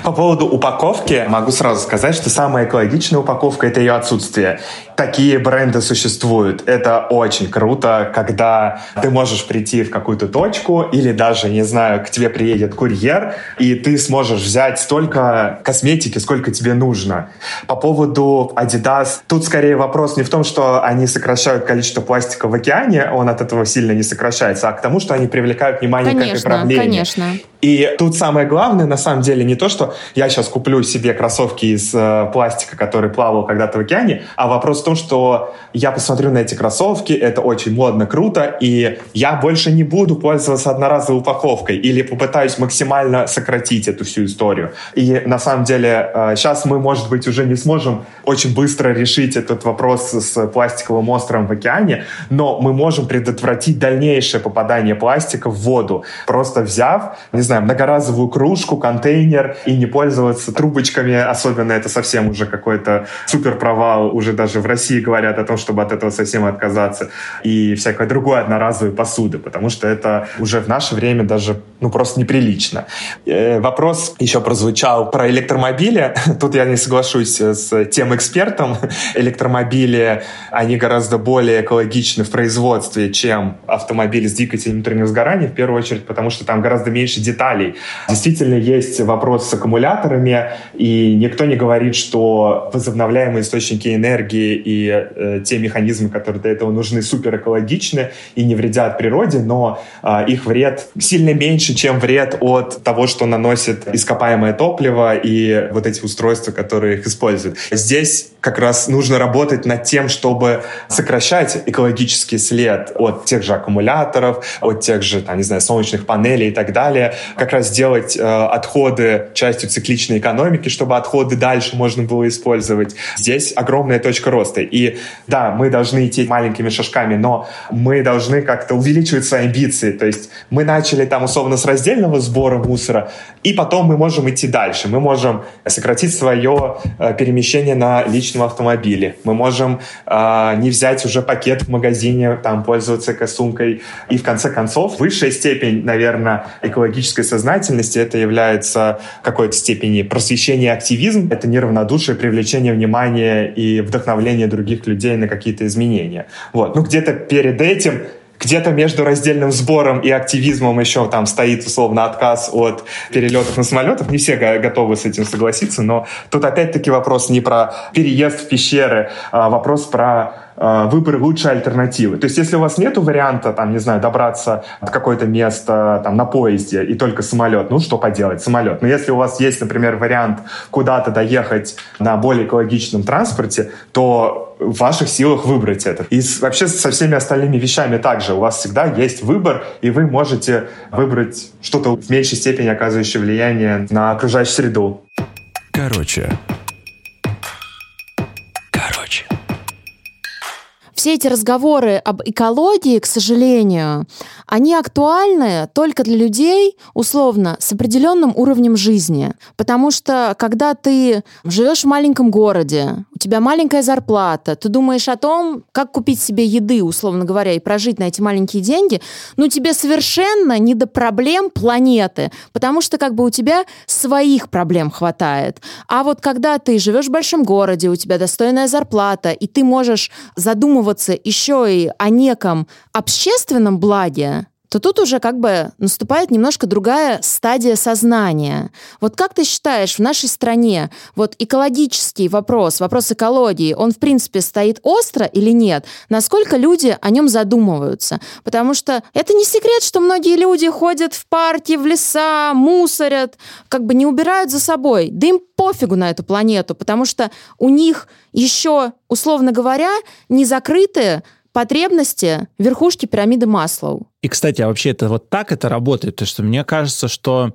По 0.03 0.11
поводу 0.11 0.45
упаковки 0.47 1.25
могу 1.27 1.51
сразу 1.51 1.81
сказать, 1.81 2.15
что 2.15 2.29
самая 2.29 2.65
экологичная 2.65 3.19
упаковка– 3.19 3.67
это 3.67 3.79
ее 3.79 3.93
отсутствие. 3.93 4.59
Такие 4.95 5.39
бренды 5.39 5.81
существуют. 5.81 6.67
Это 6.67 7.07
очень 7.09 7.49
круто, 7.49 8.11
когда 8.13 8.81
ты 9.01 9.09
можешь 9.09 9.45
прийти 9.45 9.83
в 9.83 9.89
какую-то 9.89 10.27
точку 10.27 10.83
или 10.83 11.11
даже, 11.11 11.49
не 11.49 11.63
знаю, 11.63 12.03
к 12.03 12.09
тебе 12.09 12.29
приедет 12.29 12.75
курьер, 12.75 13.35
и 13.59 13.75
ты 13.75 13.97
сможешь 13.97 14.41
взять 14.41 14.79
столько 14.79 15.59
косметики, 15.63 16.17
сколько 16.19 16.51
тебе 16.51 16.73
нужно. 16.73 17.29
По 17.67 17.75
поводу 17.75 18.51
Adidas, 18.55 19.19
тут 19.27 19.45
скорее 19.45 19.75
вопрос 19.75 20.17
не 20.17 20.23
в 20.23 20.29
том, 20.29 20.43
что 20.43 20.83
они 20.83 21.07
сокращают 21.07 21.65
количество 21.65 22.01
пластика 22.01 22.47
в 22.47 22.53
океане, 22.53 23.09
он 23.11 23.29
от 23.29 23.41
этого 23.41 23.65
сильно 23.65 23.91
не 23.91 24.03
сокращается, 24.03 24.69
а 24.69 24.73
к 24.73 24.81
тому, 24.81 24.99
что 24.99 25.13
они 25.13 25.27
привлекают 25.27 25.81
внимание 25.81 26.13
конечно, 26.13 26.33
к 26.33 26.37
этой 26.37 26.43
проблеме. 26.43 26.81
Конечно, 26.81 27.25
И 27.63 27.95
тут 27.97 28.13
самое 28.17 28.45
главное, 28.45 28.85
на 28.85 28.97
самом 28.97 29.21
деле, 29.21 29.45
не 29.45 29.55
то, 29.55 29.69
что 29.69 29.93
я 30.15 30.27
сейчас 30.27 30.49
куплю 30.49 30.83
себе 30.83 31.13
кроссовки 31.13 31.67
из 31.67 31.93
э, 31.93 32.29
пластика, 32.33 32.75
который 32.75 33.09
плавал 33.09 33.45
когда-то 33.45 33.77
в 33.77 33.81
океане, 33.81 34.23
а 34.35 34.49
вопрос 34.49 34.81
в 34.81 34.83
том, 34.83 34.95
что 34.97 35.55
я 35.71 35.91
посмотрю 35.91 36.29
на 36.31 36.39
эти 36.39 36.55
кроссовки, 36.55 37.13
это 37.13 37.39
очень 37.39 37.73
модно, 37.73 38.05
круто, 38.05 38.57
и 38.59 38.99
я 39.13 39.35
больше 39.35 39.71
не 39.71 39.83
буду 39.83 40.17
пользоваться 40.17 40.71
одноразовой 40.71 41.21
упаковкой 41.21 41.77
или 41.77 42.01
попытаюсь 42.01 42.59
максимально 42.59 43.27
сократить 43.27 43.87
эту 43.87 44.03
всю 44.03 44.25
историю. 44.25 44.73
И 44.93 45.21
на 45.25 45.39
самом 45.39 45.63
деле 45.63 46.11
э, 46.13 46.35
сейчас 46.35 46.65
мы, 46.65 46.79
может 46.79 47.09
быть, 47.09 47.29
уже 47.29 47.45
не 47.45 47.55
сможем 47.55 48.05
очень 48.25 48.53
быстро 48.53 48.89
решить 48.89 49.37
этот 49.37 49.63
вопрос 49.63 50.11
с 50.11 50.47
пластиковым 50.47 51.09
островом 51.09 51.47
в 51.47 51.51
океане, 51.51 52.03
но 52.29 52.59
мы 52.59 52.73
можем 52.73 53.07
предотвратить 53.07 53.79
дальнейшее 53.79 54.41
попадание 54.41 54.95
пластика 54.95 55.49
в 55.49 55.55
воду, 55.59 56.03
просто 56.27 56.61
взяв, 56.61 57.17
не 57.31 57.41
знаю, 57.41 57.52
многоразовую 57.61 58.29
кружку, 58.29 58.77
контейнер 58.77 59.57
и 59.65 59.75
не 59.75 59.85
пользоваться 59.85 60.53
трубочками, 60.53 61.15
особенно 61.15 61.73
это 61.73 61.89
совсем 61.89 62.29
уже 62.29 62.45
какой-то 62.45 63.07
супер 63.27 63.57
провал, 63.57 64.15
уже 64.15 64.33
даже 64.33 64.59
в 64.59 64.65
России 64.65 64.99
говорят 64.99 65.39
о 65.39 65.43
том, 65.43 65.57
чтобы 65.57 65.81
от 65.81 65.91
этого 65.91 66.09
совсем 66.09 66.45
отказаться, 66.45 67.09
и 67.43 67.75
всякой 67.75 68.07
другой 68.07 68.41
одноразовой 68.41 68.93
посуды, 68.93 69.39
потому 69.39 69.69
что 69.69 69.87
это 69.87 70.27
уже 70.39 70.59
в 70.59 70.67
наше 70.67 70.95
время 70.95 71.23
даже 71.23 71.61
ну, 71.83 71.89
просто 71.89 72.19
неприлично. 72.19 72.85
Э, 73.25 73.59
вопрос 73.59 74.15
еще 74.19 74.39
прозвучал 74.39 75.11
про 75.11 75.29
электромобили. 75.29 76.13
Тут 76.39 76.55
я 76.55 76.65
не 76.65 76.77
соглашусь 76.77 77.41
с 77.41 77.85
тем 77.85 78.15
экспертом. 78.15 78.77
Электромобили, 79.15 80.23
они 80.49 80.77
гораздо 80.77 81.17
более 81.17 81.61
экологичны 81.61 82.23
в 82.23 82.29
производстве, 82.31 83.11
чем 83.11 83.57
автомобили 83.67 84.27
с 84.27 84.33
двигателем 84.33 84.75
внутреннего 84.75 85.07
сгорания, 85.07 85.47
в 85.47 85.53
первую 85.53 85.79
очередь, 85.79 86.05
потому 86.05 86.29
что 86.29 86.45
там 86.45 86.61
гораздо 86.61 86.89
меньше 86.89 87.19
деталей. 87.19 87.42
Действительно, 88.09 88.55
есть 88.55 88.99
вопрос 89.01 89.49
с 89.49 89.53
аккумуляторами, 89.53 90.51
и 90.73 91.15
никто 91.15 91.45
не 91.45 91.55
говорит, 91.55 91.95
что 91.95 92.69
возобновляемые 92.73 93.41
источники 93.41 93.95
энергии 93.95 94.55
и 94.55 94.89
э, 94.89 95.41
те 95.43 95.57
механизмы, 95.59 96.09
которые 96.09 96.41
для 96.41 96.51
этого 96.51 96.71
нужны, 96.71 97.01
супер 97.01 97.35
экологичны 97.35 98.11
и 98.35 98.43
не 98.43 98.55
вредят 98.55 98.97
природе, 98.97 99.39
но 99.39 99.83
э, 100.01 100.25
их 100.27 100.45
вред 100.45 100.87
сильно 100.99 101.33
меньше, 101.33 101.73
чем 101.73 101.99
вред 101.99 102.37
от 102.39 102.83
того, 102.83 103.07
что 103.07 103.25
наносит 103.25 103.87
ископаемое 103.93 104.53
топливо 104.53 105.15
и 105.15 105.69
вот 105.71 105.85
эти 105.87 106.01
устройства, 106.01 106.51
которые 106.51 106.97
их 106.97 107.07
используют. 107.07 107.57
Здесь 107.71 108.29
как 108.43 108.59
раз 108.59 108.89
нужно 108.89 109.17
работать 109.17 109.65
над 109.65 109.85
тем, 109.85 110.09
чтобы 110.09 110.63
сокращать 110.89 111.63
экологический 111.65 112.37
след 112.37 112.91
от 112.95 113.25
тех 113.25 113.41
же 113.41 113.53
аккумуляторов, 113.53 114.59
от 114.61 114.81
тех 114.81 115.01
же, 115.01 115.21
там, 115.21 115.37
не 115.37 115.43
знаю, 115.43 115.61
солнечных 115.61 116.05
панелей 116.05 116.49
и 116.49 116.51
так 116.51 116.73
далее, 116.73 117.13
как 117.35 117.51
раз 117.51 117.69
сделать 117.69 118.17
э, 118.17 118.21
отходы 118.21 119.27
частью 119.33 119.69
цикличной 119.69 120.19
экономики, 120.19 120.69
чтобы 120.69 120.97
отходы 120.97 121.35
дальше 121.35 121.75
можно 121.75 122.03
было 122.03 122.27
использовать. 122.27 122.95
Здесь 123.17 123.53
огромная 123.55 123.99
точка 123.99 124.31
роста. 124.31 124.61
И 124.61 124.97
да, 125.27 125.51
мы 125.51 125.69
должны 125.69 126.07
идти 126.07 126.25
маленькими 126.27 126.69
шажками, 126.69 127.15
но 127.15 127.47
мы 127.71 128.03
должны 128.03 128.41
как-то 128.41 128.75
увеличивать 128.75 129.25
свои 129.25 129.45
амбиции. 129.45 129.91
То 129.91 130.05
есть 130.05 130.29
мы 130.49 130.63
начали 130.63 131.05
там 131.05 131.23
условно 131.23 131.57
с 131.57 131.65
раздельного 131.65 132.19
сбора 132.19 132.57
мусора, 132.57 133.11
и 133.43 133.53
потом 133.53 133.85
мы 133.87 133.97
можем 133.97 134.29
идти 134.29 134.47
дальше. 134.47 134.87
Мы 134.87 134.99
можем 134.99 135.43
сократить 135.65 136.15
свое 136.15 136.77
э, 136.99 137.13
перемещение 137.17 137.75
на 137.75 138.03
личном 138.03 138.43
автомобиле. 138.43 139.15
Мы 139.23 139.33
можем 139.33 139.79
э, 140.05 140.55
не 140.57 140.69
взять 140.69 141.05
уже 141.05 141.21
пакет 141.21 141.63
в 141.63 141.69
магазине, 141.69 142.35
там 142.35 142.63
пользоваться 142.63 143.13
эко-сумкой. 143.13 143.81
И 144.09 144.17
в 144.17 144.23
конце 144.23 144.49
концов, 144.49 144.99
высшая 144.99 145.31
степень, 145.31 145.83
наверное, 145.83 146.47
экологической 147.13 147.23
сознательности 147.23 147.99
это 147.99 148.17
является 148.17 148.99
какой-то 149.21 149.55
степени 149.55 150.01
просвещение 150.01 150.65
и 150.65 150.75
активизм. 150.75 151.29
Это 151.31 151.47
неравнодушие, 151.47 152.15
привлечение 152.15 152.73
внимания 152.73 153.45
и 153.45 153.81
вдохновление 153.81 154.47
других 154.47 154.87
людей 154.87 155.15
на 155.17 155.27
какие-то 155.27 155.65
изменения. 155.65 156.25
Вот. 156.53 156.75
Ну, 156.75 156.81
где-то 156.81 157.13
перед 157.13 157.61
этим 157.61 158.01
Где-то 158.39 158.71
между 158.71 159.05
раздельным 159.05 159.51
сбором 159.51 160.01
и 160.01 160.09
активизмом 160.09 160.79
еще 160.79 161.07
там 161.09 161.25
стоит 161.27 161.65
условно 161.65 162.03
отказ 162.03 162.49
от 162.51 162.83
перелетов 163.09 163.55
на 163.55 163.63
самолетах. 163.63 164.09
Не 164.09 164.17
все 164.17 164.35
готовы 164.35 164.97
с 164.97 165.05
этим 165.05 165.23
согласиться, 165.23 165.81
но 165.81 166.07
тут 166.29 166.43
опять-таки 166.43 166.91
вопрос 166.91 167.29
не 167.29 167.39
про 167.39 167.73
переезд 167.93 168.41
в 168.41 168.49
пещеры, 168.49 169.11
а 169.31 169.49
вопрос 169.49 169.85
про 169.85 170.42
Э, 170.55 170.87
выбор 170.91 171.17
лучшей 171.17 171.51
альтернативы. 171.51 172.17
То 172.17 172.25
есть, 172.25 172.37
если 172.37 172.55
у 172.55 172.59
вас 172.59 172.77
нет 172.77 172.97
варианта, 172.97 173.53
там, 173.53 173.71
не 173.71 173.79
знаю, 173.79 173.99
добраться 174.01 174.63
от 174.79 174.91
какое-то 174.91 175.25
место 175.25 176.01
там, 176.03 176.15
на 176.15 176.25
поезде 176.25 176.83
и 176.83 176.93
только 176.93 177.23
самолет, 177.23 177.71
ну, 177.71 177.79
что 177.79 177.97
поделать, 177.97 178.41
самолет. 178.41 178.81
Но 178.81 178.87
если 178.87 179.11
у 179.11 179.15
вас 179.15 179.39
есть, 179.39 179.61
например, 179.61 179.95
вариант 179.95 180.39
куда-то 180.69 181.11
доехать 181.11 181.75
на 181.99 182.17
более 182.17 182.45
экологичном 182.45 183.03
транспорте, 183.03 183.71
то 183.91 184.55
в 184.59 184.77
ваших 184.77 185.09
силах 185.09 185.45
выбрать 185.45 185.85
это. 185.85 186.05
И 186.11 186.21
вообще 186.39 186.67
со 186.67 186.91
всеми 186.91 187.15
остальными 187.15 187.57
вещами 187.57 187.97
также. 187.97 188.33
У 188.33 188.39
вас 188.39 188.59
всегда 188.59 188.85
есть 188.85 189.23
выбор, 189.23 189.63
и 189.81 189.89
вы 189.89 190.05
можете 190.05 190.65
выбрать 190.91 191.51
что-то 191.61 191.95
в 191.95 192.09
меньшей 192.09 192.37
степени 192.37 192.67
оказывающее 192.67 193.21
влияние 193.21 193.87
на 193.89 194.11
окружающую 194.11 194.53
среду. 194.53 195.01
Короче, 195.71 196.29
все 201.03 201.15
эти 201.15 201.27
разговоры 201.27 201.97
об 201.97 202.21
экологии, 202.23 202.97
к 202.97 203.05
сожалению, 203.05 204.07
они 204.47 204.73
актуальны 204.73 205.67
только 205.73 206.01
для 206.03 206.15
людей, 206.15 206.77
условно, 206.93 207.57
с 207.59 207.73
определенным 207.73 208.31
уровнем 208.33 208.77
жизни. 208.77 209.33
Потому 209.57 209.91
что, 209.91 210.33
когда 210.39 210.75
ты 210.75 211.25
живешь 211.43 211.81
в 211.81 211.87
маленьком 211.87 212.31
городе, 212.31 213.03
у 213.13 213.19
тебя 213.19 213.41
маленькая 213.41 213.81
зарплата, 213.81 214.55
ты 214.55 214.69
думаешь 214.69 215.09
о 215.09 215.17
том, 215.17 215.65
как 215.73 215.91
купить 215.91 216.21
себе 216.21 216.45
еды, 216.45 216.81
условно 216.81 217.25
говоря, 217.25 217.51
и 217.51 217.59
прожить 217.59 217.99
на 217.99 218.03
эти 218.03 218.21
маленькие 218.21 218.63
деньги, 218.63 219.01
ну, 219.35 219.49
тебе 219.49 219.73
совершенно 219.73 220.57
не 220.57 220.73
до 220.73 220.87
проблем 220.87 221.49
планеты, 221.49 222.31
потому 222.53 222.79
что 222.79 222.97
как 222.97 223.13
бы 223.13 223.25
у 223.25 223.29
тебя 223.29 223.65
своих 223.87 224.49
проблем 224.49 224.89
хватает. 224.89 225.61
А 225.89 226.03
вот 226.03 226.21
когда 226.21 226.59
ты 226.59 226.79
живешь 226.79 227.07
в 227.07 227.11
большом 227.11 227.43
городе, 227.43 227.89
у 227.89 227.95
тебя 227.97 228.17
достойная 228.17 228.69
зарплата, 228.69 229.31
и 229.31 229.47
ты 229.47 229.65
можешь 229.65 230.09
задумываться 230.37 230.92
задумываться 230.93 231.17
еще 231.23 231.65
и 231.69 231.91
о 231.97 232.09
неком 232.09 232.67
общественном 232.91 233.79
благе, 233.79 234.47
то 234.73 234.79
тут 234.79 234.97
уже 234.97 235.19
как 235.19 235.39
бы 235.39 235.71
наступает 235.77 236.31
немножко 236.31 236.65
другая 236.65 237.19
стадия 237.21 237.75
сознания. 237.75 238.71
Вот 239.01 239.15
как 239.15 239.35
ты 239.35 239.43
считаешь, 239.43 239.97
в 239.97 239.99
нашей 239.99 240.27
стране 240.27 240.89
вот 241.15 241.35
экологический 241.37 242.27
вопрос, 242.27 242.79
вопрос 242.79 243.11
экологии, 243.11 243.75
он 243.75 243.91
в 243.91 243.99
принципе 243.99 244.41
стоит 244.41 244.79
остро 244.81 245.27
или 245.27 245.51
нет? 245.51 245.85
Насколько 246.09 246.57
люди 246.57 246.97
о 246.99 247.09
нем 247.11 247.29
задумываются? 247.29 248.19
Потому 248.43 248.73
что 248.73 249.03
это 249.13 249.35
не 249.35 249.45
секрет, 249.45 249.83
что 249.83 249.99
многие 249.99 250.37
люди 250.37 250.67
ходят 250.71 251.13
в 251.13 251.27
парки, 251.27 251.73
в 251.73 251.85
леса, 251.85 252.55
мусорят, 252.55 253.37
как 253.67 253.85
бы 253.85 253.93
не 253.93 254.07
убирают 254.07 254.49
за 254.49 254.59
собой. 254.59 255.09
Да 255.11 255.27
им 255.27 255.39
пофигу 255.55 255.95
на 255.95 256.09
эту 256.09 256.23
планету, 256.23 256.73
потому 256.73 257.05
что 257.05 257.29
у 257.59 257.69
них 257.69 258.07
еще, 258.31 258.93
условно 259.07 259.51
говоря, 259.51 259.91
не 260.29 260.45
закрыты 260.45 261.21
потребности 261.51 262.47
верхушки 262.57 263.05
пирамиды 263.05 263.45
Маслоу. 263.45 264.07
И, 264.23 264.29
кстати, 264.29 264.61
а 264.61 264.67
вообще 264.67 264.91
это 264.91 265.09
вот 265.09 265.29
так 265.29 265.51
это 265.51 265.67
работает? 265.67 266.15
Потому 266.15 266.27
что 266.27 266.43
мне 266.43 266.63
кажется, 266.63 267.09
что 267.09 267.53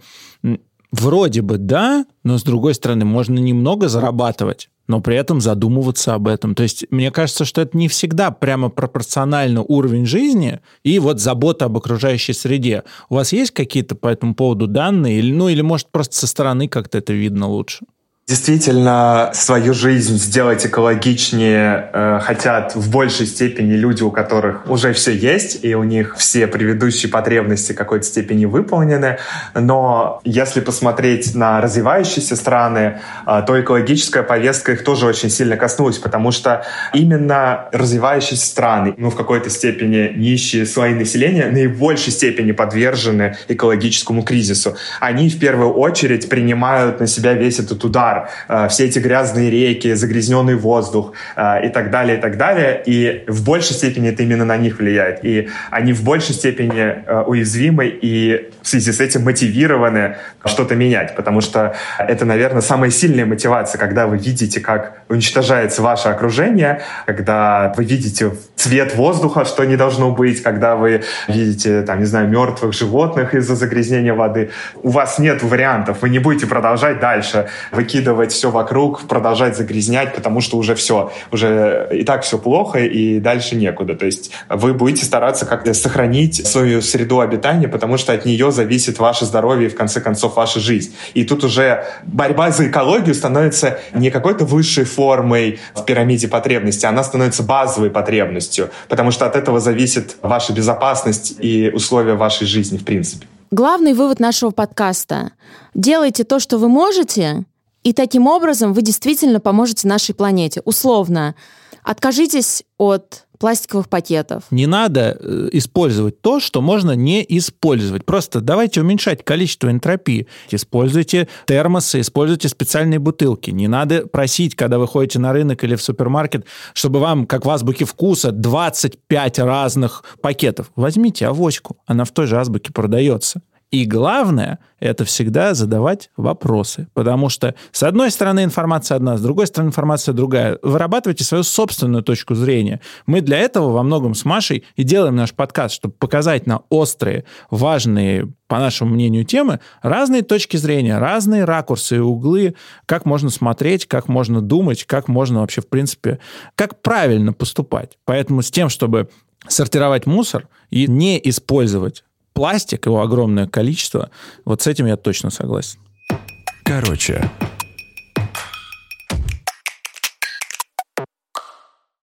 вроде 0.92 1.40
бы 1.40 1.56
да, 1.56 2.04
но 2.24 2.36
с 2.36 2.42
другой 2.42 2.74
стороны 2.74 3.06
можно 3.06 3.38
немного 3.38 3.88
зарабатывать, 3.88 4.68
но 4.86 5.00
при 5.00 5.16
этом 5.16 5.40
задумываться 5.40 6.12
об 6.12 6.28
этом. 6.28 6.54
То 6.54 6.62
есть 6.62 6.84
мне 6.90 7.10
кажется, 7.10 7.46
что 7.46 7.62
это 7.62 7.74
не 7.74 7.88
всегда 7.88 8.30
прямо 8.30 8.68
пропорционально 8.68 9.62
уровень 9.62 10.04
жизни 10.04 10.60
и 10.82 10.98
вот 10.98 11.20
забота 11.20 11.64
об 11.64 11.78
окружающей 11.78 12.34
среде. 12.34 12.84
У 13.08 13.14
вас 13.14 13.32
есть 13.32 13.52
какие-то 13.52 13.94
по 13.94 14.08
этому 14.08 14.34
поводу 14.34 14.66
данные? 14.66 15.22
Ну, 15.22 15.48
или 15.48 15.62
может 15.62 15.88
просто 15.90 16.16
со 16.16 16.26
стороны 16.26 16.68
как-то 16.68 16.98
это 16.98 17.14
видно 17.14 17.48
лучше? 17.48 17.86
Действительно 18.28 19.30
свою 19.32 19.72
жизнь 19.72 20.18
сделать 20.18 20.66
экологичнее 20.66 21.88
э, 21.90 22.20
хотят 22.22 22.74
в 22.74 22.90
большей 22.90 23.24
степени 23.24 23.72
люди, 23.72 24.02
у 24.02 24.10
которых 24.10 24.68
уже 24.68 24.92
все 24.92 25.12
есть, 25.12 25.64
и 25.64 25.74
у 25.74 25.82
них 25.82 26.14
все 26.18 26.46
предыдущие 26.46 27.10
потребности 27.10 27.72
какой-то 27.72 28.04
степени 28.04 28.44
выполнены. 28.44 29.16
Но 29.54 30.20
если 30.24 30.60
посмотреть 30.60 31.34
на 31.34 31.62
развивающиеся 31.62 32.36
страны, 32.36 33.00
э, 33.26 33.42
то 33.46 33.58
экологическая 33.58 34.22
повестка 34.22 34.72
их 34.72 34.84
тоже 34.84 35.06
очень 35.06 35.30
сильно 35.30 35.56
коснулась, 35.56 35.96
потому 35.96 36.30
что 36.30 36.66
именно 36.92 37.70
развивающиеся 37.72 38.44
страны, 38.44 38.92
ну, 38.98 39.08
в 39.08 39.16
какой-то 39.16 39.48
степени 39.48 40.12
нищие 40.14 40.66
слои 40.66 40.92
населения, 40.92 41.46
наибольшей 41.50 42.12
степени 42.12 42.52
подвержены 42.52 43.38
экологическому 43.48 44.22
кризису. 44.22 44.76
Они 45.00 45.30
в 45.30 45.38
первую 45.38 45.72
очередь 45.72 46.28
принимают 46.28 47.00
на 47.00 47.06
себя 47.06 47.32
весь 47.32 47.58
этот 47.58 47.82
удар 47.84 48.17
Э, 48.48 48.68
все 48.68 48.86
эти 48.86 48.98
грязные 48.98 49.50
реки, 49.50 49.94
загрязненный 49.94 50.56
воздух 50.56 51.12
э, 51.36 51.66
и 51.66 51.68
так 51.68 51.90
далее, 51.90 52.18
и 52.18 52.20
так 52.20 52.36
далее. 52.36 52.82
И 52.86 53.24
в 53.28 53.44
большей 53.44 53.74
степени 53.74 54.08
это 54.08 54.22
именно 54.22 54.44
на 54.44 54.56
них 54.56 54.78
влияет. 54.78 55.24
И 55.24 55.48
они 55.70 55.92
в 55.92 56.02
большей 56.02 56.34
степени 56.34 56.80
э, 56.80 57.22
уязвимы 57.26 57.86
и 57.86 58.50
в 58.62 58.68
связи 58.68 58.92
с 58.92 59.00
этим 59.00 59.22
мотивированы 59.22 60.16
что-то 60.44 60.74
менять, 60.74 61.14
потому 61.16 61.40
что 61.40 61.74
это, 61.98 62.24
наверное, 62.24 62.62
самая 62.62 62.90
сильная 62.90 63.26
мотивация, 63.26 63.78
когда 63.78 64.06
вы 64.06 64.18
видите, 64.18 64.60
как 64.60 65.02
уничтожается 65.08 65.82
ваше 65.82 66.08
окружение, 66.08 66.82
когда 67.06 67.72
вы 67.76 67.84
видите 67.84 68.32
цвет 68.58 68.96
воздуха, 68.96 69.44
что 69.44 69.64
не 69.64 69.76
должно 69.76 70.10
быть, 70.10 70.42
когда 70.42 70.74
вы 70.76 71.04
видите, 71.28 71.82
там, 71.82 72.00
не 72.00 72.04
знаю, 72.04 72.28
мертвых 72.28 72.74
животных 72.74 73.34
из-за 73.34 73.54
загрязнения 73.54 74.14
воды. 74.14 74.50
У 74.82 74.90
вас 74.90 75.18
нет 75.18 75.42
вариантов, 75.42 75.98
вы 76.02 76.08
не 76.08 76.18
будете 76.18 76.46
продолжать 76.46 76.98
дальше 77.00 77.48
выкидывать 77.70 78.32
все 78.32 78.50
вокруг, 78.50 79.06
продолжать 79.06 79.56
загрязнять, 79.56 80.14
потому 80.14 80.40
что 80.40 80.58
уже 80.58 80.74
все, 80.74 81.12
уже 81.30 81.88
и 81.92 82.02
так 82.02 82.24
все 82.24 82.36
плохо, 82.36 82.80
и 82.80 83.20
дальше 83.20 83.54
некуда. 83.54 83.94
То 83.94 84.06
есть 84.06 84.32
вы 84.48 84.74
будете 84.74 85.04
стараться 85.04 85.46
как-то 85.46 85.72
сохранить 85.72 86.44
свою 86.46 86.82
среду 86.82 87.20
обитания, 87.20 87.68
потому 87.68 87.96
что 87.96 88.12
от 88.12 88.24
нее 88.24 88.50
зависит 88.50 88.98
ваше 88.98 89.24
здоровье 89.24 89.68
и, 89.68 89.70
в 89.70 89.76
конце 89.76 90.00
концов, 90.00 90.36
ваша 90.36 90.58
жизнь. 90.58 90.94
И 91.14 91.24
тут 91.24 91.44
уже 91.44 91.84
борьба 92.04 92.50
за 92.50 92.66
экологию 92.68 93.14
становится 93.14 93.78
не 93.94 94.10
какой-то 94.10 94.44
высшей 94.44 94.84
формой 94.84 95.60
в 95.74 95.84
пирамиде 95.84 96.26
потребностей, 96.26 96.86
она 96.86 97.04
становится 97.04 97.44
базовой 97.44 97.90
потребностью, 97.90 98.47
потому 98.88 99.10
что 99.10 99.26
от 99.26 99.36
этого 99.36 99.60
зависит 99.60 100.16
ваша 100.22 100.52
безопасность 100.52 101.34
и 101.38 101.70
условия 101.70 102.14
вашей 102.14 102.46
жизни, 102.46 102.78
в 102.78 102.84
принципе. 102.84 103.26
Главный 103.50 103.94
вывод 103.94 104.20
нашего 104.20 104.50
подкаста. 104.50 105.32
Делайте 105.74 106.24
то, 106.24 106.38
что 106.38 106.58
вы 106.58 106.68
можете, 106.68 107.44
и 107.82 107.92
таким 107.92 108.26
образом 108.26 108.72
вы 108.72 108.82
действительно 108.82 109.40
поможете 109.40 109.88
нашей 109.88 110.14
планете. 110.14 110.60
Условно, 110.64 111.34
откажитесь 111.82 112.64
от 112.76 113.27
пластиковых 113.38 113.88
пакетов. 113.88 114.44
Не 114.50 114.66
надо 114.66 115.16
э, 115.18 115.48
использовать 115.52 116.20
то, 116.20 116.40
что 116.40 116.60
можно 116.60 116.92
не 116.92 117.24
использовать. 117.28 118.04
Просто 118.04 118.40
давайте 118.40 118.80
уменьшать 118.80 119.24
количество 119.24 119.70
энтропии. 119.70 120.26
Используйте 120.50 121.28
термосы, 121.46 122.00
используйте 122.00 122.48
специальные 122.48 122.98
бутылки. 122.98 123.50
Не 123.50 123.68
надо 123.68 124.06
просить, 124.06 124.54
когда 124.54 124.78
вы 124.78 124.86
ходите 124.86 125.18
на 125.18 125.32
рынок 125.32 125.62
или 125.64 125.76
в 125.76 125.82
супермаркет, 125.82 126.46
чтобы 126.74 127.00
вам, 127.00 127.26
как 127.26 127.46
в 127.46 127.50
азбуке 127.50 127.84
вкуса, 127.84 128.32
25 128.32 129.38
разных 129.40 130.04
пакетов. 130.20 130.70
Возьмите 130.76 131.26
авоську, 131.26 131.78
она 131.86 132.04
в 132.04 132.10
той 132.10 132.26
же 132.26 132.38
азбуке 132.38 132.72
продается. 132.72 133.42
И 133.70 133.84
главное, 133.84 134.60
это 134.80 135.04
всегда 135.04 135.52
задавать 135.52 136.10
вопросы. 136.16 136.88
Потому 136.94 137.28
что, 137.28 137.54
с 137.70 137.82
одной 137.82 138.10
стороны, 138.10 138.44
информация 138.44 138.96
одна, 138.96 139.18
с 139.18 139.20
другой 139.20 139.46
стороны, 139.46 139.68
информация 139.68 140.14
другая. 140.14 140.58
Вырабатывайте 140.62 141.22
свою 141.22 141.42
собственную 141.42 142.02
точку 142.02 142.34
зрения. 142.34 142.80
Мы 143.04 143.20
для 143.20 143.38
этого 143.38 143.70
во 143.72 143.82
многом 143.82 144.14
с 144.14 144.24
Машей 144.24 144.64
и 144.76 144.84
делаем 144.84 145.16
наш 145.16 145.34
подкаст, 145.34 145.74
чтобы 145.74 145.94
показать 145.94 146.46
на 146.46 146.62
острые, 146.70 147.24
важные, 147.50 148.32
по 148.46 148.58
нашему 148.58 148.94
мнению, 148.94 149.26
темы 149.26 149.60
разные 149.82 150.22
точки 150.22 150.56
зрения, 150.56 150.96
разные 150.96 151.44
ракурсы 151.44 151.96
и 151.96 152.00
углы, 152.00 152.54
как 152.86 153.04
можно 153.04 153.28
смотреть, 153.28 153.84
как 153.84 154.08
можно 154.08 154.40
думать, 154.40 154.84
как 154.84 155.08
можно 155.08 155.40
вообще, 155.40 155.60
в 155.60 155.68
принципе, 155.68 156.20
как 156.54 156.80
правильно 156.80 157.34
поступать. 157.34 157.98
Поэтому 158.06 158.40
с 158.40 158.50
тем, 158.50 158.70
чтобы 158.70 159.10
сортировать 159.46 160.06
мусор 160.06 160.48
и 160.70 160.86
не 160.86 161.20
использовать 161.22 162.04
пластик, 162.38 162.86
его 162.86 163.02
огромное 163.02 163.48
количество, 163.48 164.10
вот 164.44 164.62
с 164.62 164.68
этим 164.68 164.86
я 164.86 164.96
точно 164.96 165.30
согласен. 165.30 165.80
Короче, 166.62 167.28